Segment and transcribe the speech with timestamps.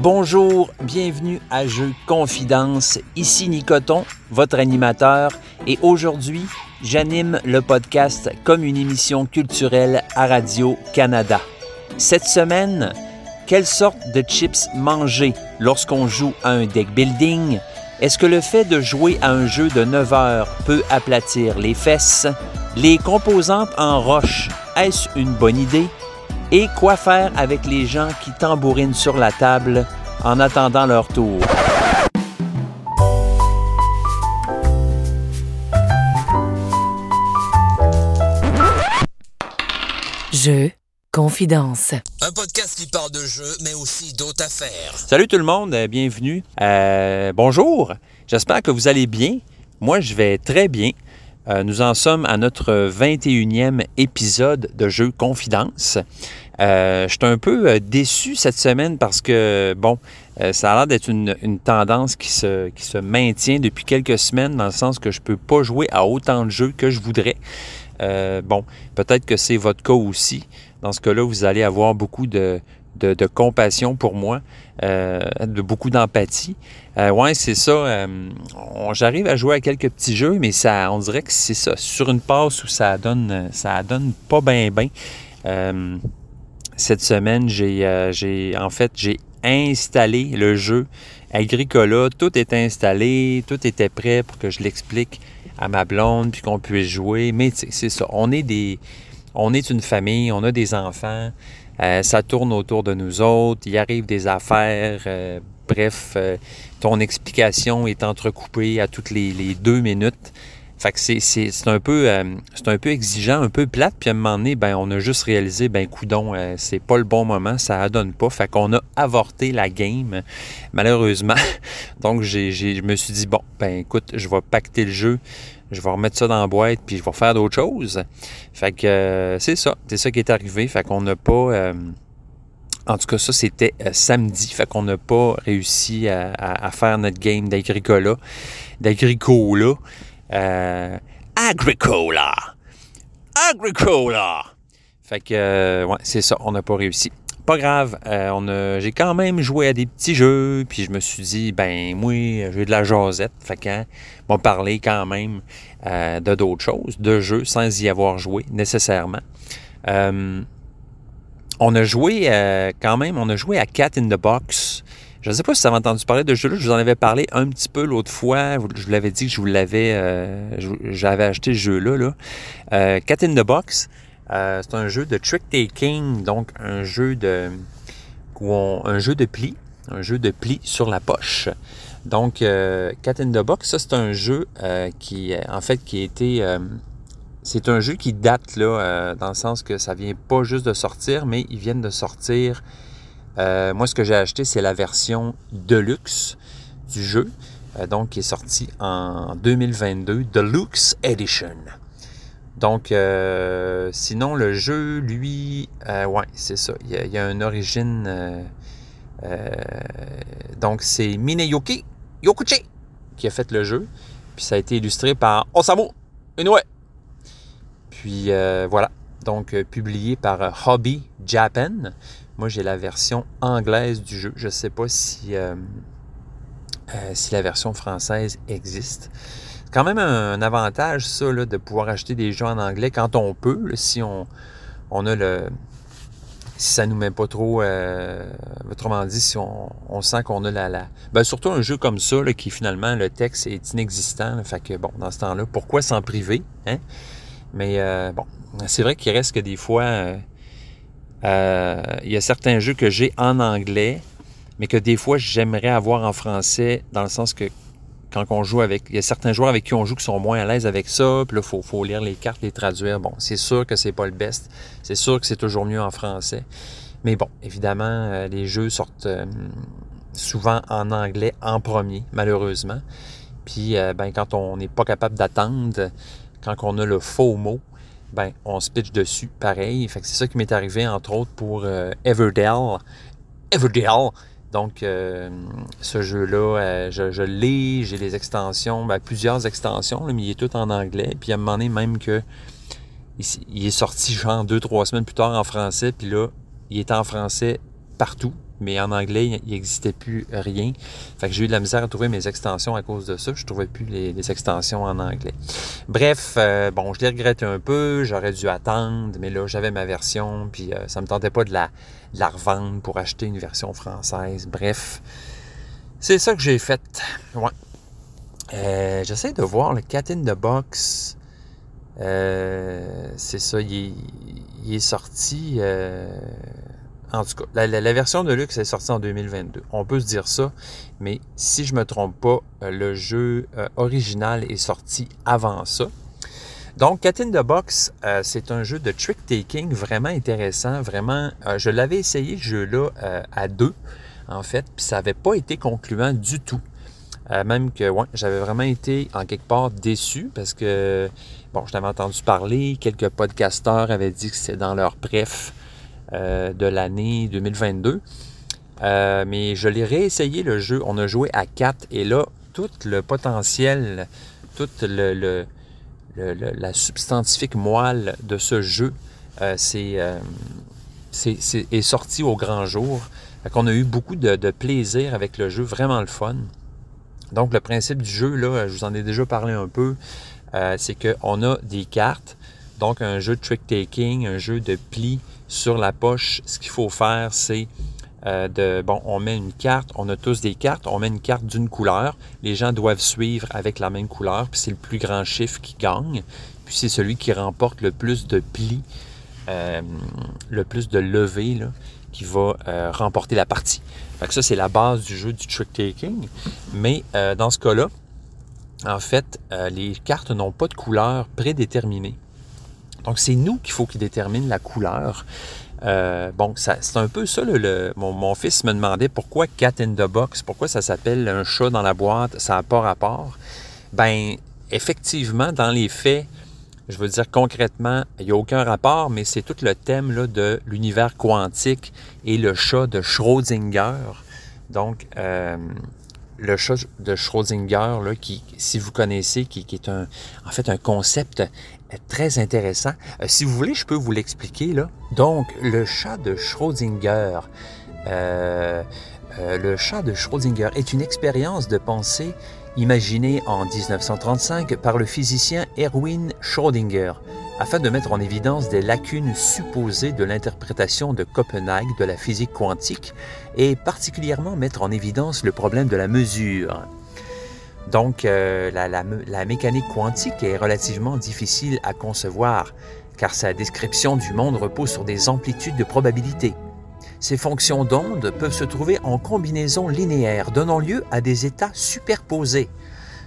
[0.00, 3.00] Bonjour, bienvenue à Jeux Confidence.
[3.16, 5.32] Ici Nicoton, votre animateur,
[5.66, 6.42] et aujourd'hui,
[6.84, 11.40] j'anime le podcast comme une émission culturelle à Radio-Canada.
[11.96, 12.92] Cette semaine,
[13.48, 17.58] quelle sorte de chips manger lorsqu'on joue à un deck building?
[18.00, 21.74] Est-ce que le fait de jouer à un jeu de 9 heures peut aplatir les
[21.74, 22.28] fesses?
[22.76, 25.88] Les composantes en roche, est-ce une bonne idée?
[26.50, 29.86] Et quoi faire avec les gens qui tambourinent sur la table?
[30.24, 31.40] En attendant leur tour?
[40.32, 40.70] Jeu
[41.10, 41.94] Confidence.
[42.20, 44.92] Un podcast qui parle de jeux, mais aussi d'autres affaires.
[44.94, 46.44] Salut tout le monde, euh, bienvenue.
[46.60, 47.94] Euh, bonjour,
[48.26, 49.38] j'espère que vous allez bien.
[49.80, 50.90] Moi, je vais très bien.
[51.48, 55.98] Euh, nous en sommes à notre 21e épisode de Jeux Confidence.
[56.60, 59.98] Euh, je suis un peu euh, déçu cette semaine parce que, bon,
[60.40, 64.18] euh, ça a l'air d'être une, une tendance qui se, qui se maintient depuis quelques
[64.18, 66.90] semaines dans le sens que je ne peux pas jouer à autant de jeux que
[66.90, 67.36] je voudrais.
[68.02, 70.46] Euh, bon, peut-être que c'est votre cas aussi.
[70.82, 72.60] Dans ce cas-là, vous allez avoir beaucoup de,
[72.96, 74.40] de, de compassion pour moi,
[74.82, 76.56] euh, de beaucoup d'empathie.
[76.96, 77.70] Euh, ouais, c'est ça.
[77.70, 78.30] euh,
[78.92, 81.74] J'arrive à jouer à quelques petits jeux, mais ça, on dirait que c'est ça.
[81.76, 84.88] Sur une passe où ça donne, euh, ça donne pas bien, bien.
[86.78, 90.86] Cette semaine, j'ai, euh, j'ai en fait, j'ai installé le jeu
[91.32, 92.08] Agricola.
[92.16, 95.20] Tout est installé, tout était prêt pour que je l'explique
[95.58, 97.32] à ma blonde puis qu'on puisse jouer.
[97.32, 98.06] Mais c'est ça.
[98.10, 98.78] On est des,
[99.34, 101.32] on est une famille, on a des enfants.
[101.82, 103.62] euh, ça tourne autour de nous autres.
[103.66, 105.02] Il arrive des affaires.
[105.08, 106.16] euh, bref,
[106.78, 110.32] ton explication est entrecoupée à toutes les deux minutes.
[110.78, 114.12] Fait que c'est, un peu euh, c'est un peu exigeant, un peu plate, puis à
[114.12, 117.24] un moment donné, ben, on a juste réalisé, ben coudon, euh, c'est pas le bon
[117.24, 118.30] moment, ça donne pas.
[118.30, 120.22] Fait qu'on a avorté la game,
[120.72, 121.34] malheureusement.
[122.00, 125.18] Donc j'ai, je me suis dit, bon, ben écoute, je vais pacter le jeu,
[125.72, 128.04] je vais remettre ça dans la boîte, puis je vais faire d'autres choses.
[128.52, 130.68] Fait que euh, c'est ça, c'est ça qui est arrivé.
[130.68, 131.32] Fait qu'on n'a pas.
[131.32, 131.72] euh,
[132.86, 134.46] en tout cas, ça, c'était samedi.
[134.48, 138.14] Fait qu'on n'a pas réussi à, à- à faire notre game d'Agricola.
[138.80, 139.74] D'Agricola.
[140.32, 140.98] Euh,
[141.36, 142.34] Agricola!
[143.50, 144.44] Agricola!
[145.02, 147.10] Fait que, euh, ouais, c'est ça, on n'a pas réussi.
[147.46, 151.00] Pas grave, euh, on j'ai quand même joué à des petits jeux, puis je me
[151.00, 153.86] suis dit, ben, moi, j'ai de la jasette, fait qu'on
[154.28, 155.40] m'a parlé quand même
[155.86, 159.22] euh, de d'autres choses, de jeux, sans y avoir joué nécessairement.
[161.60, 164.67] On a joué quand même, on a joué à Cat in the Box.
[165.20, 166.56] Je ne sais pas si vous avez entendu parler de ce jeu-là.
[166.56, 168.54] Je vous en avais parlé un petit peu l'autre fois.
[168.54, 170.50] Je vous l'avais dit que je vous l'avais, euh,
[170.90, 171.96] j'avais acheté ce jeu-là.
[171.96, 172.14] Là.
[172.72, 173.88] Euh, Cat in the Box,
[174.30, 177.50] euh, c'est un jeu de trick taking, donc un jeu de,
[178.40, 179.56] où on- un jeu de pli,
[179.90, 181.48] un jeu de pli sur la poche.
[182.06, 185.78] Donc, euh, Cat in the Box, ça c'est un jeu euh, qui, euh, en fait,
[185.84, 186.56] qui a été
[187.42, 190.74] c'est un jeu qui date là, dans le sens que ça vient pas juste de
[190.74, 192.62] sortir, mais ils viennent de sortir.
[193.38, 196.36] Euh, moi, ce que j'ai acheté, c'est la version Deluxe
[196.92, 197.30] du jeu,
[197.78, 201.56] euh, donc qui est sorti en 2022, Deluxe Edition.
[202.56, 206.74] Donc, euh, sinon, le jeu, lui, ouais, c'est ça.
[206.84, 208.44] Il y a, y a une origine.
[210.60, 211.84] donc, c'est Mineyuki
[212.22, 212.66] Yokuchi
[213.16, 213.86] qui a fait le jeu.
[214.34, 215.88] Puis ça a été illustré par Osamu
[216.36, 216.58] Inoue.
[217.90, 218.30] Puis
[218.68, 218.90] voilà,
[219.24, 221.92] donc publié par Hobby Japan.
[222.38, 224.32] Moi, j'ai la version anglaise du jeu.
[224.36, 225.56] Je ne sais pas si, euh,
[226.94, 229.10] euh, si la version française existe.
[229.64, 233.16] C'est quand même un, avantage, ça, là, de pouvoir acheter des jeux en anglais quand
[233.16, 234.28] on peut, si on,
[234.92, 235.48] on a le.
[236.58, 237.60] Si ça nous met pas trop.
[237.60, 238.24] euh,
[238.70, 240.86] autrement dit, si on, sent qu'on a la.
[241.12, 244.42] ben, surtout un jeu comme ça, là, qui finalement, le texte est inexistant.
[244.44, 246.44] fait que, bon, dans ce temps-là, pourquoi s'en priver?
[246.66, 246.78] Hein?
[247.52, 248.26] Mais bon,
[248.68, 250.18] c'est vrai qu'il reste que des fois,
[251.24, 254.00] euh, il y a certains jeux que j'ai en anglais,
[254.58, 257.44] mais que des fois, j'aimerais avoir en français, dans le sens que
[258.10, 258.84] quand on joue avec...
[258.88, 260.88] Il y a certains joueurs avec qui on joue qui sont moins à l'aise avec
[260.88, 263.00] ça, puis là, il faut, faut lire les cartes, les traduire.
[263.00, 264.50] Bon, c'est sûr que c'est pas le best.
[264.82, 266.44] C'est sûr que c'est toujours mieux en français.
[267.04, 269.26] Mais bon, évidemment, euh, les jeux sortent euh,
[270.12, 272.80] souvent en anglais en premier, malheureusement.
[273.44, 275.90] Puis, ben, quand on n'est pas capable d'attendre,
[276.42, 277.60] quand on a le faux mot,
[278.12, 279.86] ben, on se pitch dessus pareil.
[279.86, 282.78] Que c'est ça qui m'est arrivé, entre autres, pour euh, Everdell.
[283.50, 284.10] Everdell!
[284.52, 285.28] Donc, euh,
[285.80, 290.56] ce jeu-là, euh, je, l'ai, j'ai les extensions, ben, plusieurs extensions, mais il est tout
[290.56, 291.14] en anglais.
[291.20, 292.22] Puis à un moment donné, même que
[293.18, 296.28] il, il est sorti genre deux, trois semaines plus tard en français, puis là,
[296.70, 297.60] il est en français
[297.98, 300.72] partout, mais en anglais, il n'existait plus rien.
[301.18, 303.32] Fait que j'ai eu de la misère à trouver mes extensions à cause de ça.
[303.34, 305.32] Je ne trouvais plus les, extensions en anglais.
[305.88, 308.04] Bref, euh, bon, je l'ai regretté un peu.
[308.04, 311.52] J'aurais dû attendre, mais là, j'avais ma version, puis euh, ça me tentait pas de
[311.52, 311.70] la,
[312.28, 314.46] revendre pour acheter une version française.
[314.46, 315.02] Bref,
[316.00, 316.80] c'est ça que j'ai fait.
[317.34, 317.50] Ouais.
[318.54, 321.16] Euh, j'essaie de voir le Cat in the Box.
[321.98, 323.94] c'est ça, il
[324.68, 325.60] est, sorti.
[327.12, 329.62] En tout cas, la, version de luxe est sortie en 2022.
[329.72, 330.52] On peut se dire ça,
[331.00, 335.86] mais si je me trompe pas, euh, le jeu euh, original est sorti avant ça.
[336.76, 340.82] Donc, Cat in the Box, euh, c'est un jeu de trick-taking vraiment intéressant.
[340.82, 342.90] Vraiment, je l'avais essayé, ce jeu-là,
[343.32, 343.74] à deux,
[344.28, 346.60] en fait, puis ça n'avait pas été concluant du tout.
[347.30, 351.10] même que, ouais, j'avais vraiment été, en quelque part, déçu parce que,
[351.52, 355.52] bon, je t'avais entendu parler, quelques podcasteurs avaient dit que c'était dans leur préf
[356.14, 358.00] euh, de l'année 2022.
[358.80, 360.80] Euh, mais je l'ai réessayé le jeu.
[360.86, 362.24] On a joué à 4 et là,
[362.54, 364.08] tout le potentiel,
[364.56, 364.82] toute
[366.16, 368.94] la substantifique moelle de ce jeu
[369.42, 369.56] euh,
[371.26, 373.02] est, sorti au grand jour.
[373.54, 376.36] On a eu beaucoup de, de, plaisir avec le jeu, vraiment le fun.
[377.32, 379.94] Donc le principe du jeu, là, je vous en ai déjà parlé un peu,
[380.78, 382.38] c'est qu'on a des cartes,
[382.80, 386.90] donc un jeu de trick-taking, un jeu de pli sur la poche, ce qu'il faut
[386.90, 387.66] faire, c'est
[388.26, 391.20] euh, de, bon, on met une carte, on a tous des cartes, on met une
[391.20, 394.98] carte d'une couleur, les gens doivent suivre avec la même couleur, puis c'est le plus
[394.98, 396.22] grand chiffre qui gagne,
[396.64, 398.82] puis c'est celui qui remporte le plus de plis,
[399.48, 399.80] euh,
[400.50, 401.60] le plus de levées,
[402.12, 403.80] qui va euh, remporter la partie.
[404.18, 406.28] Fait ça, c'est la base du jeu du trick-taking,
[406.72, 407.04] mais
[407.36, 407.86] dans ce cas-là,
[408.84, 409.38] en fait,
[409.70, 412.16] les cartes n'ont pas de couleur prédéterminée.
[413.04, 415.24] Donc, c'est nous qu'il faut qu'il détermine la couleur.
[415.84, 417.42] Euh, bon, c'est un peu ça.
[417.96, 421.82] Mon, fils me demandait pourquoi Cat in the Box, pourquoi ça s'appelle un chat dans
[421.82, 423.38] la boîte, ça n'a pas rapport.
[423.92, 424.34] Ben,
[424.70, 426.26] effectivement, dans les faits,
[426.88, 430.26] je veux dire concrètement, il n'y a aucun rapport, mais c'est tout le thème là,
[430.26, 431.92] de l'univers quantique
[432.24, 433.94] et le chat de Schrödinger.
[434.70, 435.56] Donc, euh,
[436.38, 440.06] le chat de Schrödinger, qui, si vous connaissez, qui, qui, est un,
[440.46, 441.42] en fait un concept
[442.08, 442.92] très intéressant.
[443.20, 444.72] Euh, si vous voulez, je peux vous l'expliquer.
[444.72, 444.90] là.
[445.12, 447.40] Donc, le chat de Schrödinger.
[448.06, 448.82] Euh,
[449.38, 452.34] euh, le chat de Schrödinger est une expérience de pensée
[452.76, 457.12] imaginée en 1935 par le physicien Erwin Schrödinger
[457.60, 462.52] afin de mettre en évidence des lacunes supposées de l'interprétation de Copenhague de la physique
[462.52, 463.14] quantique
[463.56, 466.86] et particulièrement mettre en évidence le problème de la mesure.
[467.90, 472.74] Donc, euh, la, mécanique quantique est relativement difficile à concevoir,
[473.16, 476.54] car sa description du monde repose sur des amplitudes de probabilité.
[477.18, 482.68] Ces fonctions d'onde peuvent se trouver en combinaison linéaire, donnant lieu à des états superposés.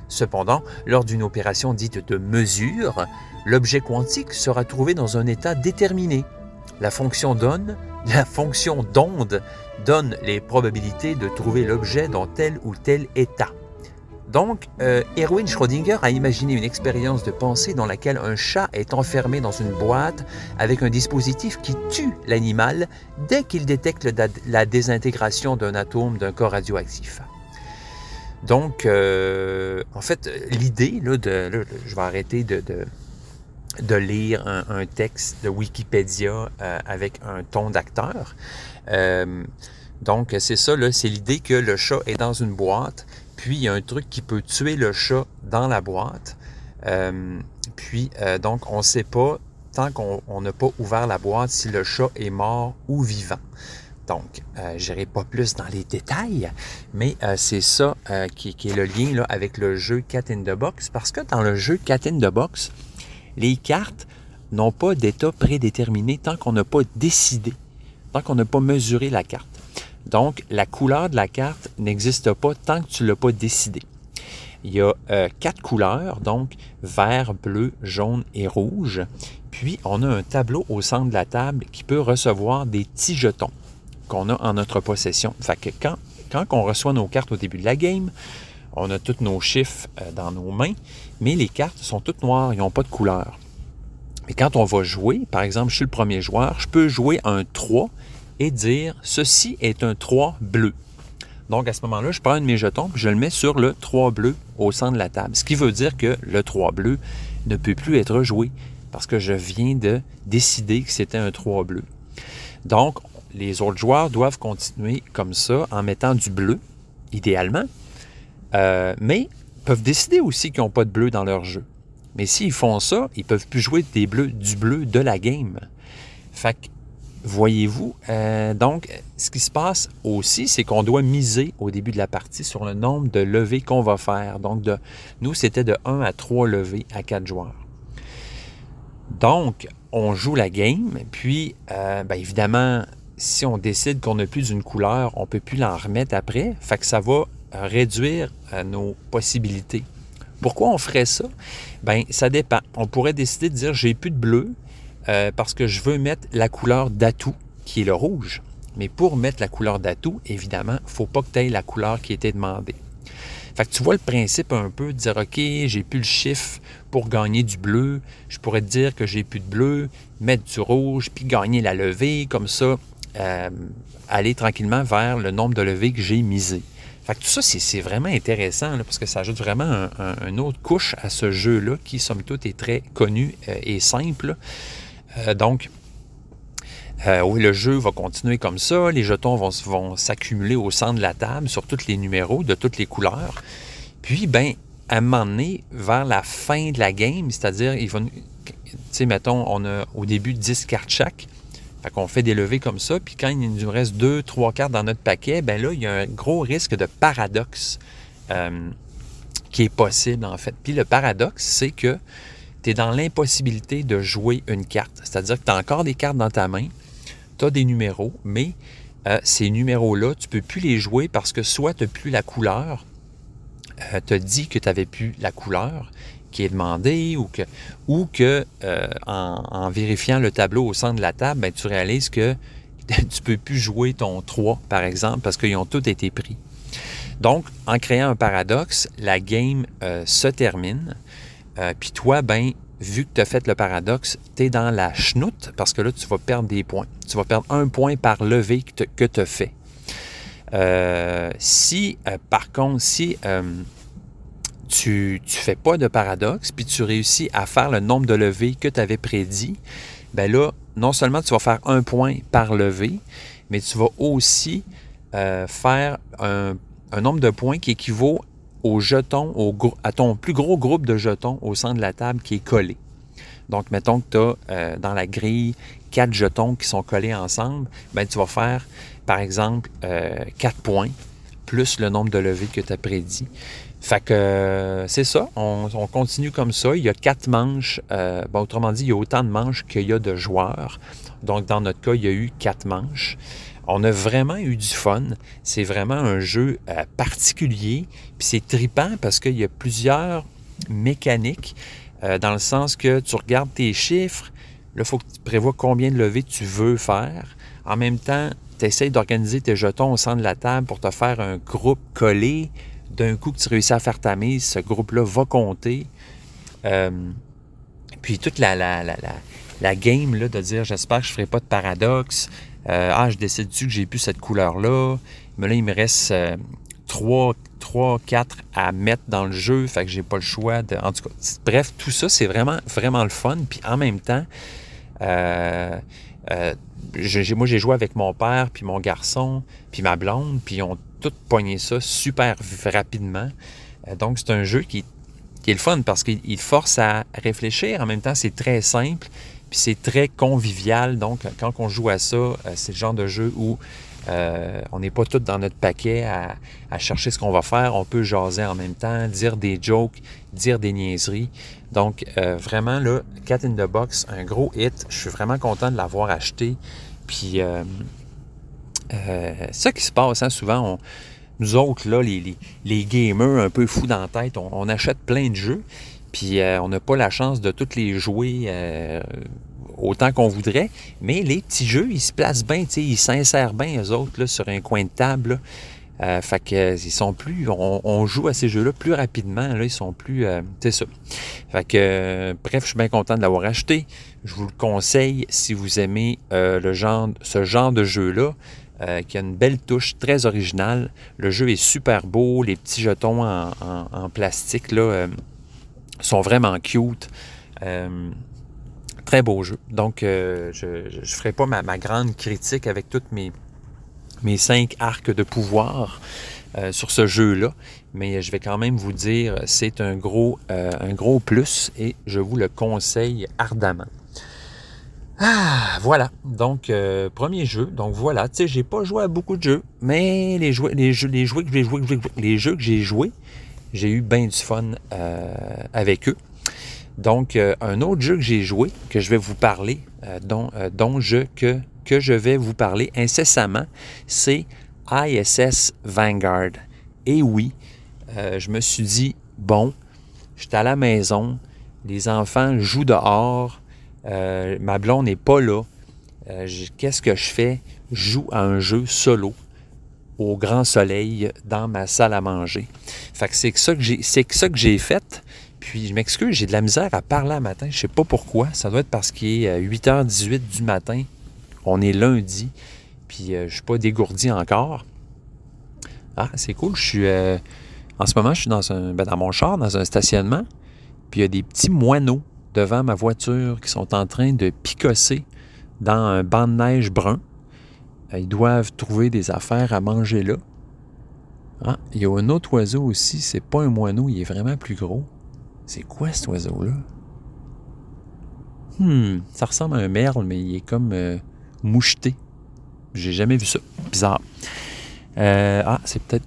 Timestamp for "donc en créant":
237.20-238.10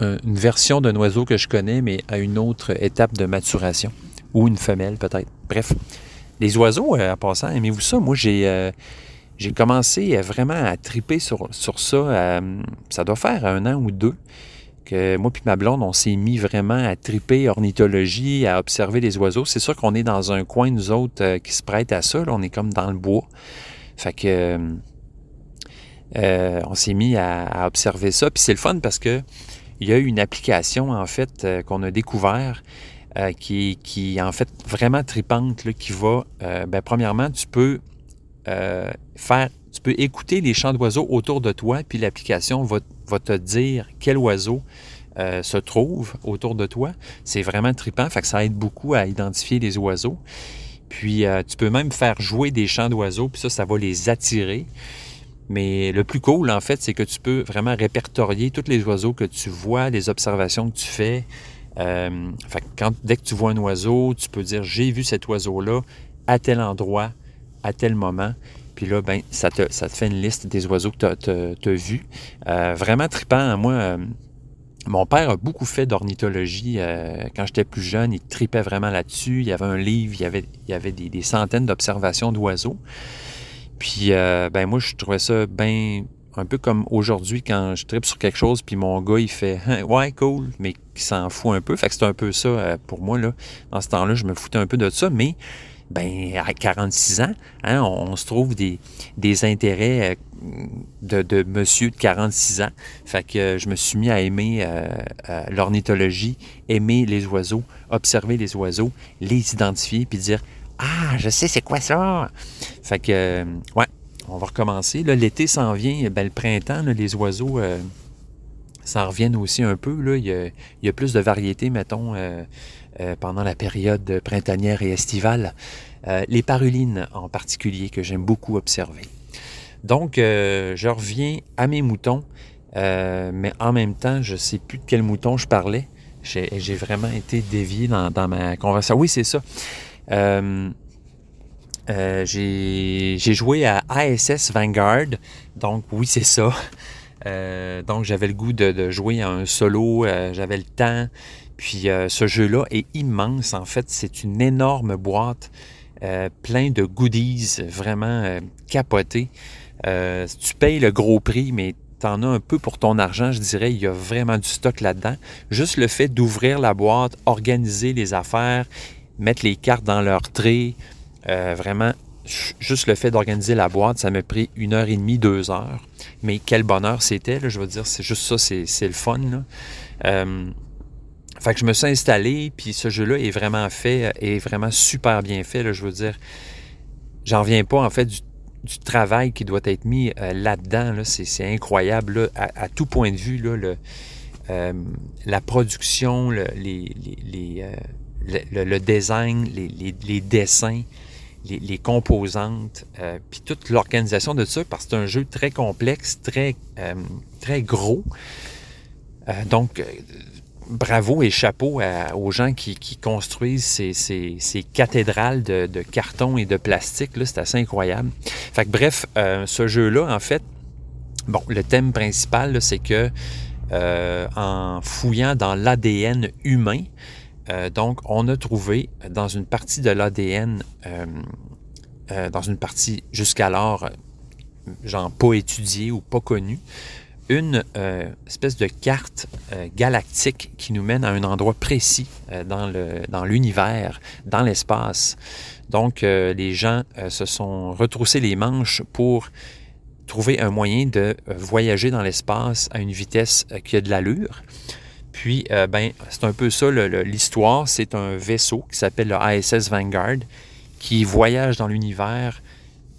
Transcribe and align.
une 0.00 0.34
version 0.34 0.80
d'un 0.80 0.96
oiseau 0.96 1.24
que 1.24 1.36
je 1.36 1.46
connais, 1.46 1.80
mais 1.80 2.02
à 2.08 2.18
une 2.18 2.36
autre 2.36 2.70
étape 2.82 3.14
de 3.14 3.26
maturation. 3.26 3.92
Ou 4.32 4.48
une 4.48 4.56
femelle, 4.56 4.96
peut-être. 4.96 5.30
Bref. 5.48 5.72
Les 6.40 6.56
oiseaux, 6.56 6.96
euh, 6.96 7.12
à 7.12 7.16
passant, 7.16 7.48
aimez-vous 7.48 7.80
ça? 7.80 8.00
Moi, 8.00 8.16
j'ai 8.16 8.48
euh, 8.48 8.72
j'ai 9.38 9.52
commencé 9.52 10.16
vraiment 10.18 10.54
à 10.54 10.76
triper 10.76 11.18
sur, 11.18 11.48
sur 11.50 11.80
ça. 11.80 11.96
Euh, 11.96 12.62
ça 12.90 13.04
doit 13.04 13.16
faire 13.16 13.44
un 13.46 13.66
an 13.66 13.74
ou 13.74 13.90
deux 13.90 14.14
que 14.84 15.16
moi 15.16 15.30
puis 15.30 15.42
ma 15.46 15.56
blonde, 15.56 15.82
on 15.82 15.94
s'est 15.94 16.14
mis 16.14 16.36
vraiment 16.36 16.74
à 16.74 16.94
triper 16.94 17.48
ornithologie, 17.48 18.46
à 18.46 18.58
observer 18.58 19.00
les 19.00 19.16
oiseaux. 19.16 19.46
C'est 19.46 19.58
sûr 19.58 19.74
qu'on 19.74 19.94
est 19.94 20.02
dans 20.02 20.30
un 20.30 20.44
coin, 20.44 20.70
nous 20.70 20.90
autres, 20.90 21.38
qui 21.38 21.52
se 21.52 21.62
prête 21.62 21.90
à 21.90 22.02
ça. 22.02 22.18
Là. 22.24 22.32
On 22.34 22.42
est 22.42 22.50
comme 22.50 22.72
dans 22.72 22.90
le 22.90 22.98
bois. 22.98 23.24
Fait 23.96 24.12
que... 24.12 24.58
on 26.14 26.74
s'est 26.74 26.94
mis 26.94 27.16
à, 27.16 27.66
observer 27.66 28.10
ça. 28.10 28.30
Puis 28.30 28.42
c'est 28.42 28.52
le 28.52 28.58
fun 28.58 28.78
parce 28.78 28.98
que 28.98 29.22
il 29.80 29.88
y 29.88 29.92
a 29.92 29.96
une 29.96 30.20
application, 30.20 30.90
en 30.90 31.06
fait, 31.06 31.46
qu'on 31.66 31.82
a 31.82 31.90
découvert 31.90 32.62
euh, 33.16 33.30
qui, 33.30 33.78
qui 33.84 34.16
est 34.16 34.20
en 34.20 34.32
fait 34.32 34.48
vraiment 34.66 35.04
tripante, 35.04 35.64
là, 35.64 35.72
qui 35.72 35.92
va, 35.92 36.24
euh, 36.42 36.66
ben, 36.66 36.82
premièrement, 36.82 37.30
tu 37.30 37.46
peux 37.46 37.78
euh, 38.48 38.90
faire, 39.16 39.48
tu 39.72 39.80
peux 39.80 39.94
écouter 39.98 40.40
les 40.40 40.54
chants 40.54 40.72
d'oiseaux 40.72 41.06
autour 41.08 41.40
de 41.40 41.52
toi, 41.52 41.80
puis 41.88 41.98
l'application 41.98 42.62
va, 42.62 42.80
te 43.18 43.36
dire 43.36 43.88
quel 44.00 44.18
oiseau 44.18 44.62
se 45.16 45.58
trouve 45.58 46.14
autour 46.24 46.56
de 46.56 46.66
toi. 46.66 46.90
C'est 47.22 47.42
vraiment 47.42 47.72
tripant, 47.72 48.10
fait 48.10 48.20
que 48.20 48.26
ça 48.26 48.44
aide 48.44 48.54
beaucoup 48.54 48.94
à 48.94 49.06
identifier 49.06 49.60
les 49.60 49.78
oiseaux. 49.78 50.18
Puis 50.88 51.24
tu 51.46 51.56
peux 51.56 51.70
même 51.70 51.92
faire 51.92 52.20
jouer 52.20 52.50
des 52.50 52.66
chants 52.66 52.88
d'oiseaux, 52.88 53.28
puis 53.28 53.40
ça, 53.40 53.48
ça 53.48 53.64
va 53.64 53.78
les 53.78 54.08
attirer. 54.08 54.66
Mais 55.48 55.92
le 55.92 56.04
plus 56.04 56.20
cool, 56.20 56.50
en 56.50 56.60
fait, 56.60 56.80
c'est 56.82 56.94
que 56.94 57.02
tu 57.02 57.20
peux 57.20 57.42
vraiment 57.42 57.76
répertorier 57.76 58.50
tous 58.50 58.64
les 58.68 58.82
oiseaux 58.84 59.12
que 59.12 59.24
tu 59.24 59.50
vois, 59.50 59.90
les 59.90 60.08
observations 60.08 60.70
que 60.70 60.76
tu 60.76 60.86
fais, 60.86 61.24
euh, 61.78 62.30
fait 62.48 62.62
quand, 62.78 62.92
dès 63.02 63.16
que 63.16 63.22
tu 63.22 63.34
vois 63.34 63.50
un 63.50 63.56
oiseau, 63.56 64.14
tu 64.14 64.28
peux 64.28 64.42
dire 64.42 64.62
j'ai 64.62 64.90
vu 64.90 65.04
cet 65.04 65.28
oiseau-là 65.28 65.80
à 66.26 66.38
tel 66.38 66.60
endroit, 66.60 67.12
à 67.64 67.72
tel 67.72 67.96
moment. 67.96 68.34
Puis 68.74 68.86
là, 68.86 69.02
ben, 69.02 69.22
ça, 69.30 69.50
te, 69.50 69.62
ça 69.70 69.88
te 69.88 69.94
fait 69.94 70.06
une 70.06 70.20
liste 70.20 70.46
des 70.46 70.66
oiseaux 70.66 70.90
que 70.90 71.14
tu 71.14 71.68
as, 71.68 71.72
vus. 71.72 72.04
Euh, 72.46 72.74
vraiment 72.74 73.08
trippant. 73.08 73.36
Hein. 73.36 73.56
Moi, 73.56 73.72
euh, 73.72 73.98
mon 74.86 75.06
père 75.06 75.30
a 75.30 75.36
beaucoup 75.36 75.64
fait 75.64 75.86
d'ornithologie. 75.86 76.76
Euh, 76.78 77.24
quand 77.34 77.46
j'étais 77.46 77.64
plus 77.64 77.82
jeune, 77.82 78.12
il 78.12 78.20
tripait 78.20 78.62
vraiment 78.62 78.90
là-dessus. 78.90 79.40
Il 79.40 79.46
y 79.46 79.52
avait 79.52 79.64
un 79.64 79.78
livre, 79.78 80.14
il 80.14 80.20
y 80.20 80.24
avait, 80.24 80.44
il 80.66 80.70
y 80.70 80.74
avait 80.74 80.92
des, 80.92 81.22
centaines 81.22 81.66
d'observations 81.66 82.32
d'oiseaux. 82.32 82.76
Puis, 83.78 84.10
ben 84.10 84.66
moi, 84.66 84.78
je 84.78 84.94
trouvais 84.94 85.18
ça 85.18 85.46
bien 85.46 86.04
un 86.36 86.44
peu 86.46 86.58
comme 86.58 86.84
aujourd'hui 86.90 87.42
quand 87.42 87.76
je 87.76 87.86
tripe 87.86 88.04
sur 88.04 88.18
quelque 88.18 88.36
chose, 88.36 88.60
puis 88.60 88.74
mon 88.74 89.00
gars, 89.02 89.20
il 89.20 89.30
fait 89.30 89.60
Ouais, 89.88 90.10
cool, 90.10 90.50
mais 90.58 90.74
qui 90.94 91.02
s'en 91.02 91.28
fout 91.28 91.54
un 91.54 91.60
peu. 91.60 91.76
Fait 91.76 91.88
que 91.88 91.94
c'est 91.94 92.04
un 92.04 92.14
peu 92.14 92.32
ça 92.32 92.78
pour 92.86 93.02
moi. 93.02 93.18
Là. 93.18 93.34
Dans 93.70 93.80
ce 93.80 93.88
temps-là, 93.88 94.14
je 94.14 94.24
me 94.24 94.34
foutais 94.34 94.58
un 94.58 94.66
peu 94.66 94.76
de 94.76 94.90
ça, 94.90 95.10
mais 95.10 95.36
ben, 95.90 96.36
à 96.36 96.52
46 96.52 97.20
ans, 97.20 97.34
hein, 97.62 97.82
on, 97.82 98.16
se 98.16 98.26
trouve 98.26 98.54
des, 98.54 98.78
intérêts 99.44 100.16
euh, 100.42 101.22
de, 101.22 101.42
monsieur 101.42 101.90
de 101.90 101.96
46 101.96 102.62
ans. 102.62 102.70
Fait 103.04 103.22
que 103.22 103.38
euh, 103.38 103.58
je 103.58 103.68
me 103.68 103.76
suis 103.76 103.98
mis 103.98 104.10
à 104.10 104.20
aimer 104.20 104.66
l'ornithologie, 105.50 106.36
aimer 106.68 107.06
les 107.06 107.26
oiseaux, 107.26 107.62
observer 107.90 108.36
les 108.36 108.56
oiseaux, 108.56 108.92
les 109.20 109.52
identifier, 109.52 110.06
puis 110.06 110.18
dire 110.18 110.42
Ah, 110.78 111.16
je 111.18 111.28
sais 111.30 111.48
c'est 111.48 111.62
quoi 111.62 111.80
ça. 111.80 112.30
Fait 112.82 112.98
que, 112.98 113.44
ouais, 113.76 113.86
on 114.28 114.38
va 114.38 114.46
recommencer. 114.46 115.02
L'été 115.02 115.46
s'en 115.46 115.72
vient, 115.72 116.08
ben, 116.10 116.24
le 116.24 116.30
printemps, 116.30 116.82
là, 116.82 116.92
les 116.92 117.14
oiseaux 117.14 117.58
euh, 117.58 117.78
s'en 118.84 119.08
reviennent 119.08 119.36
aussi 119.36 119.62
un 119.62 119.76
peu. 119.76 119.94
Là. 120.00 120.16
Il, 120.16 120.52
y 120.82 120.88
a, 120.88 120.92
plus 120.92 121.12
de 121.12 121.20
variétés, 121.20 121.70
mettons, 121.70 122.14
euh, 122.14 122.42
euh, 123.00 123.16
pendant 123.18 123.42
la 123.42 123.56
période 123.56 124.20
printanière 124.22 124.82
et 124.82 124.92
estivale. 124.92 125.54
Euh, 126.06 126.22
les 126.28 126.44
parulines 126.44 127.08
en 127.12 127.28
particulier, 127.28 127.90
que 127.90 128.04
j'aime 128.04 128.24
beaucoup 128.24 128.56
observer. 128.56 129.02
Donc, 129.82 130.16
euh, 130.16 130.76
je 130.76 130.88
reviens 130.88 131.38
à 131.56 131.66
mes 131.66 131.82
moutons, 131.82 132.22
mais 132.76 133.52
en 133.58 133.72
même 133.72 133.94
temps, 133.94 134.22
je 134.22 134.34
ne 134.34 134.38
sais 134.38 134.58
plus 134.58 134.78
de 134.78 134.84
quel 134.86 135.02
mouton 135.02 135.36
je 135.36 135.48
parlais. 135.48 135.88
J'ai 136.22 136.76
vraiment 136.76 137.10
été 137.10 137.40
dévié 137.40 137.88
dans, 137.88 138.28
ma 138.28 138.56
conversation. 138.56 138.96
Oui, 138.96 139.08
c'est 139.08 139.24
ça. 139.24 139.42
J'ai 141.88 143.34
joué 143.34 143.66
à 143.66 143.82
ASS 143.88 144.52
Vanguard. 144.52 145.18
Donc, 145.56 145.84
oui, 145.90 146.06
c'est 146.06 146.24
ça. 146.24 146.50
Donc, 147.88 148.04
j'avais 148.04 148.28
le 148.28 148.34
goût 148.34 148.52
de, 148.52 148.90
jouer 148.90 149.20
à 149.20 149.30
un 149.30 149.46
solo. 149.46 150.06
J'avais 150.32 150.58
le 150.58 150.62
temps. 150.62 151.08
Puis, 151.56 151.88
euh, 151.88 152.08
ce 152.08 152.26
jeu-là 152.26 152.64
est 152.70 152.86
immense. 152.94 153.54
En 153.54 153.64
fait, 153.64 153.86
c'est 153.88 154.24
une 154.24 154.40
énorme 154.40 154.96
boîte. 154.96 155.50
Euh, 156.02 156.28
plein 156.42 156.70
de 156.70 156.84
goodies 156.84 157.60
vraiment 157.68 158.38
capotés. 158.66 159.30
tu 159.82 160.54
payes 160.58 160.80
le 160.80 160.90
gros 160.90 161.20
prix, 161.20 161.52
mais 161.52 161.74
t'en 162.00 162.22
as 162.22 162.26
un 162.26 162.40
peu 162.40 162.58
pour 162.58 162.78
ton 162.78 162.98
argent, 162.98 163.32
je 163.32 163.40
dirais. 163.40 163.72
Il 163.72 163.78
y 163.78 163.86
a 163.86 163.92
vraiment 163.92 164.36
du 164.36 164.48
stock 164.48 164.80
là-dedans. 164.80 165.16
Juste 165.50 165.76
le 165.76 165.88
fait 165.88 166.08
d'ouvrir 166.08 166.58
la 166.58 166.74
boîte, 166.74 167.16
organiser 167.24 167.92
les 167.92 168.12
affaires, 168.12 168.66
mettre 169.18 169.44
les 169.44 169.56
cartes 169.56 169.84
dans 169.84 170.02
leur 170.02 170.22
trait, 170.22 170.74
euh, 171.28 171.54
vraiment, 171.56 171.92
juste 172.60 172.86
le 172.86 172.94
fait 172.94 173.10
d'organiser 173.10 173.54
la 173.54 173.68
boîte, 173.68 173.98
ça 173.98 174.10
m'a 174.10 174.22
pris 174.22 174.50
une 174.56 174.74
heure 174.74 174.88
et 174.88 174.96
demie, 174.96 175.18
deux 175.18 175.50
heures. 175.50 175.80
Mais 176.22 176.38
quel 176.38 176.62
bonheur 176.62 177.02
c'était, 177.02 177.40
je 177.48 177.58
veux 177.60 177.66
dire, 177.66 177.86
c'est 177.86 178.02
juste 178.02 178.22
ça, 178.22 178.38
c'est 178.38 178.86
le 178.86 178.92
fun. 178.92 179.44
Euh, 180.04 180.50
fait 181.44 181.54
que 181.54 181.60
je 181.60 181.64
me 181.64 181.72
suis 181.72 181.86
installé, 181.86 182.52
puis 182.56 182.72
ce 182.72 182.88
jeu-là 182.88 183.18
est 183.18 183.30
vraiment 183.30 183.68
fait, 183.70 184.12
est 184.20 184.38
vraiment 184.38 184.70
super 184.70 185.22
bien 185.22 185.44
fait, 185.44 185.62
là, 185.62 185.72
je 185.72 185.82
veux 185.82 185.92
dire. 185.92 186.18
J'en 187.24 187.40
reviens 187.40 187.64
pas, 187.64 187.80
en 187.80 187.90
fait, 187.90 188.06
du, 188.06 188.20
travail 188.84 189.32
qui 189.32 189.44
doit 189.44 189.60
être 189.64 189.84
mis 189.84 190.10
euh, 190.18 190.32
là-dedans. 190.32 190.92
Là, 190.92 191.04
c'est 191.04 191.52
incroyable, 191.52 192.30
à, 192.34 192.68
tout 192.68 192.86
point 192.86 193.12
de 193.12 193.16
vue, 193.16 193.36
là, 193.36 193.56
le, 193.56 193.76
euh, 194.50 194.72
la 195.26 195.40
production, 195.42 196.30
le, 196.30 196.46
les, 196.56 196.92
les, 197.24 197.62
euh, 197.62 197.74
le, 198.26 198.78
design, 198.78 199.44
les, 199.44 200.20
dessins, 200.20 200.82
les, 201.44 201.78
composantes, 201.78 202.86
euh, 203.00 203.18
puis 203.30 203.42
toute 203.42 203.70
l'organisation 203.70 204.34
de 204.34 204.44
ça, 204.44 204.64
parce 204.64 204.84
que 204.84 204.90
c'est 204.90 204.96
un 204.96 205.06
jeu 205.06 205.24
très 205.24 205.50
complexe, 205.50 206.20
très, 206.22 206.56
euh, 206.78 206.94
très 207.40 207.62
gros. 207.62 208.02
Euh, 209.28 209.44
donc, 209.46 209.80
euh, 209.80 209.84
bravo 210.68 211.22
et 211.22 211.30
chapeau 211.30 211.80
aux 212.14 212.30
gens 212.30 212.52
qui, 212.52 212.96
construisent 212.96 213.64
ces, 213.64 214.66
cathédrales 214.72 215.42
de, 215.42 215.82
carton 215.82 216.36
et 216.36 216.46
de 216.46 216.56
plastique. 216.56 217.12
C'est 217.24 217.38
assez 217.38 217.58
incroyable. 217.58 218.10
Bref, 218.66 219.06
euh, 219.16 219.46
ce 219.46 219.66
jeu-là, 219.66 220.14
en 220.14 220.20
fait, 220.20 220.42
bon, 221.28 221.42
le 221.48 221.62
thème 221.62 221.92
principal, 221.92 222.60
c'est 222.60 222.78
que 222.78 223.10
euh, 223.72 224.28
en 224.36 224.80
fouillant 224.82 225.34
dans 225.34 225.54
l'ADN 225.54 226.30
humain, 226.44 226.82
euh, 227.50 227.68
donc, 227.68 228.00
on 228.04 228.28
a 228.28 228.36
trouvé 228.36 228.88
dans 229.10 229.28
une 229.28 229.44
partie 229.44 229.80
de 229.80 229.90
l'ADN, 229.90 230.62
dans 232.32 232.42
une 232.42 232.56
partie 232.56 233.04
jusqu'alors, 233.12 233.90
genre 234.82 235.10
pas 235.10 235.34
étudiée 235.34 235.90
ou 235.90 236.00
pas 236.00 236.20
connue, 236.20 236.58
une 237.28 237.64
euh, 237.76 238.08
espèce 238.26 238.56
de 238.56 238.66
carte 238.66 239.26
euh, 239.52 239.68
galactique 239.74 240.50
qui 240.58 240.72
nous 240.72 240.82
mène 240.82 241.04
à 241.04 241.10
un 241.10 241.24
endroit 241.24 241.54
précis 241.54 242.06
euh, 242.32 242.44
dans 242.44 243.24
l'univers, 243.24 244.00
dans 244.26 244.42
l'espace. 244.42 245.16
Donc, 245.70 246.02
les 246.02 246.52
gens 246.52 246.82
se 247.08 247.24
sont 247.24 247.72
retroussés 247.72 248.20
les 248.20 248.36
manches 248.36 248.82
pour 248.92 249.30
trouver 250.06 250.38
un 250.38 250.50
moyen 250.50 250.86
de 250.86 251.16
voyager 251.26 251.90
dans 251.90 252.02
l'espace 252.02 252.68
à 252.70 252.80
une 252.80 252.92
vitesse 252.92 253.46
qui 253.64 253.76
a 253.76 253.80
de 253.80 253.88
l'allure. 253.88 254.42
Puis, 255.10 255.46
ben, 255.70 255.92
c'est 256.10 256.24
un 256.24 256.34
peu 256.34 256.50
ça 256.50 256.70
l'histoire. 256.70 257.66
C'est 257.66 257.94
un 257.94 258.16
vaisseau 258.16 258.66
qui 258.70 258.76
s'appelle 258.76 259.08
le 259.08 259.16
ISS 259.18 259.70
Vanguard 259.70 260.18
qui 260.78 261.02
voyage 261.02 261.56
dans 261.56 261.66
l'univers 261.66 262.42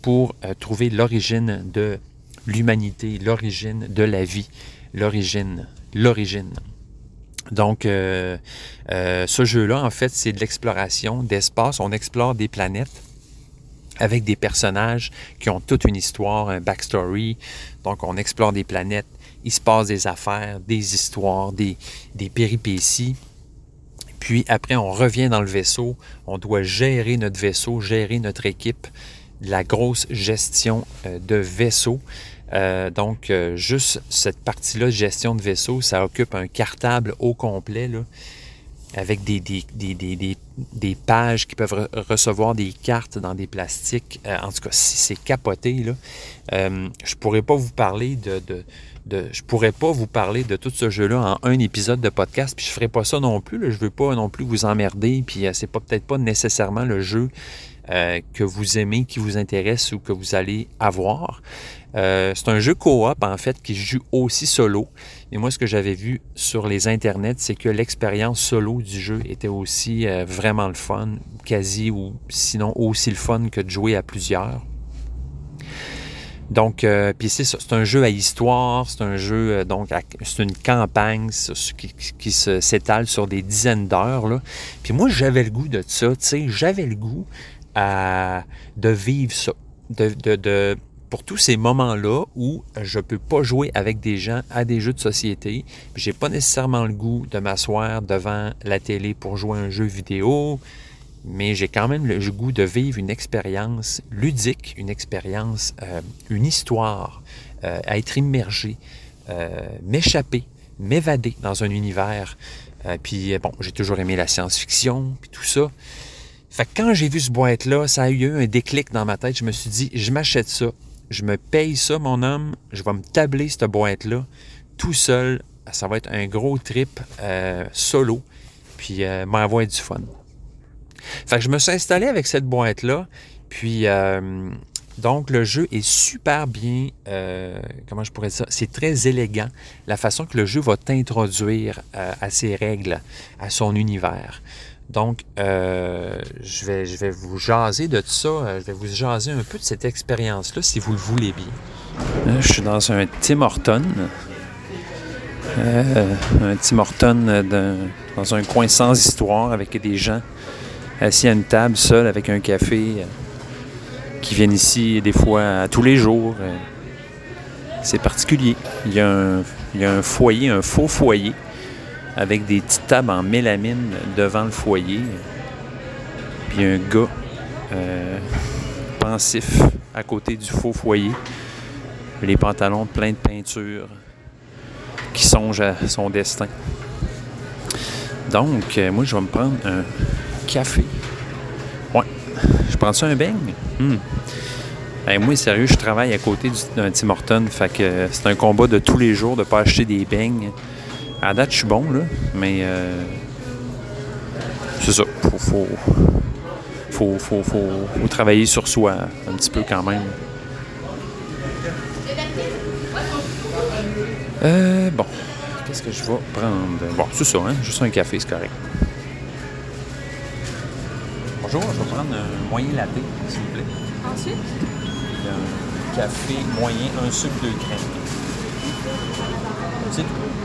pour 0.02 0.36
trouver 0.60 0.90
l'origine 0.90 1.64
de 1.72 2.00
l'humanité, 2.48 3.18
l'origine 3.20 3.88
de 3.90 4.04
la 4.04 4.24
vie, 4.24 4.50
l'origine, 4.94 5.68
l'origine. 5.94 6.54
Donc, 7.52 7.86
euh, 7.86 8.38
euh, 8.92 9.28
ce 9.28 9.46
jeu-là, 9.46 9.84
en 9.84 9.90
fait, 9.90 10.10
c'est 10.10 10.32
de 10.32 10.40
l'exploration 10.40 11.22
d'espace. 11.22 11.80
On 11.80 11.92
explore 11.92 12.36
des 12.36 12.48
planètes 12.48 13.04
avec 13.98 14.24
des 14.24 14.36
personnages 14.36 15.12
qui 15.40 15.50
ont 15.50 15.62
toute 15.62 15.86
une 15.86 15.96
histoire, 15.96 16.50
un 16.50 16.60
backstory. 16.60 17.38
Donc, 17.84 18.04
on 18.04 18.18
explore 18.18 18.52
des 18.52 18.64
planètes, 18.64 19.06
il 19.44 19.52
se 19.52 19.62
passe 19.62 19.88
des 19.88 20.08
affaires, 20.08 20.60
des 20.60 20.96
histoires, 20.96 21.52
des, 21.52 21.78
des 22.16 22.30
péripéties. 22.30 23.16
Puis 24.20 24.44
après, 24.48 24.76
on 24.76 24.92
revient 24.92 25.30
dans 25.30 25.42
le 25.42 25.48
vaisseau. 25.48 25.96
On 26.26 26.40
doit 26.40 26.64
gérer 26.64 27.16
notre 27.18 27.40
vaisseau, 27.40 27.80
gérer 27.80 28.18
notre 28.20 28.48
équipe, 28.48 28.88
la 29.40 29.64
grosse 29.64 30.08
gestion 30.10 30.86
euh, 31.06 31.20
de 31.20 31.36
vaisseau. 31.36 32.00
Euh, 32.54 32.90
donc, 32.90 33.30
euh, 33.30 33.56
juste 33.56 34.02
cette 34.10 34.38
partie-là 34.38 34.88
de 34.88 34.92
gestion 34.92 35.36
de 35.36 35.42
vaisseau, 35.42 35.82
ça 35.82 36.04
occupe 36.04 36.36
un 36.36 36.48
cartable 36.48 37.16
au 37.20 37.34
complet, 37.34 37.88
là, 37.88 38.04
avec 38.96 39.24
des, 39.24 39.40
des, 39.40 39.64
des, 39.74 40.38
des, 40.74 40.96
pages 40.96 41.48
qui 41.48 41.56
peuvent 41.56 41.74
re- 41.74 42.08
recevoir 42.08 42.56
des 42.56 42.72
cartes 42.72 43.18
dans 43.18 43.36
des 43.36 43.48
plastiques. 43.48 44.20
Euh, 44.26 44.38
en 44.42 44.52
tout 44.52 44.62
cas, 44.62 44.70
si 44.72 44.98
c'est 44.98 45.22
capoté, 45.22 45.74
là. 45.84 45.94
Je 46.52 47.16
pourrais 47.16 47.42
pas 47.42 47.56
vous 47.56 47.72
parler 47.72 48.16
de, 48.16 48.40
de, 48.46 48.64
de- 49.06 49.28
je 49.34 49.42
pourrais 49.42 49.74
pas 49.74 49.92
vous 49.92 50.08
parler 50.08 50.44
de 50.44 50.56
tout 50.56 50.70
ce 50.70 50.90
jeu-là 50.90 51.40
en 51.44 51.50
un 51.50 51.60
épisode 51.60 52.00
de 52.00 52.10
podcast, 52.10 52.56
puis 52.56 52.66
je 52.66 52.72
ferai 52.72 52.88
pas 52.88 53.04
ça 53.04 53.20
non 53.20 53.42
plus. 53.42 53.58
Là. 53.58 53.70
Je 53.70 53.78
veux 53.78 53.90
pas 53.90 54.16
non 54.16 54.30
plus 54.30 54.46
vous 54.46 54.64
emmerder, 54.66 55.24
puis 55.26 55.46
c'est 55.54 55.68
pas 55.68 55.80
peut-être 55.80 56.06
pas 56.06 56.18
nécessairement 56.20 56.86
le 56.86 57.02
jeu 57.02 57.30
euh, 57.92 58.20
que 58.34 58.44
vous 58.44 58.80
aimez, 58.80 59.06
qui 59.06 59.20
vous 59.20 59.38
intéresse 59.38 59.92
ou 59.92 60.00
que 60.00 60.12
vous 60.12 60.34
allez 60.34 60.68
avoir. 60.80 61.44
Euh, 61.96 62.34
c'est 62.36 62.50
un 62.50 62.60
jeu 62.60 62.74
coop 62.74 63.24
en 63.24 63.38
fait 63.38 63.62
qui 63.62 63.76
joue 63.76 64.00
aussi 64.12 64.48
solo. 64.48 64.88
Et 65.32 65.38
moi, 65.38 65.52
ce 65.52 65.60
que 65.60 65.68
j'avais 65.68 65.94
vu 65.94 66.20
sur 66.34 66.68
les 66.68 66.88
internets, 66.88 67.36
c'est 67.38 67.56
que 67.56 67.70
l'expérience 67.70 68.40
solo 68.40 68.82
du 68.82 69.00
jeu 69.00 69.22
était 69.26 69.48
aussi 69.48 70.08
euh, 70.08 70.26
vraiment 70.26 70.68
le 70.68 70.74
fun, 70.74 71.18
quasi 71.46 71.92
ou 71.92 72.14
sinon 72.28 72.74
aussi 72.76 73.12
le 73.12 73.16
fun 73.16 73.50
que 73.50 73.62
de 73.62 73.70
jouer 73.70 73.96
à 73.96 74.02
plusieurs. 74.02 74.62
Donc, 76.52 76.86
puis 77.18 77.28
c'est 77.28 77.44
c'est 77.44 77.74
un 77.74 77.84
jeu 77.86 78.04
à 78.04 78.10
histoire, 78.10 78.88
c'est 78.88 79.02
un 79.02 79.18
jeu, 79.18 79.66
donc, 79.66 79.90
c'est 80.22 80.44
une 80.44 80.54
campagne 80.56 81.32
qui, 82.20 82.32
s'étale 82.32 83.08
sur 83.08 83.26
des 83.26 83.42
dizaines 83.42 83.88
d'heures. 83.88 84.42
Puis 84.84 84.94
moi, 84.94 85.10
j'avais 85.10 85.44
le 85.44 85.50
goût 85.50 85.68
de 85.68 85.84
ça, 85.88 86.10
tu 86.10 86.16
sais, 86.20 86.46
j'avais 86.48 86.86
le 86.86 86.96
goût 86.96 87.26
de 87.76 88.90
vivre 88.90 89.34
ça, 89.34 89.54
de, 89.90 90.78
pour 91.10 91.24
tous 91.24 91.38
ces 91.38 91.58
moments-là 91.58 92.26
où 92.36 92.64
je 92.82 93.00
peux 93.00 93.20
pas 93.20 93.44
jouer 93.44 93.72
avec 93.74 94.00
des 94.00 94.18
gens 94.18 94.42
à 94.50 94.66
des 94.66 94.80
jeux 94.80 94.94
de 94.94 95.00
société, 95.00 95.66
j'ai 95.96 96.14
pas 96.14 96.30
nécessairement 96.30 96.86
le 96.86 96.94
goût 96.94 97.26
de 97.30 97.40
m'asseoir 97.40 98.02
devant 98.02 98.52
la 98.64 98.80
télé 98.80 99.14
pour 99.14 99.38
jouer 99.38 99.60
à 99.60 99.62
un 99.62 99.70
jeu 99.70 99.86
vidéo, 99.86 100.60
mais 101.26 101.56
j'ai 101.56 101.68
quand 101.68 101.88
même 101.88 102.06
le 102.06 102.20
goût 102.32 102.52
de 102.52 102.64
vivre 102.64 103.00
une 103.00 103.10
expérience 103.10 104.02
ludique, 104.12 104.76
une 104.78 104.90
expérience, 104.90 105.74
euh, 105.82 106.02
une 106.30 106.46
histoire, 106.46 107.24
euh, 107.64 107.80
à 107.86 107.98
être 107.98 108.18
immergé, 108.18 108.78
euh, 109.30 109.68
m'échapper, 109.84 110.44
m'évader 110.80 111.36
dans 111.42 111.64
un 111.64 111.70
univers. 111.70 112.38
Puis 113.02 113.36
bon, 113.40 113.52
j'ai 113.62 113.72
toujours 113.72 113.98
aimé 113.98 114.16
la 114.16 114.28
science-fiction, 114.28 115.16
puis 115.20 115.32
tout 115.32 115.44
ça. 115.44 115.72
Quand 116.76 116.94
j'ai 116.94 117.10
vu 117.10 117.20
ce 117.20 117.32
boîte-là, 117.32 117.88
ça 117.88 118.04
a 118.04 118.10
eu 118.10 118.32
un 118.32 118.46
déclic 118.46 118.92
dans 118.94 119.04
ma 119.04 119.18
tête. 119.18 119.38
Je 119.38 119.44
me 119.44 119.52
suis 119.52 119.70
dit, 119.70 119.92
je 119.94 120.12
m'achète 120.12 120.48
ça. 120.48 120.68
Je 121.10 121.24
me 121.24 121.38
paye 121.38 121.76
ça, 121.76 122.00
mon 122.00 122.24
homme. 122.24 122.56
Je 122.72 122.82
vais 122.82 122.94
me 122.94 123.02
tabler 123.02 123.50
cette 123.50 123.66
boîte-là 123.66 124.26
tout 124.78 124.94
seul. 124.94 125.42
Ça 125.72 125.88
va 125.88 125.98
être 125.98 126.10
un 126.12 126.28
gros 126.28 126.58
trip 126.58 127.00
euh, 127.22 127.66
solo. 127.74 128.22
Puis 128.78 129.04
euh, 129.04 129.26
m'envoyer 129.26 129.68
du 129.68 129.78
fun. 129.78 130.02
Fait 131.28 131.42
je 131.42 131.50
me 131.50 131.60
suis 131.60 131.72
installé 131.72 132.08
avec 132.08 132.26
cette 132.26 132.46
boîte-là. 132.46 133.08
Puis, 133.50 133.86
euh, 133.88 134.50
donc, 134.98 135.30
le 135.30 135.44
jeu 135.44 135.68
est 135.72 135.86
super 135.86 136.48
bien. 136.48 136.88
euh, 137.08 137.60
comment 137.90 138.04
je 138.04 138.12
pourrais 138.12 138.30
dire 138.30 138.38
ça? 138.38 138.46
C'est 138.50 138.72
très 138.72 139.08
élégant. 139.08 139.50
La 139.88 139.98
façon 139.98 140.26
que 140.26 140.38
le 140.38 140.46
jeu 140.46 140.62
va 140.62 140.78
t'introduire 140.78 141.82
à 141.94 142.30
ses 142.30 142.56
règles, 142.56 143.02
à 143.40 143.50
son 143.50 143.76
univers. 143.76 144.42
Donc, 144.90 145.22
euh, 145.40 146.18
je, 146.42 146.66
vais, 146.66 146.86
je 146.86 146.98
vais 146.98 147.10
vous 147.10 147.38
jaser 147.38 147.88
de 147.88 148.00
tout 148.02 148.08
ça. 148.08 148.28
euh, 148.30 148.60
Je 148.60 148.66
vais 148.66 148.74
vous 148.74 148.88
jaser 148.88 149.32
un 149.32 149.44
peu 149.44 149.58
de 149.58 149.64
cette 149.64 149.84
expérience-là, 149.86 150.62
si 150.62 150.80
vous 150.80 150.92
le 150.94 150.98
voulez 150.98 151.34
bien. 151.34 151.46
Là, 152.26 152.40
je 152.40 152.54
suis 152.54 152.62
dans 152.62 152.92
un 152.92 153.06
Tim 153.22 153.42
Horton. 153.42 153.82
Euh, 155.58 156.16
un 156.44 156.56
Tim 156.58 156.80
Horton 156.80 157.26
euh, 157.28 157.76
dans, 158.16 158.36
un 158.36 158.44
coin 158.44 158.68
sans 158.68 159.00
histoire 159.00 159.54
avec 159.54 159.80
des 159.82 159.96
gens 159.96 160.22
assis 161.00 161.28
à 161.28 161.32
une 161.32 161.44
table 161.44 161.78
seul 161.78 162.08
avec 162.08 162.30
un 162.30 162.40
café 162.40 162.96
euh, 163.00 163.04
qui 164.22 164.36
viennent 164.36 164.52
ici 164.52 165.02
des 165.02 165.14
fois 165.14 165.68
tous 165.70 165.82
les 165.82 165.96
jours. 165.96 166.36
euh. 166.42 166.56
C'est 167.84 168.02
particulier. 168.02 168.56
Il 168.86 168.94
y, 168.94 169.00
a 169.00 169.08
un, 169.10 169.44
il 169.76 169.82
y 169.82 169.86
a 169.86 169.92
un 169.94 170.02
foyer, 170.02 170.50
un 170.50 170.62
faux 170.64 170.88
foyer 170.88 171.34
avec 172.16 172.46
des 172.46 172.62
petites 172.62 172.88
tables 172.88 173.10
en 173.12 173.24
mélamine 173.24 173.92
devant 174.16 174.44
le 174.46 174.52
foyer. 174.52 175.02
Puis 176.50 176.64
un 176.64 176.78
gars 176.78 177.10
euh, 177.74 178.18
pensif 179.00 179.62
à 179.94 180.04
côté 180.04 180.36
du 180.38 180.50
faux 180.50 180.74
foyer. 180.74 181.12
Les 182.22 182.38
pantalons 182.38 182.86
pleins 182.86 183.12
de 183.12 183.16
peinture 183.18 183.88
qui 185.14 185.26
songe 185.28 185.60
à 185.62 185.76
son 185.88 186.10
destin. 186.10 186.48
Donc, 188.32 188.78
euh, 188.78 188.92
moi, 188.92 189.04
je 189.06 189.16
vais 189.16 189.22
me 189.22 189.28
prendre 189.28 189.54
un 189.66 189.84
café. 190.48 190.84
Ouais. 191.94 192.02
Je 192.70 192.78
prends 192.78 192.94
ça 192.94 193.06
un 193.08 193.16
beigne? 193.16 193.54
Hmm. 193.80 193.96
Ben, 195.06 195.24
moi, 195.24 195.36
sérieux, 195.36 195.68
je 195.68 195.76
travaille 195.76 196.14
à 196.14 196.18
côté 196.18 196.50
du- 196.50 196.56
d'un 196.76 196.90
Tim 196.92 197.10
Horton. 197.10 197.46
Fait 197.50 197.72
que 197.72 197.84
euh, 197.84 198.08
c'est 198.12 198.28
un 198.28 198.36
combat 198.36 198.68
de 198.68 198.80
tous 198.80 198.98
les 198.98 199.14
jours 199.14 199.36
de 199.36 199.42
ne 199.42 199.46
pas 199.46 199.60
acheter 199.60 199.86
des 199.86 200.04
beignes. 200.06 200.52
À 201.22 201.34
date, 201.34 201.52
je 201.52 201.58
suis 201.58 201.66
bon, 201.66 201.84
là. 201.92 202.02
Mais 202.36 202.60
euh, 202.62 203.04
c'est 204.82 204.94
ça. 204.94 205.04
Faut, 205.22 205.38
faut, 205.38 205.68
faut, 206.92 207.18
faut, 207.18 207.44
faut, 207.44 207.70
faut 208.00 208.08
travailler 208.08 208.46
sur 208.46 208.68
soi 208.68 208.96
un 209.28 209.34
petit 209.34 209.50
peu 209.50 209.64
quand 209.68 209.84
même. 209.84 210.04
Euh, 214.44 214.90
bon. 214.92 215.06
Qu'est-ce 215.66 215.82
que 215.82 215.92
je 215.92 216.04
vais 216.04 216.18
prendre? 216.34 216.94
Bon, 216.96 217.06
c'est 217.12 217.24
ça, 217.24 217.40
hein? 217.40 217.56
Juste 217.64 217.82
un 217.82 217.90
café, 217.90 218.20
c'est 218.20 218.30
correct. 218.30 218.52
Bonjour, 221.42 221.62
je 221.62 221.80
vais 221.80 221.90
prendre 221.90 222.14
un 222.14 222.50
moyen 222.50 222.74
latte, 222.76 222.90
s'il 223.28 223.40
vous 223.40 223.48
plaît. 223.54 223.64
Ensuite, 224.14 224.36
un 225.28 225.96
café 225.96 226.36
moyen, 226.60 226.92
un 227.04 227.12
sucre, 227.12 227.34
deux 227.42 227.50
crèmes. 227.50 227.80
C'est 229.92 230.04
tout. 230.04 230.45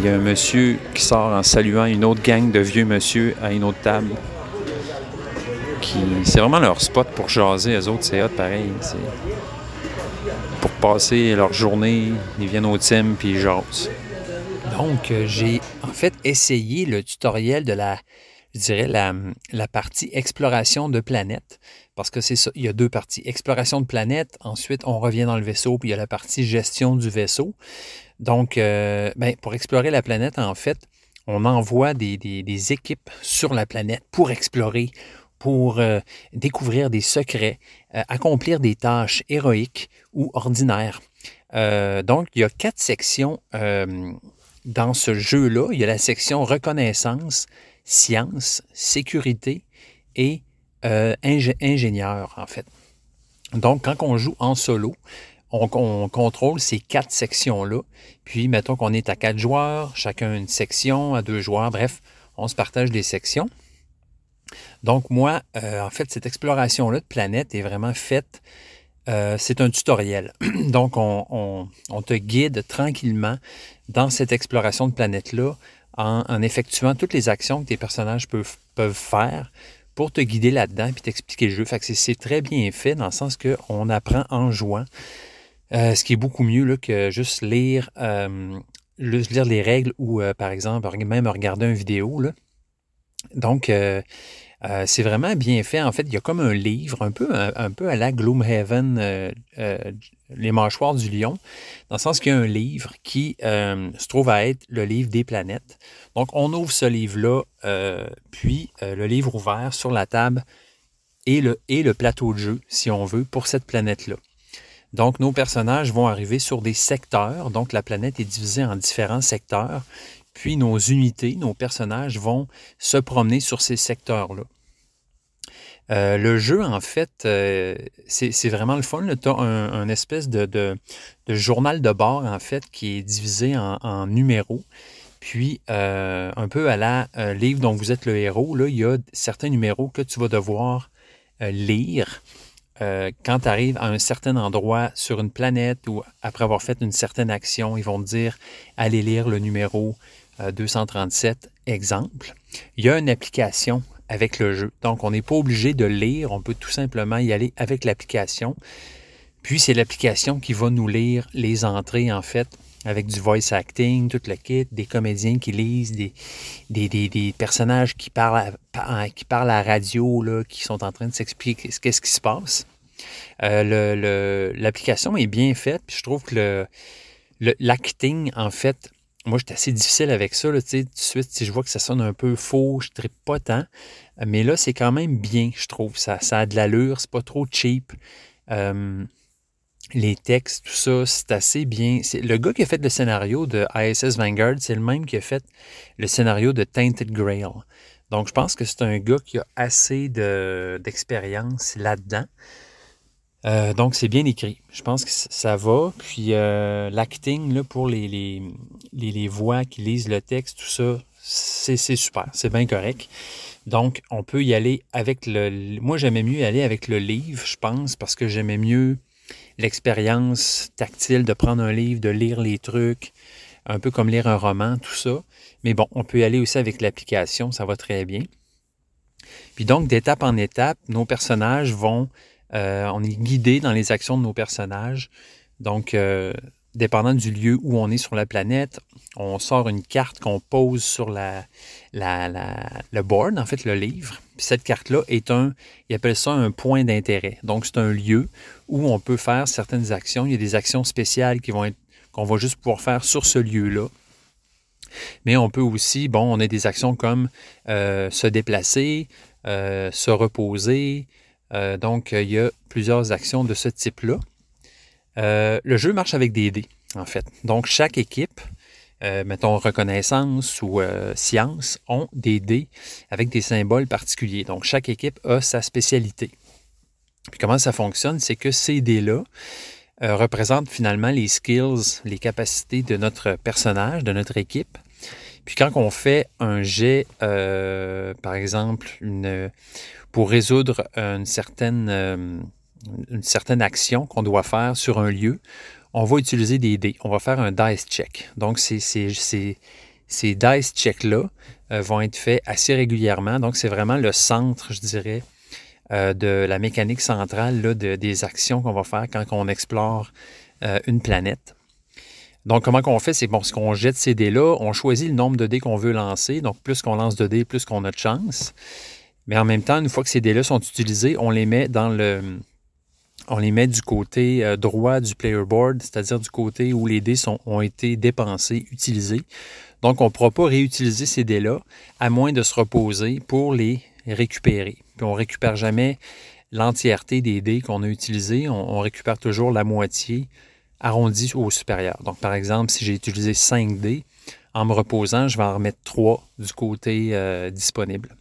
Il 0.00 0.06
y 0.06 0.08
a 0.08 0.14
un 0.14 0.18
monsieur 0.18 0.78
qui 0.94 1.02
sort 1.02 1.30
en 1.34 1.42
saluant 1.42 1.84
une 1.84 2.06
autre 2.06 2.22
gang 2.22 2.50
de 2.50 2.58
vieux 2.58 2.86
monsieur 2.86 3.36
à 3.42 3.52
une 3.52 3.62
autre 3.64 3.82
table. 3.82 4.14
Qui... 5.82 5.98
C'est 6.24 6.40
vraiment 6.40 6.58
leur 6.58 6.80
spot 6.80 7.06
pour 7.08 7.28
jaser, 7.28 7.74
eux 7.74 7.86
autres, 7.86 8.04
c'est 8.04 8.22
hot 8.22 8.30
pareil. 8.30 8.72
Pour 10.62 10.70
passer 10.70 11.34
leur 11.34 11.52
journée, 11.52 12.12
ils 12.38 12.46
viennent 12.46 12.64
au 12.64 12.78
team 12.78 13.14
puis 13.18 13.32
ils 13.32 13.40
jasent. 13.40 13.90
Donc, 14.78 15.10
euh, 15.10 15.26
j'ai 15.26 15.60
en 15.82 15.92
fait 15.92 16.14
essayé 16.24 16.86
le 16.86 17.04
tutoriel 17.04 17.64
de 17.64 17.74
la, 17.74 17.98
je 18.54 18.60
dirais, 18.60 18.88
la 18.88 19.68
partie 19.68 20.08
exploration 20.14 20.88
de 20.88 21.00
planète. 21.00 21.60
Parce 21.94 22.08
que 22.08 22.22
c'est 22.22 22.36
ça, 22.36 22.50
il 22.54 22.62
y 22.62 22.68
a 22.68 22.72
deux 22.72 22.88
parties. 22.88 23.20
Exploration 23.26 23.82
de 23.82 23.86
planète, 23.86 24.38
ensuite 24.40 24.80
on 24.86 24.98
revient 24.98 25.24
dans 25.24 25.36
le 25.36 25.44
vaisseau, 25.44 25.76
puis 25.76 25.90
il 25.90 25.92
y 25.92 25.94
a 25.94 25.98
la 25.98 26.06
partie 26.06 26.46
gestion 26.46 26.96
du 26.96 27.10
vaisseau. 27.10 27.54
Donc, 28.20 28.58
euh, 28.58 29.10
ben, 29.16 29.34
pour 29.40 29.54
explorer 29.54 29.90
la 29.90 30.02
planète, 30.02 30.38
en 30.38 30.54
fait, 30.54 30.78
on 31.26 31.46
envoie 31.46 31.94
des, 31.94 32.72
équipes 32.72 33.10
sur 33.22 33.54
la 33.54 33.64
planète 33.64 34.02
pour 34.10 34.30
explorer, 34.30 34.90
pour 35.38 35.80
euh, 35.80 36.00
découvrir 36.34 36.90
des 36.90 37.00
secrets, 37.00 37.58
euh, 37.94 38.02
accomplir 38.08 38.60
des 38.60 38.76
tâches 38.76 39.22
héroïques 39.28 39.88
ou 40.12 40.30
ordinaires. 40.34 41.00
Donc, 41.52 42.28
il 42.34 42.42
y 42.42 42.44
a 42.44 42.48
quatre 42.48 42.78
sections 42.78 43.40
dans 43.52 44.94
ce 44.94 45.14
jeu-là. 45.14 45.70
Il 45.72 45.80
y 45.80 45.84
a 45.84 45.86
la 45.88 45.98
section 45.98 46.44
reconnaissance, 46.44 47.46
science, 47.84 48.62
sécurité 48.72 49.64
et 50.14 50.42
ingé- 50.84 51.56
ingénieur, 51.60 52.34
en 52.36 52.46
fait. 52.46 52.66
Donc, 53.52 53.82
quand 53.82 54.00
on 54.04 54.16
joue 54.16 54.36
en 54.38 54.54
solo, 54.54 54.94
on, 55.52 55.68
on 55.72 56.08
contrôle 56.08 56.60
ces 56.60 56.78
quatre 56.78 57.12
sections-là. 57.12 57.80
Puis, 58.24 58.48
mettons 58.48 58.76
qu'on 58.76 58.92
est 58.92 59.08
à 59.08 59.16
quatre 59.16 59.38
joueurs, 59.38 59.96
chacun 59.96 60.34
une 60.34 60.48
section, 60.48 61.14
à 61.14 61.22
deux 61.22 61.40
joueurs, 61.40 61.70
bref, 61.70 62.00
on 62.36 62.48
se 62.48 62.54
partage 62.54 62.90
des 62.90 63.02
sections. 63.02 63.48
Donc, 64.82 65.10
moi, 65.10 65.42
euh, 65.56 65.80
en 65.80 65.90
fait, 65.90 66.10
cette 66.10 66.26
exploration-là 66.26 67.00
de 67.00 67.04
planète 67.04 67.54
est 67.54 67.62
vraiment 67.62 67.94
faite. 67.94 68.42
euh, 69.08 69.36
c'est 69.38 69.60
un 69.60 69.70
tutoriel. 69.70 70.32
Donc, 70.68 70.96
on, 70.96 71.68
te 72.06 72.14
guide 72.14 72.66
tranquillement 72.66 73.36
dans 73.88 74.10
cette 74.10 74.32
exploration 74.32 74.88
de 74.88 74.92
planète-là 74.92 75.54
en, 75.96 76.24
en 76.28 76.42
effectuant 76.42 76.94
toutes 76.94 77.12
les 77.12 77.28
actions 77.28 77.62
que 77.62 77.68
tes 77.68 77.76
personnages 77.76 78.28
peuvent, 78.28 78.94
faire 78.94 79.52
pour 79.94 80.10
te 80.10 80.22
guider 80.22 80.50
là-dedans 80.50 80.90
puis 80.92 81.02
t'expliquer 81.02 81.48
le 81.48 81.54
jeu. 81.54 81.64
C'est 81.80 82.18
très 82.18 82.40
bien 82.40 82.70
fait 82.72 82.94
dans 82.94 83.06
le 83.06 83.10
sens 83.10 83.36
qu'on 83.36 83.88
apprend 83.90 84.24
en 84.30 84.50
jouant. 84.50 84.84
Euh, 85.72 85.94
ce 85.94 86.02
qui 86.04 86.14
est 86.14 86.16
beaucoup 86.16 86.42
mieux 86.42 86.64
là, 86.64 86.76
que 86.76 87.10
juste 87.10 87.42
lire, 87.42 87.90
euh, 87.98 88.58
juste 88.98 89.30
lire 89.30 89.44
les 89.44 89.62
règles 89.62 89.92
ou, 89.98 90.20
euh, 90.20 90.34
par 90.34 90.50
exemple, 90.50 90.88
même 91.04 91.26
regarder 91.26 91.66
une 91.66 91.74
vidéo. 91.74 92.20
Là. 92.20 92.32
Donc, 93.34 93.68
euh, 93.68 94.02
euh, 94.64 94.84
c'est 94.86 95.02
vraiment 95.02 95.36
bien 95.36 95.62
fait. 95.62 95.80
En 95.80 95.92
fait, 95.92 96.02
il 96.02 96.12
y 96.12 96.16
a 96.16 96.20
comme 96.20 96.40
un 96.40 96.52
livre, 96.52 97.02
un 97.02 97.12
peu, 97.12 97.34
un, 97.34 97.52
un 97.54 97.70
peu 97.70 97.88
à 97.88 97.96
la 97.96 98.12
Gloomhaven, 98.12 99.32
Les 100.32 100.52
mâchoires 100.52 100.94
du 100.94 101.08
lion, 101.08 101.38
dans 101.88 101.96
le 101.96 101.98
sens 101.98 102.20
qu'il 102.20 102.32
y 102.32 102.34
a 102.34 102.38
un 102.38 102.46
livre 102.46 102.92
qui 103.02 103.36
se 103.40 104.06
trouve 104.08 104.28
à 104.28 104.46
être 104.46 104.64
le 104.68 104.84
livre 104.84 105.08
des 105.08 105.24
planètes. 105.24 105.78
Donc, 106.14 106.28
on 106.34 106.52
ouvre 106.52 106.72
ce 106.72 106.86
livre-là, 106.86 107.42
puis 108.30 108.70
le 108.82 109.06
livre 109.06 109.34
ouvert 109.34 109.72
sur 109.72 109.90
la 109.90 110.06
table 110.06 110.44
et 111.26 111.40
le, 111.40 111.58
et 111.68 111.82
le 111.82 111.94
plateau 111.94 112.32
de 112.32 112.38
jeu, 112.38 112.60
si 112.68 112.90
on 112.90 113.04
veut, 113.04 113.24
pour 113.24 113.46
cette 113.46 113.64
planète-là. 113.64 114.16
Donc, 114.92 115.20
nos 115.20 115.32
personnages 115.32 115.92
vont 115.92 116.08
arriver 116.08 116.38
sur 116.38 116.62
des 116.62 116.74
secteurs. 116.74 117.50
Donc, 117.50 117.72
la 117.72 117.82
planète 117.82 118.18
est 118.18 118.24
divisée 118.24 118.64
en 118.64 118.76
différents 118.76 119.20
secteurs. 119.20 119.82
Puis, 120.34 120.56
nos 120.56 120.78
unités, 120.78 121.36
nos 121.36 121.54
personnages 121.54 122.18
vont 122.18 122.48
se 122.78 122.96
promener 122.96 123.40
sur 123.40 123.60
ces 123.60 123.76
secteurs-là. 123.76 124.42
Euh, 125.90 126.18
le 126.18 126.38
jeu, 126.38 126.62
en 126.62 126.80
fait, 126.80 127.10
euh, 127.24 127.74
c'est 128.06 128.48
vraiment 128.48 128.76
le 128.76 128.82
fun. 128.82 129.04
Tu 129.16 129.28
as 129.28 129.32
un, 129.32 129.88
espèce 129.88 130.28
de, 130.28 130.76
journal 131.28 131.80
de 131.80 131.92
bord, 131.92 132.24
en 132.24 132.38
fait, 132.38 132.64
qui 132.70 132.98
est 132.98 133.02
divisé 133.02 133.56
en, 133.56 134.06
numéros. 134.06 134.62
Puis, 135.20 135.60
euh, 135.68 136.32
un 136.36 136.48
peu 136.48 136.70
à 136.70 136.76
la 136.76 137.08
livre 137.34 137.60
dont 137.60 137.74
vous 137.74 137.92
êtes 137.92 138.06
le 138.06 138.16
héros, 138.16 138.54
là, 138.54 138.68
il 138.68 138.76
y 138.76 138.84
a 138.84 138.96
certains 139.12 139.48
numéros 139.50 139.88
que 139.88 140.02
tu 140.02 140.20
vas 140.20 140.28
devoir 140.28 140.90
lire 141.40 142.22
euh, 142.80 143.10
quand 143.24 143.40
tu 143.40 143.48
arrives 143.48 143.76
à 143.78 143.86
un 143.88 143.98
certain 143.98 144.36
endroit 144.36 144.90
sur 144.94 145.20
une 145.20 145.30
planète 145.30 145.86
ou 145.88 146.02
après 146.22 146.44
avoir 146.44 146.62
fait 146.62 146.78
une 146.80 146.92
certaine 146.92 147.30
action, 147.30 147.76
ils 147.76 147.84
vont 147.84 148.02
te 148.02 148.08
dire 148.08 148.38
allez 148.76 149.02
lire 149.02 149.28
le 149.28 149.38
numéro 149.38 149.96
euh, 150.40 150.50
237, 150.52 151.50
exemple. 151.66 152.34
Il 152.76 152.84
y 152.84 152.88
a 152.88 152.98
une 152.98 153.10
application 153.10 153.82
avec 154.08 154.38
le 154.38 154.54
jeu. 154.54 154.72
Donc, 154.82 155.04
on 155.04 155.10
n'est 155.10 155.22
pas 155.22 155.36
obligé 155.36 155.72
de 155.74 155.84
lire, 155.84 156.32
on 156.32 156.40
peut 156.42 156.54
tout 156.58 156.70
simplement 156.70 157.18
y 157.18 157.32
aller 157.32 157.52
avec 157.56 157.84
l'application. 157.84 158.56
Puis, 159.42 159.60
c'est 159.60 159.74
l'application 159.74 160.40
qui 160.40 160.52
va 160.52 160.68
nous 160.70 160.88
lire 160.88 161.28
les 161.32 161.64
entrées, 161.64 162.10
en 162.12 162.22
fait, 162.22 162.48
avec 162.84 163.06
du 163.06 163.20
voice 163.20 163.52
acting, 163.52 164.08
tout 164.08 164.20
le 164.26 164.34
kit, 164.36 164.66
des 164.72 164.86
comédiens 164.86 165.38
qui 165.38 165.52
lisent, 165.52 165.92
des, 165.92 166.12
des, 166.70 167.08
des- 167.08 167.34
personnages 167.36 167.94
qui 167.94 168.10
parlent, 168.10 168.54
à, 168.74 169.08
qui 169.10 169.24
parlent 169.24 169.50
à 169.50 169.62
la 169.62 169.72
radio, 169.74 170.24
qui 170.48 170.62
sont 170.62 170.82
en 170.82 170.90
train 170.92 171.06
de 171.08 171.14
s'expliquer 171.14 171.68
qu'est-ce 171.80 172.00
qui 172.00 172.10
se 172.10 172.20
passe. 172.20 172.66
Euh, 173.42 174.52
L'application 174.56 175.16
est 175.16 175.26
bien 175.26 175.54
faite, 175.54 175.82
puis 175.86 175.96
je 175.96 176.02
trouve 176.02 176.22
que 176.22 176.66
l'acting, 177.40 178.30
en 178.36 178.50
fait, 178.50 178.90
moi, 179.26 179.38
j'étais 179.38 179.54
assez 179.54 179.72
difficile 179.72 180.10
avec 180.10 180.34
ça. 180.34 180.50
Là, 180.50 180.62
tout 180.62 180.76
de 180.76 180.88
suite, 180.94 181.30
si 181.30 181.44
je 181.44 181.52
vois 181.52 181.62
que 181.62 181.68
ça 181.68 181.78
sonne 181.78 182.00
un 182.00 182.14
peu 182.14 182.36
faux, 182.36 182.80
je 182.80 182.88
ne 183.02 183.08
pas 183.24 183.38
tant. 183.38 183.64
Mais 184.24 184.42
là, 184.42 184.56
c'est 184.56 184.72
quand 184.72 184.92
même 184.92 185.18
bien, 185.18 185.50
je 185.54 185.66
trouve. 185.66 185.98
Ça, 185.98 186.18
a 186.32 186.46
de 186.46 186.56
l'allure, 186.56 187.00
c'est 187.00 187.10
pas 187.10 187.22
trop 187.22 187.46
cheap. 187.50 187.92
Euh, 188.50 189.04
les 189.92 190.16
textes, 190.16 190.64
tout 190.64 190.72
ça, 190.72 191.04
c'est 191.04 191.32
assez 191.32 191.64
bien. 191.66 192.00
Le 192.14 192.36
gars 192.36 192.52
qui 192.52 192.62
a 192.62 192.66
fait 192.66 192.82
le 192.82 192.88
scénario 192.88 193.46
de 193.46 193.66
ISS 193.74 194.16
Vanguard, 194.16 194.56
c'est 194.58 194.74
le 194.74 194.80
même 194.80 195.04
qui 195.04 195.16
a 195.16 195.20
fait 195.20 195.44
le 195.98 196.06
scénario 196.06 196.52
de 196.52 196.64
Tainted 196.64 197.10
Grail. 197.10 197.46
Donc, 198.10 198.28
je 198.28 198.32
pense 198.32 198.54
que 198.54 198.64
c'est 198.64 198.82
un 198.82 198.98
gars 198.98 199.18
qui 199.24 199.38
a 199.38 199.46
assez 199.54 200.08
de- 200.08 200.80
d'expérience 200.82 201.76
là-dedans. 201.76 202.24
Euh, 203.46 203.72
donc, 203.72 203.94
c'est 203.94 204.08
bien 204.08 204.24
écrit. 204.24 204.60
Je 204.70 204.82
pense 204.82 205.04
que 205.04 205.10
ça 205.10 205.56
va. 205.56 205.92
Puis, 205.98 206.34
euh, 206.34 206.90
l'acting 206.90 207.62
pour 207.64 207.88
les, 207.88 208.06
les, 208.08 208.42
les, 208.92 209.28
voix 209.28 209.64
qui 209.64 209.80
lisent 209.80 210.08
le 210.08 210.20
texte, 210.20 210.58
tout 210.58 210.68
ça, 210.68 210.98
c'est 211.22 211.76
super. 211.76 212.26
C'est 212.32 212.52
bien 212.52 212.66
correct. 212.66 213.08
Donc, 213.66 214.02
on 214.10 214.22
peut 214.22 214.42
y 214.42 214.54
aller 214.54 214.82
avec 214.92 215.26
le. 215.26 215.78
Moi, 215.80 215.96
j'aimais 215.96 216.22
mieux 216.22 216.40
y 216.40 216.44
aller 216.44 216.62
avec 216.62 216.88
le 216.88 216.98
livre, 216.98 217.44
je 217.46 217.56
pense, 217.56 217.96
parce 217.96 218.14
que 218.14 218.28
j'aimais 218.28 218.58
mieux 218.58 218.98
l'expérience 219.58 220.70
tactile 220.76 221.24
de 221.24 221.32
prendre 221.32 221.62
un 221.62 221.72
livre, 221.72 222.00
de 222.00 222.08
lire 222.08 222.40
les 222.40 222.58
trucs, 222.58 223.12
un 223.66 223.78
peu 223.78 223.90
comme 223.90 224.08
lire 224.08 224.26
un 224.26 224.36
roman, 224.36 224.78
tout 224.78 224.94
ça. 224.94 225.22
Mais 225.64 225.74
bon, 225.74 225.86
on 225.92 226.04
peut 226.04 226.18
y 226.18 226.24
aller 226.24 226.40
aussi 226.40 226.58
avec 226.58 226.80
l'application, 226.80 227.52
ça 227.52 227.64
va 227.64 227.76
très 227.76 228.04
bien. 228.04 228.22
Puis 229.54 229.64
donc, 229.64 229.88
d'étape 229.88 230.22
en 230.22 230.36
étape, 230.36 230.78
nos 230.88 231.04
personnages 231.04 231.74
vont, 231.74 232.08
on 232.52 233.02
est 233.02 233.16
guidé 233.16 233.60
dans 233.60 233.72
les 233.72 233.92
actions 233.92 234.18
de 234.18 234.22
nos 234.22 234.32
personnages. 234.32 235.10
Donc, 235.60 235.92
euh, 235.94 236.32
dépendant 236.74 237.14
du 237.14 237.30
lieu 237.30 237.58
où 237.62 237.78
on 237.78 237.90
est 237.90 237.98
sur 237.98 238.14
la 238.14 238.26
planète, 238.26 238.80
on 239.16 239.38
sort 239.38 239.68
une 239.68 239.82
carte 239.82 240.20
qu'on 240.20 240.40
pose 240.40 240.82
sur 240.82 241.10
le 241.10 243.02
board, 243.02 243.38
en 243.38 243.46
fait, 243.46 243.64
le 243.64 243.74
livre. 243.74 244.20
Cette 244.38 244.62
carte-là 244.62 245.02
est 245.08 245.30
un, 245.30 245.54
ils 245.88 245.96
appellent 245.96 246.16
ça 246.16 246.32
un 246.32 246.50
point 246.50 246.84
d'intérêt. 246.84 247.38
Donc, 247.42 247.66
c'est 247.66 247.78
un 247.78 247.92
lieu 247.92 248.28
où 248.68 248.88
on 248.88 248.98
peut 248.98 249.18
faire 249.18 249.46
certaines 249.46 249.92
actions. 249.92 250.24
Il 250.24 250.32
y 250.32 250.34
a 250.34 250.38
des 250.38 250.54
actions 250.54 250.84
spéciales 250.84 251.40
qui 251.40 251.50
vont 251.50 251.70
qu'on 252.12 252.24
va 252.24 252.38
juste 252.38 252.56
pouvoir 252.56 252.80
faire 252.80 253.04
sur 253.04 253.24
ce 253.24 253.38
lieu-là. 253.38 253.86
Mais 255.24 255.36
on 255.36 255.48
peut 255.48 255.60
aussi, 255.60 256.08
bon, 256.08 256.34
on 256.34 256.40
a 256.40 256.48
des 256.48 256.66
actions 256.66 256.96
comme 256.96 257.28
euh, 257.68 258.10
se 258.10 258.26
déplacer, 258.26 259.06
euh, 259.46 259.92
se 259.92 260.10
reposer. 260.10 261.06
Euh, 261.52 261.76
donc, 261.76 262.12
il 262.12 262.30
y 262.30 262.38
a 262.38 262.50
plusieurs 262.68 263.12
actions 263.12 263.44
de 263.44 263.54
ce 263.54 263.68
type-là. 263.68 264.18
Euh, 265.18 265.60
le 265.64 265.76
jeu 265.76 265.92
marche 265.92 266.14
avec 266.14 266.32
des 266.32 266.50
dés, 266.50 266.66
en 266.94 267.04
fait. 267.04 267.24
Donc, 267.44 267.66
chaque 267.66 267.98
équipe, 267.98 268.40
euh, 269.02 269.24
mettons 269.24 269.58
reconnaissance 269.58 270.62
ou 270.62 270.80
science, 271.14 271.78
ont 271.88 272.08
des 272.12 272.40
dés 272.40 272.68
avec 273.10 273.28
des 273.28 273.40
symboles 273.40 273.86
particuliers. 273.86 274.44
Donc, 274.44 274.64
chaque 274.64 274.88
équipe 274.88 275.18
a 275.24 275.40
sa 275.40 275.62
spécialité. 275.62 276.30
Puis 277.30 277.38
comment 277.38 277.58
ça 277.58 277.72
fonctionne, 277.72 278.18
c'est 278.18 278.36
que 278.36 278.50
ces 278.50 278.80
dés-là 278.80 279.24
euh, 280.02 280.16
représentent 280.16 280.70
finalement 280.70 281.10
les 281.10 281.28
skills, 281.28 282.00
les 282.04 282.18
capacités 282.18 282.82
de 282.82 282.96
notre 282.96 283.36
personnage, 283.36 284.04
de 284.04 284.12
notre 284.12 284.36
équipe. 284.36 284.78
Puis 285.44 285.54
quand 285.54 285.70
on 285.76 285.90
fait 285.90 286.28
un 286.38 286.62
jet, 286.62 287.06
par 287.18 288.34
exemple, 288.34 288.88
une, 289.00 289.50
pour 290.12 290.30
résoudre 290.30 290.88
une 290.96 291.26
certaine, 291.26 291.88
euh, 291.88 292.38
une 293.10 293.22
certaine 293.22 293.62
action 293.62 294.06
qu'on 294.06 294.22
doit 294.22 294.42
faire 294.42 294.76
sur 294.76 294.98
un 294.98 295.10
lieu, 295.10 295.40
on 295.92 296.04
va 296.04 296.18
utiliser 296.18 296.58
des 296.58 296.78
dés. 296.78 296.96
On 297.02 297.08
va 297.08 297.18
faire 297.18 297.40
un 297.40 297.52
dice 297.52 297.86
check. 297.86 298.30
Donc, 298.36 298.58
ces, 298.58 298.78
ces, 298.80 299.56
dice 300.34 300.72
checks-là 300.72 301.24
euh, 301.72 301.82
vont 301.82 302.00
être 302.00 302.16
faits 302.16 302.42
assez 302.46 302.74
régulièrement. 302.74 303.40
Donc, 303.40 303.56
c'est 303.56 303.68
vraiment 303.68 303.96
le 303.96 304.12
centre, 304.12 304.72
je 304.72 304.80
dirais, 304.80 305.22
euh, 305.92 306.14
de 306.14 306.46
la 306.48 306.58
mécanique 306.58 307.00
centrale 307.00 307.60
là, 307.60 307.74
de, 307.74 307.96
des 307.96 308.24
actions 308.24 308.62
qu'on 308.62 308.72
va 308.72 308.84
faire 308.84 309.06
quand 309.12 309.24
on 309.32 309.48
explore 309.48 310.12
euh, 310.62 310.78
une 310.86 311.00
planète. 311.00 311.54
Donc, 312.46 312.64
comment 312.64 312.80
qu'on 312.80 312.98
fait? 313.00 313.12
C'est 313.12 313.26
bon, 313.26 313.42
ce 313.42 313.52
qu'on 313.52 313.74
jette 313.74 313.96
ces 313.96 314.14
dés-là, 314.14 314.56
on 314.60 314.72
choisit 314.72 315.08
le 315.08 315.14
nombre 315.14 315.36
de 315.36 315.46
dés 315.46 315.60
qu'on 315.60 315.76
veut 315.76 315.92
lancer. 315.92 316.40
Donc, 316.40 316.58
plus 316.62 316.80
qu'on 316.80 316.94
lance 316.94 317.16
de 317.16 317.26
dés, 317.26 317.44
plus 317.44 317.64
qu'on 317.64 317.84
a 317.84 317.90
de 317.90 317.98
chance. 317.98 318.54
Mais 319.26 319.36
en 319.36 319.44
même 319.44 319.62
temps, 319.62 319.80
une 319.80 319.88
fois 319.88 320.02
que 320.02 320.10
ces 320.10 320.20
dés-là 320.20 320.42
sont 320.42 320.58
utilisés, 320.58 321.16
on 321.18 321.30
les 321.30 321.46
met 321.46 321.68
dans 321.68 321.88
le. 321.88 322.38
On 323.28 323.38
les 323.38 323.52
met 323.52 323.68
du 323.68 323.80
côté 323.82 324.44
euh, 324.44 324.56
droit 324.56 324.98
du 324.98 325.14
player 325.14 325.44
board, 325.44 325.82
c'est-à-dire 325.82 326.18
du 326.18 326.30
côté 326.30 326.72
où 326.72 326.86
les 326.86 327.00
dés 327.00 327.14
ont 327.46 327.60
été 327.60 327.96
dépensés, 327.96 328.66
utilisés. 328.72 329.22
Donc, 329.82 330.00
on 330.00 330.06
ne 330.06 330.10
pourra 330.10 330.30
pas 330.30 330.46
réutiliser 330.46 331.06
ces 331.06 331.22
dés-là 331.22 331.60
à 332.00 332.10
moins 332.10 332.32
de 332.32 332.42
se 332.42 332.54
reposer 332.54 333.20
pour 333.20 333.54
les 333.54 333.82
récupérer. 334.06 334.78
Puis 334.96 335.04
on 335.04 335.12
ne 335.12 335.16
récupère 335.16 335.54
jamais 335.54 335.98
l'entièreté 336.50 337.20
des 337.20 337.40
dés 337.40 337.60
qu'on 337.60 337.82
a 337.84 337.86
utilisés. 337.86 338.48
On, 338.48 338.78
on, 338.78 338.80
récupère 338.80 339.18
toujours 339.18 339.52
la 339.52 339.62
moitié 339.62 340.26
arrondie 340.80 341.30
au 341.34 341.50
supérieur. 341.50 341.98
Donc, 342.02 342.18
par 342.18 342.34
exemple, 342.34 342.72
si 342.72 342.84
j'ai 342.84 342.94
utilisé 342.94 343.34
5 343.34 343.78
dés, 343.78 344.02
en 344.54 344.64
me 344.64 344.72
reposant, 344.72 345.28
je 345.28 345.36
vais 345.36 345.44
en 345.44 345.54
remettre 345.54 345.78
3 345.84 346.26
du 346.38 346.52
côté 346.52 347.10
euh, 347.12 347.50
disponible. 347.50 348.16